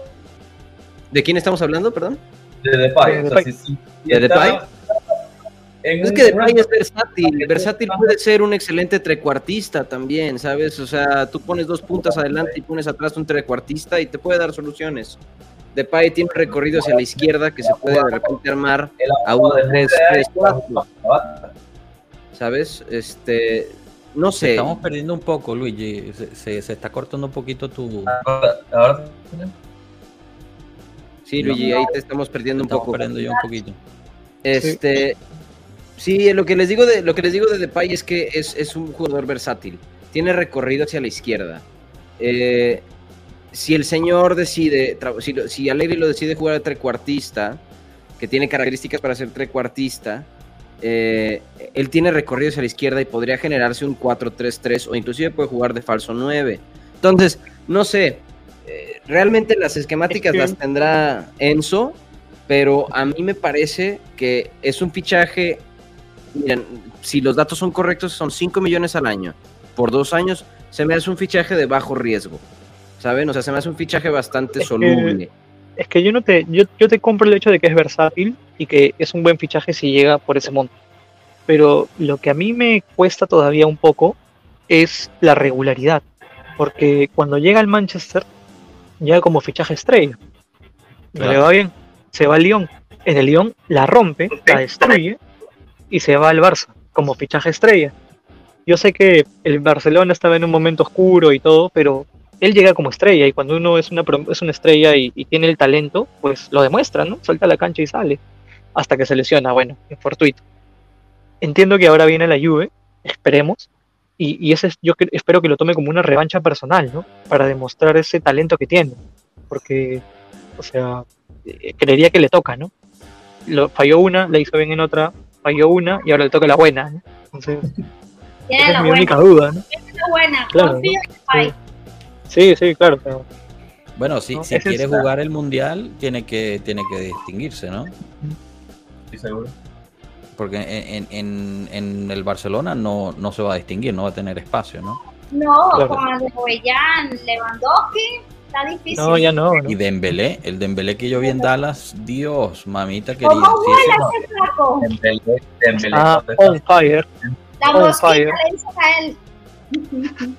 ¿De 1.11 1.23
quién 1.23 1.36
estamos 1.36 1.61
hablando, 1.61 1.91
perdón? 1.93 2.17
de 2.63 2.77
Depay, 2.77 3.13
De 3.17 3.19
o 3.19 3.27
sea, 3.27 3.38
Depay. 3.39 3.43
si- 3.53 3.53
si 3.63 3.77
¿De 4.05 4.19
Depay? 4.21 4.59
en 5.84 6.05
Es 6.05 6.11
que 6.13 6.23
Depay 6.23 6.53
es 6.55 6.67
versátil. 6.69 7.45
Versátil 7.47 7.89
puede 7.97 8.17
ser 8.17 8.41
un 8.41 8.53
excelente 8.53 8.99
trecuartista 9.01 9.84
también, 9.84 10.39
¿sabes? 10.39 10.79
O 10.79 10.88
sea, 10.88 11.25
tú 11.29 11.41
pones 11.41 11.67
dos 11.67 11.82
puntas 11.82 12.17
adelante 12.17 12.53
y 12.55 12.61
pones 12.61 12.88
atrás 12.88 13.17
un 13.17 13.25
trecuartista 13.25 13.99
y 13.99 14.05
te 14.05 14.17
puede 14.17 14.39
dar 14.39 14.53
soluciones. 14.53 15.17
Depay 15.76 16.11
tiene 16.11 16.30
un 16.34 16.36
recorrido 16.36 16.80
hacia 16.80 16.95
la 16.95 17.01
izquierda 17.01 17.51
que 17.51 17.63
se 17.63 17.74
puede 17.82 17.95
de 18.03 18.09
repente 18.11 18.49
armar 18.49 18.89
a 19.26 19.36
un 19.36 19.55
de 19.55 19.63
nueve 19.65 19.88
3-3-4, 20.36 20.47
años, 20.47 20.88
la 21.03 21.53
¿sabes? 22.34 22.84
Este, 22.89 23.69
no 24.15 24.32
sé. 24.32 24.51
Estamos 24.51 24.80
perdiendo 24.80 25.13
un 25.13 25.19
poco, 25.22 25.55
Luigi. 25.55 26.11
Se, 26.13 26.36
se- 26.36 26.61
se 26.61 26.74
está 26.74 26.89
cortando 26.91 27.28
un 27.28 27.34
poquito 27.34 27.69
tu. 27.69 28.03
Ahora, 28.72 29.05
Sí, 31.24 31.41
Luigi, 31.43 31.72
ahí 31.72 31.86
te 31.93 31.99
estamos 31.99 32.28
perdiendo 32.28 32.63
un 32.63 32.65
Estamos 32.67 32.82
poco. 32.86 32.91
perdiendo 32.93 33.19
ya 33.22 33.32
un 33.32 33.38
poquito. 33.41 33.72
Este, 34.43 35.15
sí, 35.95 36.34
lo 36.34 36.45
que 36.45 36.55
les 36.57 36.67
digo 36.67 36.86
de 36.86 37.01
lo 37.01 37.15
que 37.15 37.22
les 37.22 37.32
digo 37.32 37.45
de 37.45 37.57
Depay 37.57 37.93
es 37.93 38.03
que 38.03 38.30
es, 38.34 38.55
es 38.57 38.76
un 38.76 38.91
jugador 38.91 39.26
versátil. 39.26 39.80
Tiene 40.11 40.34
recorrido 40.34 40.84
hacia 40.84 40.99
la 40.99 41.07
izquierda. 41.07 41.61
Eh, 42.19 42.82
si 43.52 43.76
el 43.76 43.84
señor 43.86 44.36
decide, 44.36 44.97
si, 45.20 45.36
si 45.47 45.70
Allegri 45.70 45.97
lo 45.97 46.08
decide 46.08 46.36
jugar 46.36 46.56
de 46.56 46.60
trecuartista, 46.62 47.58
que 48.20 48.28
tiene 48.28 48.47
características 48.47 49.02
para 49.02 49.16
ser 49.16 49.32
trecuartista, 49.32 50.24
eh, 50.82 51.41
él 51.74 51.89
tiene 51.89 52.12
recorrido 52.12 52.49
hacia 52.49 52.62
la 52.62 52.68
izquierda 52.68 53.02
y 53.02 53.06
podría 53.06 53.38
generarse 53.38 53.86
un 53.86 53.97
4-3-3 53.97 54.88
o 54.88 54.95
inclusive 54.95 55.32
puede 55.32 55.49
jugar 55.49 55.74
de 55.74 55.82
falso 55.82 56.14
9. 56.14 56.60
Entonces, 56.95 57.39
no 57.68 57.84
sé, 57.84 58.20
eh, 58.68 59.02
realmente 59.08 59.56
las 59.58 59.76
esquemáticas 59.78 60.30
Es 60.30 60.32
que- 60.34 60.38
las 60.39 60.56
tendrá 60.58 61.30
Enzo, 61.39 61.93
pero 62.47 62.88
a 62.95 63.06
mí 63.06 63.22
me 63.22 63.36
parece 63.36 63.99
que 64.16 64.52
es 64.62 64.82
un 64.82 64.91
fichaje, 64.91 65.60
miren, 66.34 66.64
si 67.02 67.22
los 67.22 67.36
datos 67.36 67.58
son 67.58 67.72
correctos, 67.72 68.14
son 68.14 68.32
5 68.32 68.62
millones 68.62 68.95
al 68.95 69.06
año. 69.08 69.34
Por 69.76 69.91
dos 69.91 70.14
años, 70.14 70.45
se 70.70 70.86
me 70.86 70.93
hace 70.95 71.10
un 71.10 71.18
fichaje 71.18 71.56
de 71.56 71.66
bajo 71.66 71.95
riesgo. 71.95 72.39
¿Saben? 73.02 73.28
O 73.30 73.34
sea, 73.34 73.41
se 73.41 73.52
me 73.52 73.58
hace 73.58 73.68
un 73.70 73.76
fichaje 73.76 74.10
bastante 74.10 74.60
Es 74.60 74.66
que- 74.66 74.68
soluble. 74.70 75.30
Es 75.76 75.88
que 75.88 76.04
yo 76.04 76.12
no 76.12 76.22
te, 76.22 76.45
yo, 76.49 76.66
yo 76.80 76.88
te 76.88 76.99
compro 76.99 77.28
el 77.28 77.34
hecho 77.34 77.49
de 77.49 77.60
que 77.60 77.66
es 77.68 77.74
versátil 77.74 78.36
y 78.58 78.66
que 78.68 78.93
es 78.99 79.14
un 79.14 79.24
buen 79.24 79.38
fichaje 79.39 79.74
si 79.74 79.91
llega 79.91 80.18
por 80.20 80.38
ese 80.38 80.52
monto. 80.52 80.74
Pero 81.47 81.88
lo 81.97 82.18
que 82.18 82.30
a 82.30 82.34
mí 82.36 82.54
me 82.54 82.84
cuesta 82.95 83.26
todavía 83.26 83.66
un 83.66 83.78
poco 83.78 84.16
es 84.68 85.10
la 85.22 85.34
regularidad. 85.34 86.04
Porque 86.58 87.10
cuando 87.16 87.38
llega 87.39 87.60
al 87.60 87.68
Manchester, 87.68 88.24
llega 88.99 89.22
como 89.22 89.41
fichaje 89.41 89.74
estrella. 89.74 90.18
No 91.14 91.22
Claro. 91.22 91.32
le 91.32 91.38
va 91.39 91.49
bien. 91.49 91.72
Se 92.12 92.28
va 92.28 92.36
al 92.36 92.43
Lyon. 92.43 92.70
En 93.06 93.18
el 93.18 93.26
Lyon 93.26 93.56
la 93.68 93.88
rompe, 93.88 94.30
la 94.45 94.60
destruye 94.60 95.18
y 95.89 96.02
se 96.02 96.18
va 96.18 96.30
al 96.30 96.39
Barça 96.39 96.68
como 96.93 97.16
fichaje 97.16 97.49
estrella. 97.49 97.91
Yo 98.68 98.78
sé 98.78 98.93
que 98.93 99.26
el 99.43 99.60
Barcelona 99.60 100.14
estaba 100.14 100.36
en 100.36 100.43
un 100.43 100.52
momento 100.52 100.84
oscuro 100.84 101.32
y 101.32 101.39
todo, 101.39 101.70
pero 101.70 102.06
él 102.42 102.54
llega 102.54 102.74
como 102.74 102.89
estrella 102.89 103.26
y 103.26 103.32
cuando 103.32 103.56
uno 103.56 103.78
es 103.78 103.89
una, 103.92 104.04
es 104.30 104.42
una 104.42 104.52
estrella 104.52 104.96
y, 104.98 105.14
y 105.16 105.24
tiene 105.26 105.48
el 105.48 105.56
talento, 105.58 106.08
pues 106.20 106.50
lo 106.52 106.62
demuestra, 106.62 107.06
¿no? 107.06 107.18
Salta 107.22 107.46
a 107.46 107.50
la 107.50 107.56
cancha 107.58 107.82
y 107.82 107.88
sale. 107.88 108.20
Hasta 108.74 108.98
que 108.98 109.06
se 109.06 109.16
lesiona, 109.16 109.52
bueno, 109.54 109.78
es 109.89 109.98
fortuito. 110.00 110.42
Entiendo 111.39 111.78
que 111.78 111.88
ahora 111.88 112.06
viene 112.06 112.28
la 112.28 112.38
Juve, 112.38 112.70
esperemos, 113.04 113.70
y, 114.18 114.38
y 114.46 114.52
ese 114.54 114.68
es- 114.68 114.78
yo 114.82 114.94
espero 115.12 115.42
que 115.42 115.48
lo 115.50 115.58
tome 115.58 115.74
como 115.74 115.89
una 115.89 116.02
revancha 116.02 116.39
personal, 116.42 116.92
¿no? 116.94 117.06
Para 117.28 117.48
demostrar 117.48 117.98
ese 117.98 118.20
talento 118.20 118.58
que 118.58 118.68
tiene. 118.68 118.92
Porque, 119.50 120.02
o 120.58 120.64
sea, 120.64 121.04
eh, 121.46 121.74
creería 121.78 122.10
que 122.12 122.20
le 122.20 122.30
toca, 122.30 122.56
¿no? 122.56 122.72
Lo, 123.48 123.70
falló 123.70 124.00
una, 124.00 124.28
la 124.28 124.38
hizo 124.39 124.56
bien 124.58 124.72
en 124.72 124.80
otra, 124.80 125.12
falló 125.42 125.70
una 125.70 126.00
y 126.06 126.12
ahora 126.12 126.26
le 126.26 126.30
toca 126.30 126.46
la 126.48 126.56
buena, 126.56 126.89
¿no? 126.92 127.02
Entonces, 127.26 127.60
Tiene 128.48 128.64
esa 128.64 128.72
es 128.74 128.78
mi 128.82 128.88
buena. 128.89 128.94
única 129.02 129.16
duda, 129.16 129.52
¿no? 129.52 129.62
Tiene 129.70 129.94
la 129.94 130.08
buena. 130.10 130.48
Claro, 130.52 130.72
Confío 130.74 130.92
¿no? 130.94 131.14
Depay. 131.34 131.54
Sí, 132.32 132.55
sí, 132.55 132.73
claro, 132.75 132.97
pero 133.03 133.25
Bueno, 133.97 134.21
si, 134.21 134.36
No, 134.38 134.43
si 134.43 134.57
quiere 134.59 134.88
jugar 134.88 135.19
el 135.19 135.29
mundial, 135.29 135.91
tiene 135.99 136.23
que, 136.25 136.61
tiene 136.63 136.82
que 136.89 136.99
distinguirse, 137.01 137.69
¿no? 137.69 137.86
estoy 139.05 139.19
seguro. 139.19 139.47
Porque 140.38 140.55
en, 140.57 141.07
en- 141.11 141.69
en 141.73 142.09
el 142.09 142.23
Barcelona 142.23 142.73
no, 142.73 143.13
no 143.17 143.32
se 143.34 143.41
va 143.43 143.53
a 143.53 143.57
distinguir, 143.57 143.93
no 143.93 144.03
va 144.03 144.09
a 144.09 144.13
tener 144.13 144.38
espacio, 144.39 144.82
¿no? 144.82 145.01
No, 145.32 145.53
Claro. 145.75 145.89
con 145.89 145.99
Adebayan, 146.13 147.09
Lewandowski, 147.25 148.21
está 148.47 148.65
difícil. 148.69 148.97
no, 148.97 149.17
ya 149.17 149.32
no, 149.34 149.53
¿no? 149.53 149.69
Y 149.69 149.75
Dembélé, 149.75 150.39
el 150.43 150.57
Dembélé 150.57 150.95
que 150.97 151.09
yo 151.09 151.19
vi 151.19 151.27
en 151.27 151.39
Dallas, 151.39 151.93
Dios, 152.05 152.65
mamita 152.65 153.13
querida. 153.13 153.29
¿Cómo 153.29 153.45
sí, 153.45 153.67
vuela 153.67 154.09
ese- 154.17 154.27
flaco? 154.29 154.79
Dembélé, 154.82 155.43
Dembélé, 155.59 155.95
Ah, 155.99 156.23
on 156.38 156.61
fire, 156.61 157.05
La 157.59 157.69
on 157.71 157.82
mosquita 157.82 158.07
fire. 158.07 158.25
le 158.45 158.51
dicen 158.51 158.69
a 158.77 158.99
él. 159.05 160.36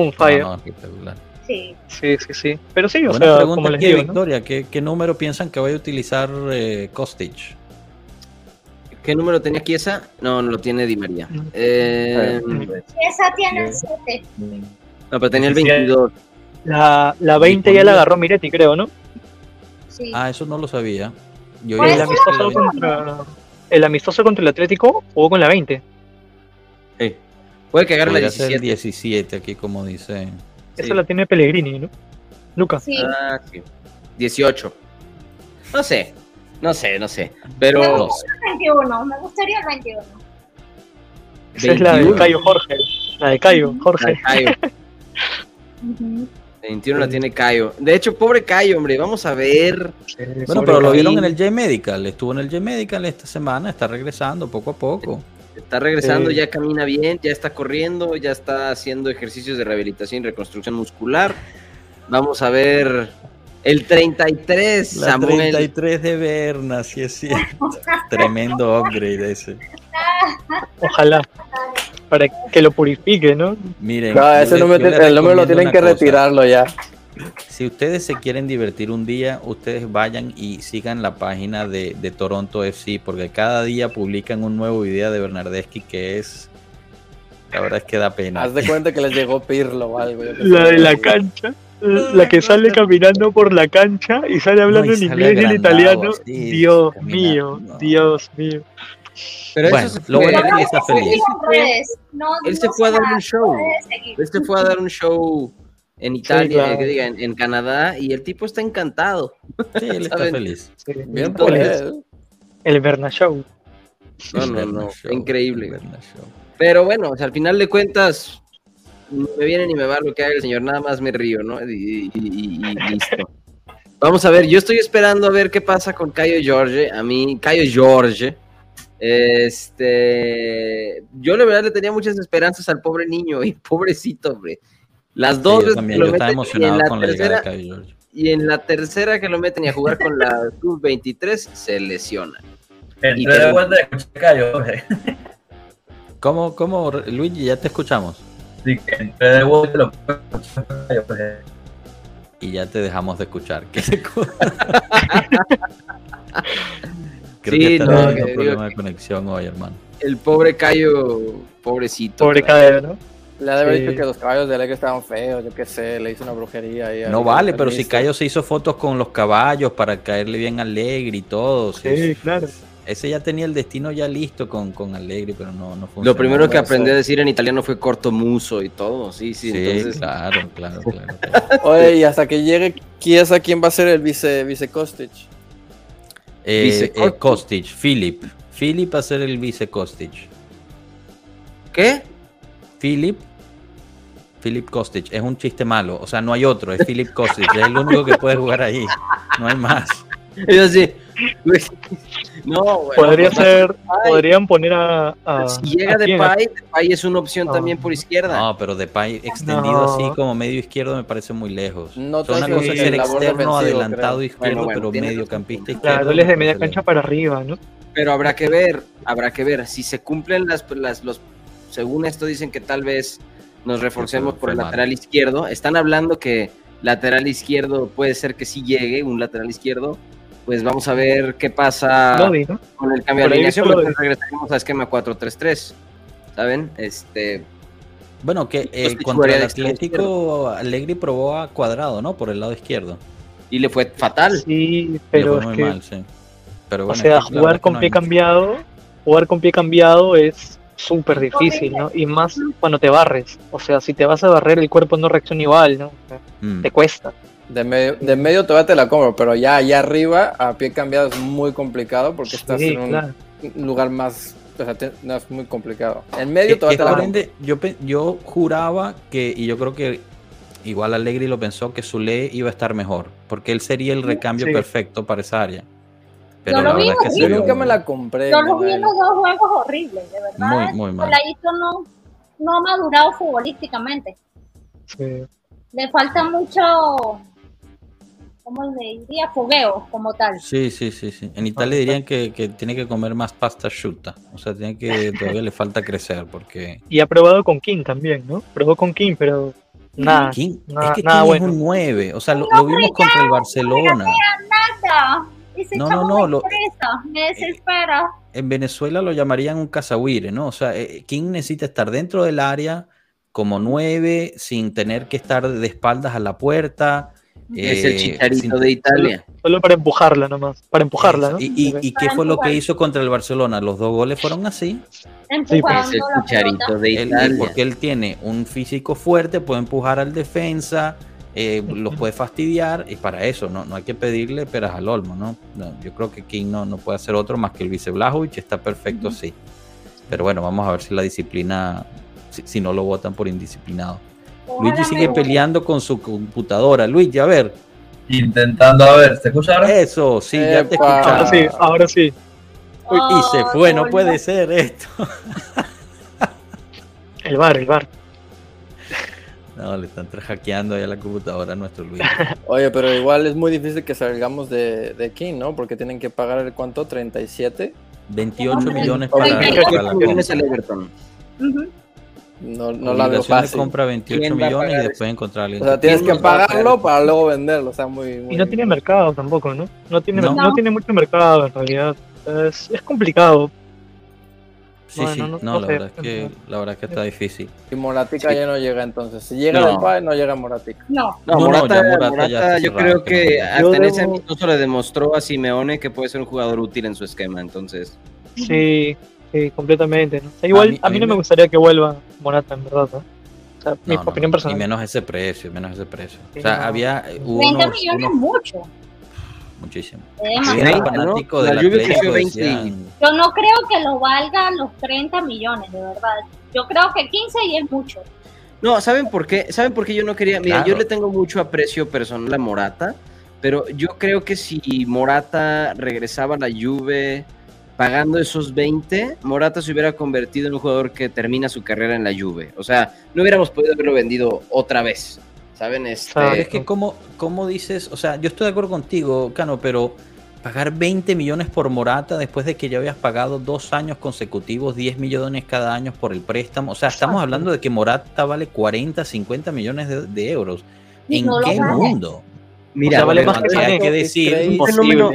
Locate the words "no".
0.42-0.48, 0.48-0.54, 3.98-4.04, 10.20-10.40, 10.42-10.52, 14.38-15.18, 18.76-18.88, 20.46-20.56, 31.78-31.88, 35.72-35.82, 36.60-36.74, 36.98-37.08, 73.34-73.56, 74.14-74.34, 94.92-94.98, 114.34-114.46, 114.46-114.64, 114.66-114.90, 121.42-121.60, 157.86-157.90, 162.80-162.98, 167.10-167.18, 175.52-175.76, 175.76-175.86, 196.20-196.32, 199.38-199.46, 202.44-202.62, 207.46-207.52, 208.38-208.56, 209.72-209.94, 211.96-212.18, 217.44-217.58, 232.46-232.58, 242.02-242.14, 247.74-247.80, 251.72-251.90, 254.96-255.08, 255.78-255.86, 265.02-265.16, 281.52-281.84, 282.38-282.56, 298.26-298.42, 305.76-305.88, 305.88-306.06, 306.08-306.20, 310.32-310.46, 321.32-321.40, 333.48-333.64, 333.64-333.76, 335.16-335.36, 335.54-335.72, 336.50-336.64, 336.66-336.76, 342.60-342.72, 353.72-353.82, 359.56-359.76, 365.38-365.54, 372.40-372.72, 372.72-372.94, 378.38-378.46, 379.54-379.66, 379.88-380.00, 380.22-380.34, 380.34-380.52, 385.22-385.28, 385.28-385.38, 385.40-385.60, 388.46-388.58, 389.60-389.68, 390.02-390.12, 390.90-391.02, 391.02-391.16, 391.26-391.34, 391.34-391.40, 393.38-393.44, 400.20-400.28, 401.00-401.06, 402.92-402.98, 404.30-404.32, 406.58-406.62, 410.92-411.02, 413.12-413.30, 418.60-418.80, 420.04-420.14, 433.14-433.22, 451.26-451.38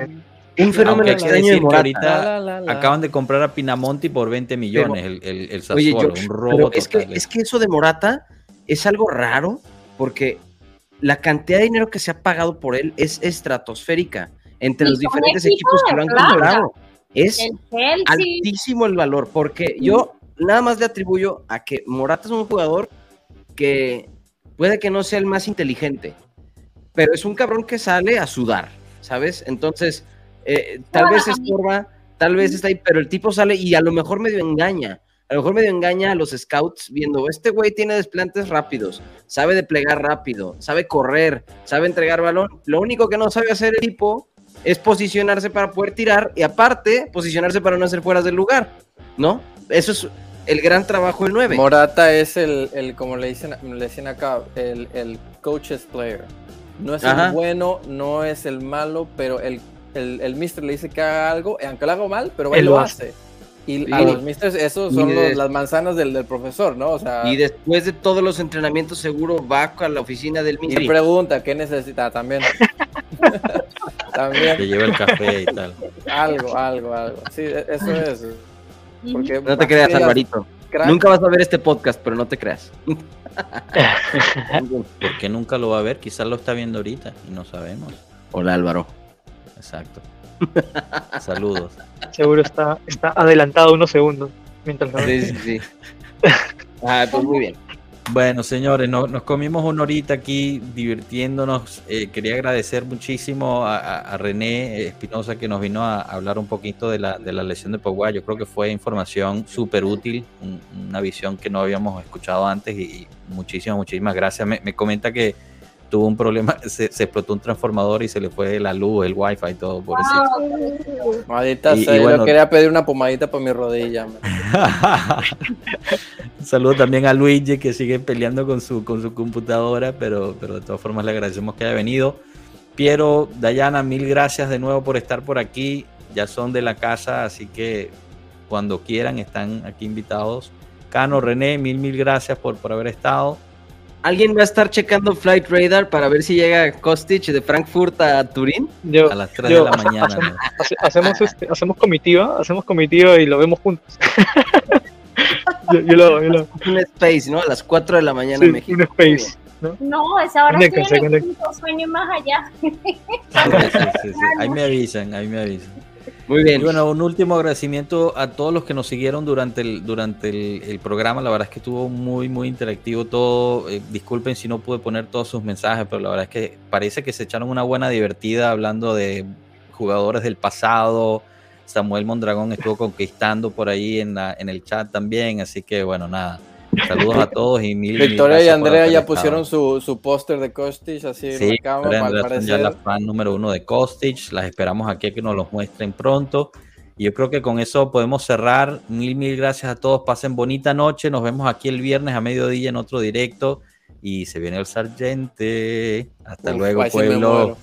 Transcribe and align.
un 0.60 0.74
fenómeno 0.74 0.92
Aunque 0.92 1.10
hay 1.10 1.16
que 1.18 1.28
de 1.28 1.42
decir 1.42 1.62
que 1.68 1.76
ahorita 1.76 2.24
La, 2.24 2.40
la, 2.40 2.62
la. 2.62 2.72
acaban 2.72 3.02
de 3.02 3.12
comprar 3.12 3.44
a 3.44 3.54
Pinamonti 3.54 4.08
por 4.08 4.30
20 4.30 4.56
millones 4.56 5.04
el, 5.04 5.20
el, 5.24 5.50
el 5.52 5.64
Oye, 5.74 5.94
un 5.94 6.30
robo 6.30 6.72
es 6.72 6.88
que, 6.88 7.00
total. 7.00 7.18
es 7.18 7.28
que 7.28 7.42
eso 7.42 7.60
de 7.60 7.68
Morata 7.68 8.28
es 8.66 8.86
algo 8.86 9.10
raro 9.10 9.60
porque 9.98 10.38
la 11.02 11.18
cantidad 11.18 11.60
de 11.60 11.66
dinero 11.66 11.90
que 11.90 12.00
se 12.00 12.12
ha 12.12 12.22
pagado 12.22 12.60
por 12.60 12.76
él 12.76 12.94
es 12.98 13.20
estratosférica 13.22 14.32
entre 14.60 14.90
los 14.90 15.00
diferentes 15.00 15.46
equipos 15.46 15.82
que 15.88 15.96
lo 15.96 16.02
han 16.02 16.08
comprado. 16.08 16.74
Es 17.14 17.40
El 17.40 18.04
altísimo 18.06 18.86
el 18.86 18.96
valor 18.96 19.30
porque 19.32 19.76
yo 19.80 20.14
nada 20.38 20.62
más 20.62 20.80
le 20.80 20.86
atribuyo 20.86 21.44
a 21.48 21.64
que 21.64 21.84
Morata 21.88 22.28
es 22.28 22.32
un 22.32 22.46
jugador 22.46 22.90
que 23.56 24.10
puede 24.56 24.80
que 24.80 24.90
no 24.90 25.04
sea 25.04 25.20
el 25.20 25.26
más 25.26 25.48
inteligente, 25.48 26.14
pero 26.94 27.14
es 27.14 27.26
un 27.26 27.36
cabrón 27.36 27.64
que 27.64 27.80
sale 27.80 28.20
a 28.20 28.28
sudar, 28.28 28.70
¿sabes? 29.02 29.44
Entonces, 29.48 30.04
eh, 30.46 30.82
tal 30.92 31.04
Bueno, 31.04 31.18
vez 31.18 31.28
estorba, 31.28 31.88
tal 32.18 32.36
vez 32.36 32.54
está 32.54 32.68
ahí, 32.68 32.80
pero 32.84 33.00
el 33.00 33.08
tipo 33.08 33.32
sale 33.32 33.56
y 33.56 33.76
a 33.76 33.82
lo 33.82 33.92
mejor 33.92 34.20
medio 34.20 34.40
engaña. 34.40 35.02
A 35.30 35.34
lo 35.34 35.42
mejor 35.42 35.56
medio 35.56 35.70
engaña 35.70 36.14
a 36.14 36.16
los 36.16 36.30
scouts 36.30 36.90
viendo, 36.90 37.26
este 37.30 37.50
güey 37.50 37.72
tiene 37.72 37.96
desplantes 37.96 38.48
rápidos, 38.48 39.02
sabe 39.26 39.56
desplegar 39.56 40.02
rápido, 40.02 40.56
sabe 40.60 40.88
correr, 40.88 41.44
sabe 41.66 41.88
entregar 41.88 42.22
balón. 42.22 42.48
Lo 42.66 42.80
único 42.80 43.10
que 43.10 43.18
no 43.18 43.30
sabe 43.30 43.52
hacer 43.52 43.74
el 43.74 43.82
tipo 43.82 44.30
es 44.64 44.80
posicionarse 44.80 45.50
para 45.50 45.72
poder 45.72 45.94
tirar 45.94 46.32
y 46.34 46.44
aparte 46.44 47.10
posicionarse 47.12 47.60
para 47.60 47.78
no 47.78 47.84
hacer 47.84 48.02
fueras 48.02 48.24
del 48.24 48.36
lugar, 48.36 48.70
¿no? 49.18 49.42
Eso 49.68 49.92
es 49.92 50.08
el 50.46 50.62
gran 50.62 50.88
trabajo 50.88 51.26
del 51.26 51.34
9. 51.34 51.58
Morata 51.58 52.14
es 52.14 52.38
el, 52.38 52.70
el 52.74 52.96
como 52.96 53.18
le 53.18 53.28
dicen, 53.28 53.54
le 53.62 53.86
dicen 53.86 54.08
acá, 54.08 54.44
el, 54.56 54.88
el 54.94 55.20
coach's 55.42 55.86
player. 55.92 56.24
No 56.80 56.96
es 56.96 57.04
Ajá. 57.04 57.28
el 57.28 57.32
bueno, 57.34 57.82
no 57.86 58.24
es 58.24 58.46
el 58.46 58.62
malo, 58.62 59.10
pero 59.18 59.42
el, 59.42 59.60
el, 59.94 60.22
el 60.22 60.36
mister 60.36 60.64
le 60.64 60.72
dice 60.72 60.88
que 60.90 61.02
haga 61.02 61.32
algo, 61.32 61.58
y 61.62 61.66
aunque 61.66 61.86
lo 61.86 61.92
haga 61.92 62.08
mal, 62.08 62.32
pero 62.38 62.54
él 62.54 62.60
Él 62.60 62.66
lo 62.66 62.72
lo 62.72 62.80
hace. 62.80 63.14
Y 63.68 63.92
a 63.92 64.00
los 64.02 64.24
misters, 64.24 64.56
esos 64.56 64.94
Y 64.94 64.96
son 64.96 65.14
los- 65.14 65.36
las 65.36 65.50
manzanas 65.52 65.96
del, 65.98 66.14
del 66.14 66.24
profesor, 66.26 66.76
¿no? 66.78 66.92
O 66.92 67.00
sea, 67.00 67.28
Y 67.28 67.36
después 67.36 67.84
de 67.86 67.92
todos 67.94 68.24
los 68.24 68.40
entrenamientos 68.40 68.98
seguro 68.98 69.46
va 69.46 69.64
a 69.78 69.90
la 69.90 70.00
oficina 70.00 70.42
del 70.42 70.58
y 70.62 70.68
Mister. 70.68 70.88
pregunta, 70.88 71.44
¿qué 71.44 71.54
necesita? 71.54 72.10
También. 72.10 72.42
También, 74.14 74.58
lleva 74.58 74.86
el 74.86 74.98
café 74.98 75.42
y 75.44 75.46
tal. 75.46 75.74
algo, 76.10 76.58
algo, 76.58 76.94
algo. 76.94 77.18
Sí, 77.32 77.42
e- 77.44 77.66
eso 77.70 77.92
es. 77.92 78.26
Porque 79.12 79.42
No 79.42 79.58
te 79.58 79.68
creas, 79.68 79.94
Alvarito. 79.94 80.48
crack, 80.72 80.88
Nunca 80.88 81.10
vas 81.10 81.22
a 81.22 81.28
ver 81.28 81.42
este 81.42 81.60
podcast, 81.60 82.00
pero 82.04 82.16
no 82.16 82.26
te 82.26 82.38
creas. 82.38 82.72
Porque 85.02 85.30
nunca 85.30 85.58
lo 85.58 85.70
va 85.70 85.80
a 85.80 85.82
ver, 85.84 86.00
quizás 86.00 86.26
lo 86.28 86.38
está 86.38 86.54
viendo 86.54 86.80
ahorita 86.80 87.14
y 87.28 87.32
no 87.32 87.46
sabemos. 87.46 87.94
Hola, 88.32 88.54
Álvaro. 88.56 88.88
Exacto. 89.56 90.02
Saludos. 91.22 91.72
Seguro 92.12 92.42
está, 92.42 92.78
está 92.88 93.14
adelantado 93.16 93.74
unos 93.74 93.92
segundos. 93.92 94.30
Mientras 94.66 94.92
lo 94.92 95.00
Sí, 95.00 95.22
sí, 95.26 95.36
sí. 95.44 95.60
Ah, 96.84 97.06
pues 97.10 97.24
muy 97.24 97.40
bien. 97.40 97.56
Bueno, 98.12 98.42
señores, 98.44 98.88
no- 98.88 99.08
nos 99.08 99.24
comimos 99.24 99.66
una 99.66 99.84
horita 99.84 100.14
aquí 100.14 100.62
divirtiéndonos. 100.76 101.82
Eh, 101.90 102.08
quería 102.08 102.36
agradecer 102.36 102.86
muchísimo 102.86 103.66
a, 103.66 103.78
a- 103.78 104.00
a 104.00 104.18
René 104.18 104.84
Espinosa 104.86 105.36
que 105.38 105.48
nos 105.48 105.60
vino 105.60 105.84
a 105.84 106.02
hablar 106.02 106.38
un 106.40 106.48
poquito 106.48 106.90
de 106.90 107.00
la, 107.00 107.18
de 107.18 107.34
la 107.34 107.44
lesión 107.44 107.72
de 107.74 107.80
Pogba. 107.80 108.12
Yo 108.12 108.24
creo 108.24 108.38
que 108.38 108.46
fue 108.46 108.70
información 108.70 109.46
súper 109.48 109.84
útil, 109.84 110.24
un- 110.42 110.62
una 110.90 111.02
visión 111.02 111.36
que 111.36 111.50
no 111.50 111.60
habíamos 111.62 112.02
escuchado 112.04 112.48
antes 112.48 112.78
y, 112.78 112.84
y 112.84 113.08
muchísimas, 113.30 113.78
muchísimas 113.78 114.14
gracias. 114.16 114.48
Me, 114.48 114.62
me 114.64 114.74
comenta 114.74 115.12
que 115.12 115.36
tuvo 115.90 116.08
un 116.08 116.18
problema, 116.18 116.58
se, 116.66 116.92
se 116.92 117.04
explotó 117.04 117.34
un 117.34 117.40
transformador 117.40 118.04
y 118.04 118.08
se 118.08 118.20
le 118.20 118.30
fue 118.30 118.60
la 118.60 118.74
luz, 118.74 119.06
el 119.06 119.14
wifi 119.16 119.48
y 119.52 119.54
todo, 119.56 119.82
por 119.82 120.00
eso. 120.00 121.24
Maldita 121.28 121.76
Y- 121.76 121.86
sea, 121.86 121.96
y 121.96 121.98
yo 121.98 122.04
bueno- 122.04 122.26
quería 122.26 122.50
pedir 122.50 122.70
una 122.70 122.86
pomadita 122.86 123.30
para 123.30 123.44
mi 123.44 123.52
rodilla. 123.52 124.06
Un 124.08 124.16
saludo 126.46 126.76
también 126.76 127.06
a 127.06 127.14
Luigi 127.14 127.58
que 127.58 127.74
sigue 127.74 128.00
peleando 128.00 128.46
con 128.46 128.62
su, 128.62 128.84
con 128.84 129.02
su 129.02 129.14
computadora, 129.14 129.94
pero, 129.94 130.36
pero 130.40 130.56
de 130.56 130.62
todas 130.62 130.82
formas 130.82 131.06
le 131.06 131.12
agradecemos 131.12 131.56
que 131.56 131.66
haya 131.66 131.74
venido. 131.74 132.18
Piero, 132.76 133.28
Dayana, 133.40 133.82
mil 133.84 134.08
gracias 134.08 134.50
de 134.50 134.60
nuevo 134.60 134.84
por 134.84 134.98
estar 134.98 135.22
por 135.22 135.40
aquí. 135.40 135.86
Ya 136.14 136.28
son 136.28 136.54
de 136.54 136.62
la 136.62 136.76
casa, 136.76 137.26
así 137.26 137.48
que 137.48 137.90
cuando 138.50 138.82
quieran 138.82 139.20
están 139.20 139.64
aquí 139.66 139.86
invitados. 139.86 140.52
Cano, 140.90 141.20
René, 141.20 141.58
mil, 141.58 141.78
mil 141.80 141.98
gracias 141.98 142.38
por, 142.38 142.56
por 142.56 142.72
haber 142.72 142.88
estado. 142.88 143.38
¿Alguien 144.08 144.38
va 144.38 144.40
a 144.40 144.44
estar 144.46 144.70
checando 144.70 145.14
Flight 145.14 145.50
Radar 145.50 145.90
para 145.90 146.08
ver 146.08 146.24
si 146.24 146.36
llega 146.36 146.72
Kostic 146.72 147.26
de 147.26 147.42
Frankfurt 147.42 148.00
a 148.00 148.24
Turín? 148.24 148.70
Yo, 148.84 149.12
A 149.12 149.16
las 149.16 149.34
3 149.34 149.52
yo- 149.52 149.66
de 149.66 149.72
la 149.72 149.76
mañana. 149.84 150.16
¿no? 150.16 150.36
hace- 150.64 150.76
hacemos, 150.80 151.20
este, 151.20 151.46
hacemos 151.52 151.76
comitiva, 151.76 152.38
hacemos 152.40 152.64
comitiva 152.64 153.20
y 153.20 153.26
lo 153.26 153.38
vemos 153.38 153.60
juntos. 153.60 154.00
yo, 155.74 155.80
yo 155.82 155.96
lo 155.98 156.06
hago, 156.06 156.22
yo 156.24 156.30
lo 156.30 156.40
hago. 156.40 156.48
Un 156.68 156.78
Space, 156.78 157.30
¿no? 157.30 157.40
A 157.42 157.46
las 157.48 157.62
4 157.64 157.98
de 157.98 158.04
la 158.04 158.14
mañana 158.14 158.40
Sí, 158.40 158.46
en 158.46 158.52
México. 158.54 158.76
un 158.78 158.82
space. 158.84 159.38
No, 159.82 160.20
esa 160.26 160.46
hora 160.46 160.54
Conéctense, 160.54 160.96
estoy 160.96 161.08
en 161.08 161.14
el 161.16 161.36
sueño 161.60 161.88
más 161.90 162.10
allá. 162.10 162.50
Sí, 162.62 162.72
sí, 162.84 162.98
sí, 164.04 164.10
sí. 164.14 164.20
Ahí 164.40 164.50
me 164.50 164.64
avisan, 164.64 165.14
ahí 165.14 165.28
me 165.28 165.42
avisan. 165.42 165.74
Muy 166.28 166.44
bien. 166.44 166.62
Bueno, 166.62 166.90
un 166.92 167.02
último 167.02 167.36
agradecimiento 167.36 168.14
a 168.18 168.32
todos 168.32 168.54
los 168.54 168.66
que 168.66 168.74
nos 168.74 168.86
siguieron 168.88 169.24
durante 169.24 169.62
el, 169.62 169.86
durante 169.86 170.28
el, 170.28 170.62
el 170.64 170.80
programa. 170.80 171.22
La 171.22 171.30
verdad 171.30 171.48
es 171.48 171.54
que 171.54 171.60
estuvo 171.60 171.88
muy, 171.88 172.28
muy 172.28 172.50
interactivo 172.50 173.06
todo. 173.06 173.70
Eh, 173.70 173.82
disculpen 173.92 174.36
si 174.36 174.50
no 174.50 174.60
pude 174.60 174.80
poner 174.80 175.06
todos 175.06 175.30
sus 175.30 175.42
mensajes, 175.42 175.88
pero 175.90 176.02
la 176.02 176.10
verdad 176.10 176.24
es 176.24 176.30
que 176.30 176.58
parece 176.70 177.02
que 177.02 177.14
se 177.14 177.24
echaron 177.24 177.50
una 177.50 177.64
buena 177.64 177.88
divertida 177.88 178.52
hablando 178.52 178.94
de 178.94 179.26
jugadores 179.72 180.22
del 180.24 180.36
pasado. 180.36 181.24
Samuel 181.66 182.06
Mondragón 182.06 182.52
estuvo 182.52 182.76
conquistando 182.76 183.52
por 183.52 183.70
ahí 183.70 184.02
en, 184.02 184.14
la, 184.14 184.36
en 184.38 184.50
el 184.50 184.66
chat 184.66 184.92
también. 184.92 185.40
Así 185.40 185.64
que 185.64 185.84
bueno, 185.84 186.10
nada. 186.10 186.42
Saludos 186.88 187.18
a 187.18 187.28
todos 187.28 187.64
y 187.64 187.76
mil 187.76 187.98
mil 187.98 188.08
Victoria 188.10 188.44
y 188.44 188.50
Andrea 188.50 188.88
ya 188.88 189.06
pusieron 189.06 189.46
su, 189.46 189.82
su 189.82 190.00
póster 190.02 190.40
de 190.40 190.52
Kostic 190.52 191.06
así 191.06 191.28
en 191.28 191.38
Sí, 191.40 191.50
la 191.50 191.58
cama, 191.64 191.88
al 191.88 192.18
Andrea 192.18 192.40
ya 192.40 192.58
la 192.58 192.72
fan 192.72 193.06
número 193.06 193.34
uno 193.34 193.52
de 193.52 193.66
Kostic. 193.66 194.32
Las 194.32 194.46
esperamos 194.46 194.90
aquí 194.90 195.08
a 195.08 195.14
que 195.14 195.22
nos 195.22 195.36
los 195.36 195.52
muestren 195.52 195.94
pronto. 195.94 196.52
Y 196.98 197.06
yo 197.06 197.14
creo 197.14 197.30
que 197.30 197.42
con 197.42 197.60
eso 197.60 197.92
podemos 197.92 198.26
cerrar. 198.26 198.82
Mil, 198.90 199.16
mil 199.16 199.38
gracias 199.38 199.72
a 199.72 199.76
todos. 199.76 200.02
Pasen 200.06 200.36
bonita 200.36 200.74
noche. 200.74 201.10
Nos 201.10 201.24
vemos 201.24 201.48
aquí 201.48 201.70
el 201.70 201.80
viernes 201.82 202.16
a 202.16 202.22
mediodía 202.22 202.70
en 202.70 202.76
otro 202.76 203.00
directo. 203.00 203.62
Y 204.02 204.26
se 204.26 204.40
viene 204.40 204.58
el 204.58 204.66
sargente. 204.66 206.10
Hasta 206.26 206.52
Uf, 206.52 206.58
luego, 206.58 206.84
pueblo. 206.92 207.58